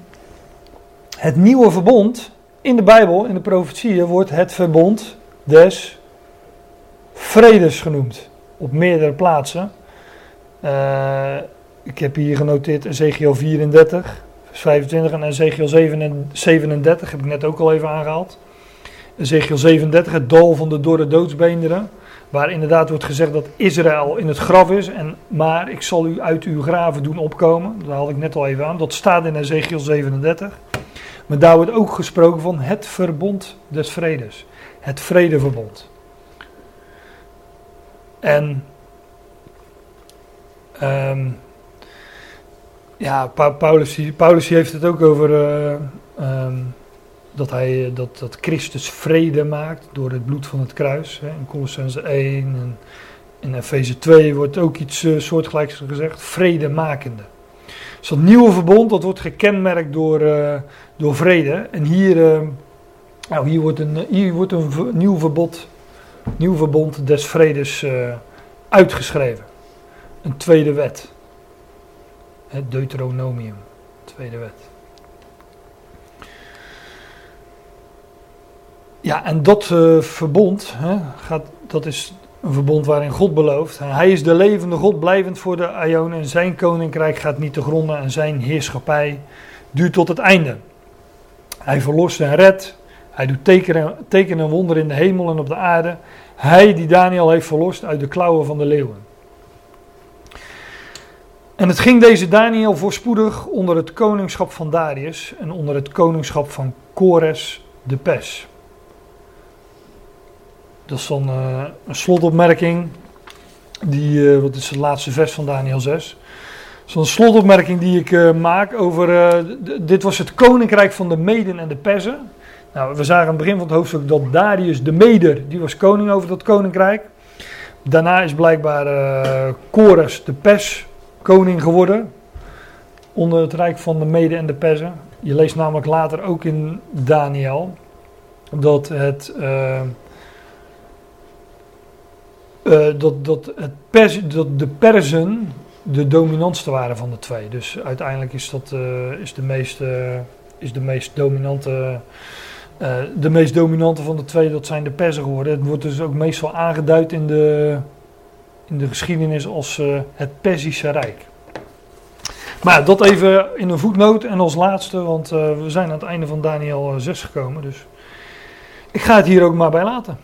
het 1.17 1.35
nieuwe 1.35 1.71
verbond 1.71 2.31
in 2.61 2.75
de 2.75 2.83
Bijbel, 2.83 3.25
in 3.25 3.33
de 3.33 3.39
profetieën, 3.39 4.05
wordt 4.05 4.29
het 4.29 4.53
verbond 4.53 5.17
des 5.43 5.99
vredes 7.13 7.81
genoemd. 7.81 8.29
Op 8.57 8.71
meerdere 8.71 9.11
plaatsen. 9.11 9.71
Eh, 10.59 11.35
ik 11.83 11.99
heb 11.99 12.15
hier 12.15 12.37
genoteerd 12.37 12.85
Ezekiel 12.85 13.35
34, 13.35 14.23
vers 14.45 14.61
25 14.61 15.11
en 15.11 15.23
Ezekiel 15.23 15.67
37, 15.67 17.11
heb 17.11 17.19
ik 17.19 17.25
net 17.25 17.43
ook 17.43 17.59
al 17.59 17.73
even 17.73 17.89
aangehaald. 17.89 18.39
Ezekiel 19.17 19.57
37, 19.57 20.13
het 20.13 20.29
dal 20.29 20.55
van 20.55 20.69
de 20.69 20.79
dorre 20.79 21.07
doodsbeenderen. 21.07 21.89
Waar 22.29 22.51
inderdaad 22.51 22.89
wordt 22.89 23.03
gezegd 23.03 23.33
dat 23.33 23.47
Israël 23.55 24.15
in 24.15 24.27
het 24.27 24.37
graf 24.37 24.71
is. 24.71 24.87
En, 24.87 25.15
maar 25.27 25.71
ik 25.71 25.81
zal 25.81 26.07
u 26.07 26.21
uit 26.21 26.43
uw 26.43 26.61
graven 26.61 27.03
doen 27.03 27.17
opkomen. 27.17 27.81
Dat 27.85 27.95
had 27.95 28.09
ik 28.09 28.17
net 28.17 28.35
al 28.35 28.47
even 28.47 28.65
aan. 28.65 28.77
Dat 28.77 28.93
staat 28.93 29.25
in 29.25 29.35
Ezekiel 29.35 29.79
37. 29.79 30.59
Maar 31.25 31.39
daar 31.39 31.55
wordt 31.55 31.71
ook 31.71 31.91
gesproken 31.91 32.41
van 32.41 32.59
het 32.59 32.85
verbond 32.85 33.57
des 33.67 33.91
vredes. 33.91 34.45
Het 34.79 34.99
vredeverbond. 34.99 35.89
En 38.19 38.63
ehm, 40.79 41.27
ja, 42.97 43.27
Pa- 43.27 43.49
Paulus, 44.15 44.47
heeft 44.47 44.73
het 44.73 44.85
ook 44.85 45.01
over 45.01 45.33
eh, 45.33 45.73
ehm, 46.17 46.55
dat, 47.31 47.49
hij, 47.49 47.85
eh, 47.85 47.95
dat, 47.95 48.17
dat 48.19 48.37
Christus 48.41 48.89
vrede 48.89 49.43
maakt 49.43 49.87
door 49.91 50.11
het 50.11 50.25
bloed 50.25 50.47
van 50.47 50.59
het 50.59 50.73
kruis. 50.73 51.19
Hè. 51.19 51.27
In 51.27 51.45
Colossense 51.47 52.01
1 52.01 52.55
en 52.55 52.77
in 53.39 53.55
Efeze 53.55 53.97
2 53.97 54.35
wordt 54.35 54.57
ook 54.57 54.77
iets 54.77 55.03
eh, 55.03 55.19
soortgelijks 55.19 55.83
gezegd. 55.87 56.21
Vredemakende. 56.21 57.23
Dus 57.99 58.09
dat 58.09 58.19
nieuwe 58.19 58.51
verbond 58.51 58.89
dat 58.89 59.03
wordt 59.03 59.19
gekenmerkt 59.19 59.93
door, 59.93 60.21
door 60.95 61.15
vrede. 61.15 61.67
En 61.71 61.83
hier, 61.83 62.41
nou, 63.29 63.49
hier 63.49 63.59
wordt 63.59 63.79
een, 63.79 64.05
hier 64.09 64.33
wordt 64.33 64.51
een 64.51 64.69
nieuw 64.93 65.17
verbod, 65.17 65.67
nieuw 66.35 66.55
verbond 66.55 67.07
des 67.07 67.25
vredes 67.25 67.83
eh, 67.83 68.13
uitgeschreven. 68.69 69.45
Een 70.21 70.37
tweede 70.37 70.73
wet. 70.73 71.11
Het 72.47 72.71
Deuteronomium, 72.71 73.55
tweede 74.03 74.37
wet. 74.37 74.69
Ja, 79.01 79.25
en 79.25 79.43
dat 79.43 79.71
eh, 79.71 79.99
verbond, 79.99 80.73
hè, 80.77 80.97
gaat, 81.15 81.45
dat 81.67 81.85
is 81.85 82.13
een 82.41 82.53
verbond 82.53 82.85
waarin 82.85 83.11
God 83.11 83.33
belooft. 83.33 83.79
Hij 83.79 84.11
is 84.11 84.23
de 84.23 84.33
levende 84.33 84.75
God, 84.75 84.99
blijvend 84.99 85.39
voor 85.39 85.57
de 85.57 85.83
Ionen. 85.87 86.19
En 86.19 86.25
zijn 86.25 86.55
koninkrijk 86.55 87.17
gaat 87.17 87.37
niet 87.37 87.53
te 87.53 87.61
gronden 87.61 87.97
en 87.97 88.11
zijn 88.11 88.39
heerschappij 88.39 89.19
duurt 89.71 89.93
tot 89.93 90.07
het 90.07 90.19
einde. 90.19 90.57
Hij 91.57 91.81
verlost 91.81 92.21
en 92.21 92.35
redt. 92.35 92.77
Hij 93.17 93.25
doet 93.25 93.43
tekenen, 93.45 93.95
tekenen 94.07 94.45
en 94.45 94.51
wonderen 94.51 94.81
in 94.81 94.87
de 94.87 94.93
hemel 94.93 95.29
en 95.29 95.39
op 95.39 95.47
de 95.47 95.55
aarde. 95.55 95.97
Hij 96.35 96.73
die 96.73 96.87
Daniel 96.87 97.29
heeft 97.29 97.47
verlost 97.47 97.85
uit 97.85 97.99
de 97.99 98.07
klauwen 98.07 98.45
van 98.45 98.57
de 98.57 98.65
leeuwen. 98.65 98.97
En 101.55 101.67
het 101.67 101.79
ging 101.79 102.01
deze 102.01 102.27
Daniel 102.27 102.75
voorspoedig 102.75 103.45
onder 103.45 103.75
het 103.75 103.93
koningschap 103.93 104.51
van 104.51 104.69
Darius 104.69 105.33
en 105.39 105.51
onder 105.51 105.75
het 105.75 105.89
koningschap 105.89 106.51
van 106.51 106.73
Kores 106.93 107.65
de 107.83 107.95
Pes. 107.95 108.47
Dat 110.85 110.97
is 110.97 111.07
dan 111.07 111.29
eh, 111.29 111.63
een 111.87 111.95
slotopmerking. 111.95 112.87
Die, 113.85 114.33
eh, 114.33 114.41
wat 114.41 114.55
is 114.55 114.69
het 114.69 114.79
laatste 114.79 115.11
vers 115.11 115.31
van 115.31 115.45
Daniel 115.45 115.79
6. 115.79 116.17
Zo'n 116.85 117.05
slotopmerking 117.05 117.79
die 117.79 117.99
ik 117.99 118.11
eh, 118.11 118.31
maak 118.31 118.73
over. 118.73 119.45
dit 119.85 120.03
was 120.03 120.17
het 120.17 120.33
koninkrijk 120.33 120.91
van 120.91 121.09
de 121.09 121.17
Meden 121.17 121.59
en 121.59 121.67
de 121.67 121.75
Perzen. 121.75 122.29
Nou, 122.77 122.95
we 122.95 123.03
zagen 123.03 123.21
aan 123.21 123.27
het 123.27 123.37
begin 123.37 123.57
van 123.57 123.67
het 123.67 123.75
hoofdstuk 123.75 124.07
dat 124.07 124.21
Darius 124.31 124.83
de 124.83 124.91
Meder, 124.91 125.47
die 125.47 125.59
was 125.59 125.77
koning 125.77 126.09
over 126.09 126.29
dat 126.29 126.43
koninkrijk. 126.43 127.01
Daarna 127.83 128.21
is 128.21 128.33
blijkbaar 128.33 128.87
eh 128.87 129.53
Kores 129.69 130.23
de 130.23 130.33
Pers 130.33 130.85
koning 131.21 131.61
geworden. 131.61 132.11
Onder 133.13 133.41
het 133.41 133.53
rijk 133.53 133.77
van 133.77 133.99
de 133.99 134.05
Meden 134.05 134.37
en 134.37 134.45
de 134.45 134.53
Perzen. 134.53 134.93
Je 135.19 135.35
leest 135.35 135.55
namelijk 135.55 135.85
later 135.85 136.21
ook 136.21 136.43
in 136.43 136.79
Daniel 136.91 137.73
dat 138.51 138.87
het. 138.87 139.33
eh, 139.39 139.81
eh, 139.81 139.85
dat, 142.97 143.25
dat, 143.25 143.51
het 143.55 143.71
pers, 143.89 144.27
dat 144.27 144.59
de 144.59 144.67
Perzen 144.67 145.53
de 145.83 146.07
dominantste 146.07 146.71
waren 146.71 146.97
van 146.97 147.09
de 147.09 147.19
twee. 147.19 147.49
Dus 147.49 147.79
uiteindelijk 147.83 148.33
is 148.33 148.49
dat 148.49 148.75
is 149.19 149.33
de 149.33 149.41
meest, 149.41 149.81
eh, 149.81 150.19
is 150.57 150.73
de 150.73 150.81
meest 150.81 151.15
dominante. 151.15 151.99
Eh, 152.77 152.95
de 153.15 153.29
meest 153.29 153.53
dominante 153.53 154.01
van 154.01 154.15
de 154.15 154.25
twee, 154.25 154.51
dat 154.51 154.65
zijn 154.65 154.83
de 154.83 154.91
Perzen 154.91 155.23
geworden. 155.23 155.53
Het 155.53 155.67
wordt 155.67 155.81
dus 155.81 156.01
ook 156.01 156.13
meestal 156.13 156.53
aangeduid 156.53 157.11
in 157.11 157.27
de, 157.27 157.77
in 158.65 158.77
de 158.77 158.87
geschiedenis 158.87 159.47
als 159.47 159.79
eh, 159.79 159.99
het 160.13 160.41
Perzische 160.41 160.89
Rijk. 160.89 161.25
Maar 162.63 162.85
dat 162.85 163.01
even 163.01 163.47
in 163.55 163.69
een 163.69 163.79
voetnoot 163.79 164.23
en 164.23 164.39
als 164.39 164.55
laatste, 164.55 165.01
want 165.01 165.31
eh, 165.31 165.61
we 165.61 165.69
zijn 165.69 165.85
aan 165.85 165.91
het 165.91 166.03
einde 166.03 166.27
van 166.27 166.41
Daniel 166.41 166.93
eh, 166.93 166.99
6 166.99 167.23
gekomen. 167.23 167.61
Dus 167.61 167.85
ik 168.91 169.01
ga 169.01 169.15
het 169.15 169.25
hier 169.25 169.43
ook 169.43 169.53
maar 169.53 169.71
bij 169.71 169.83
laten. 169.83 170.17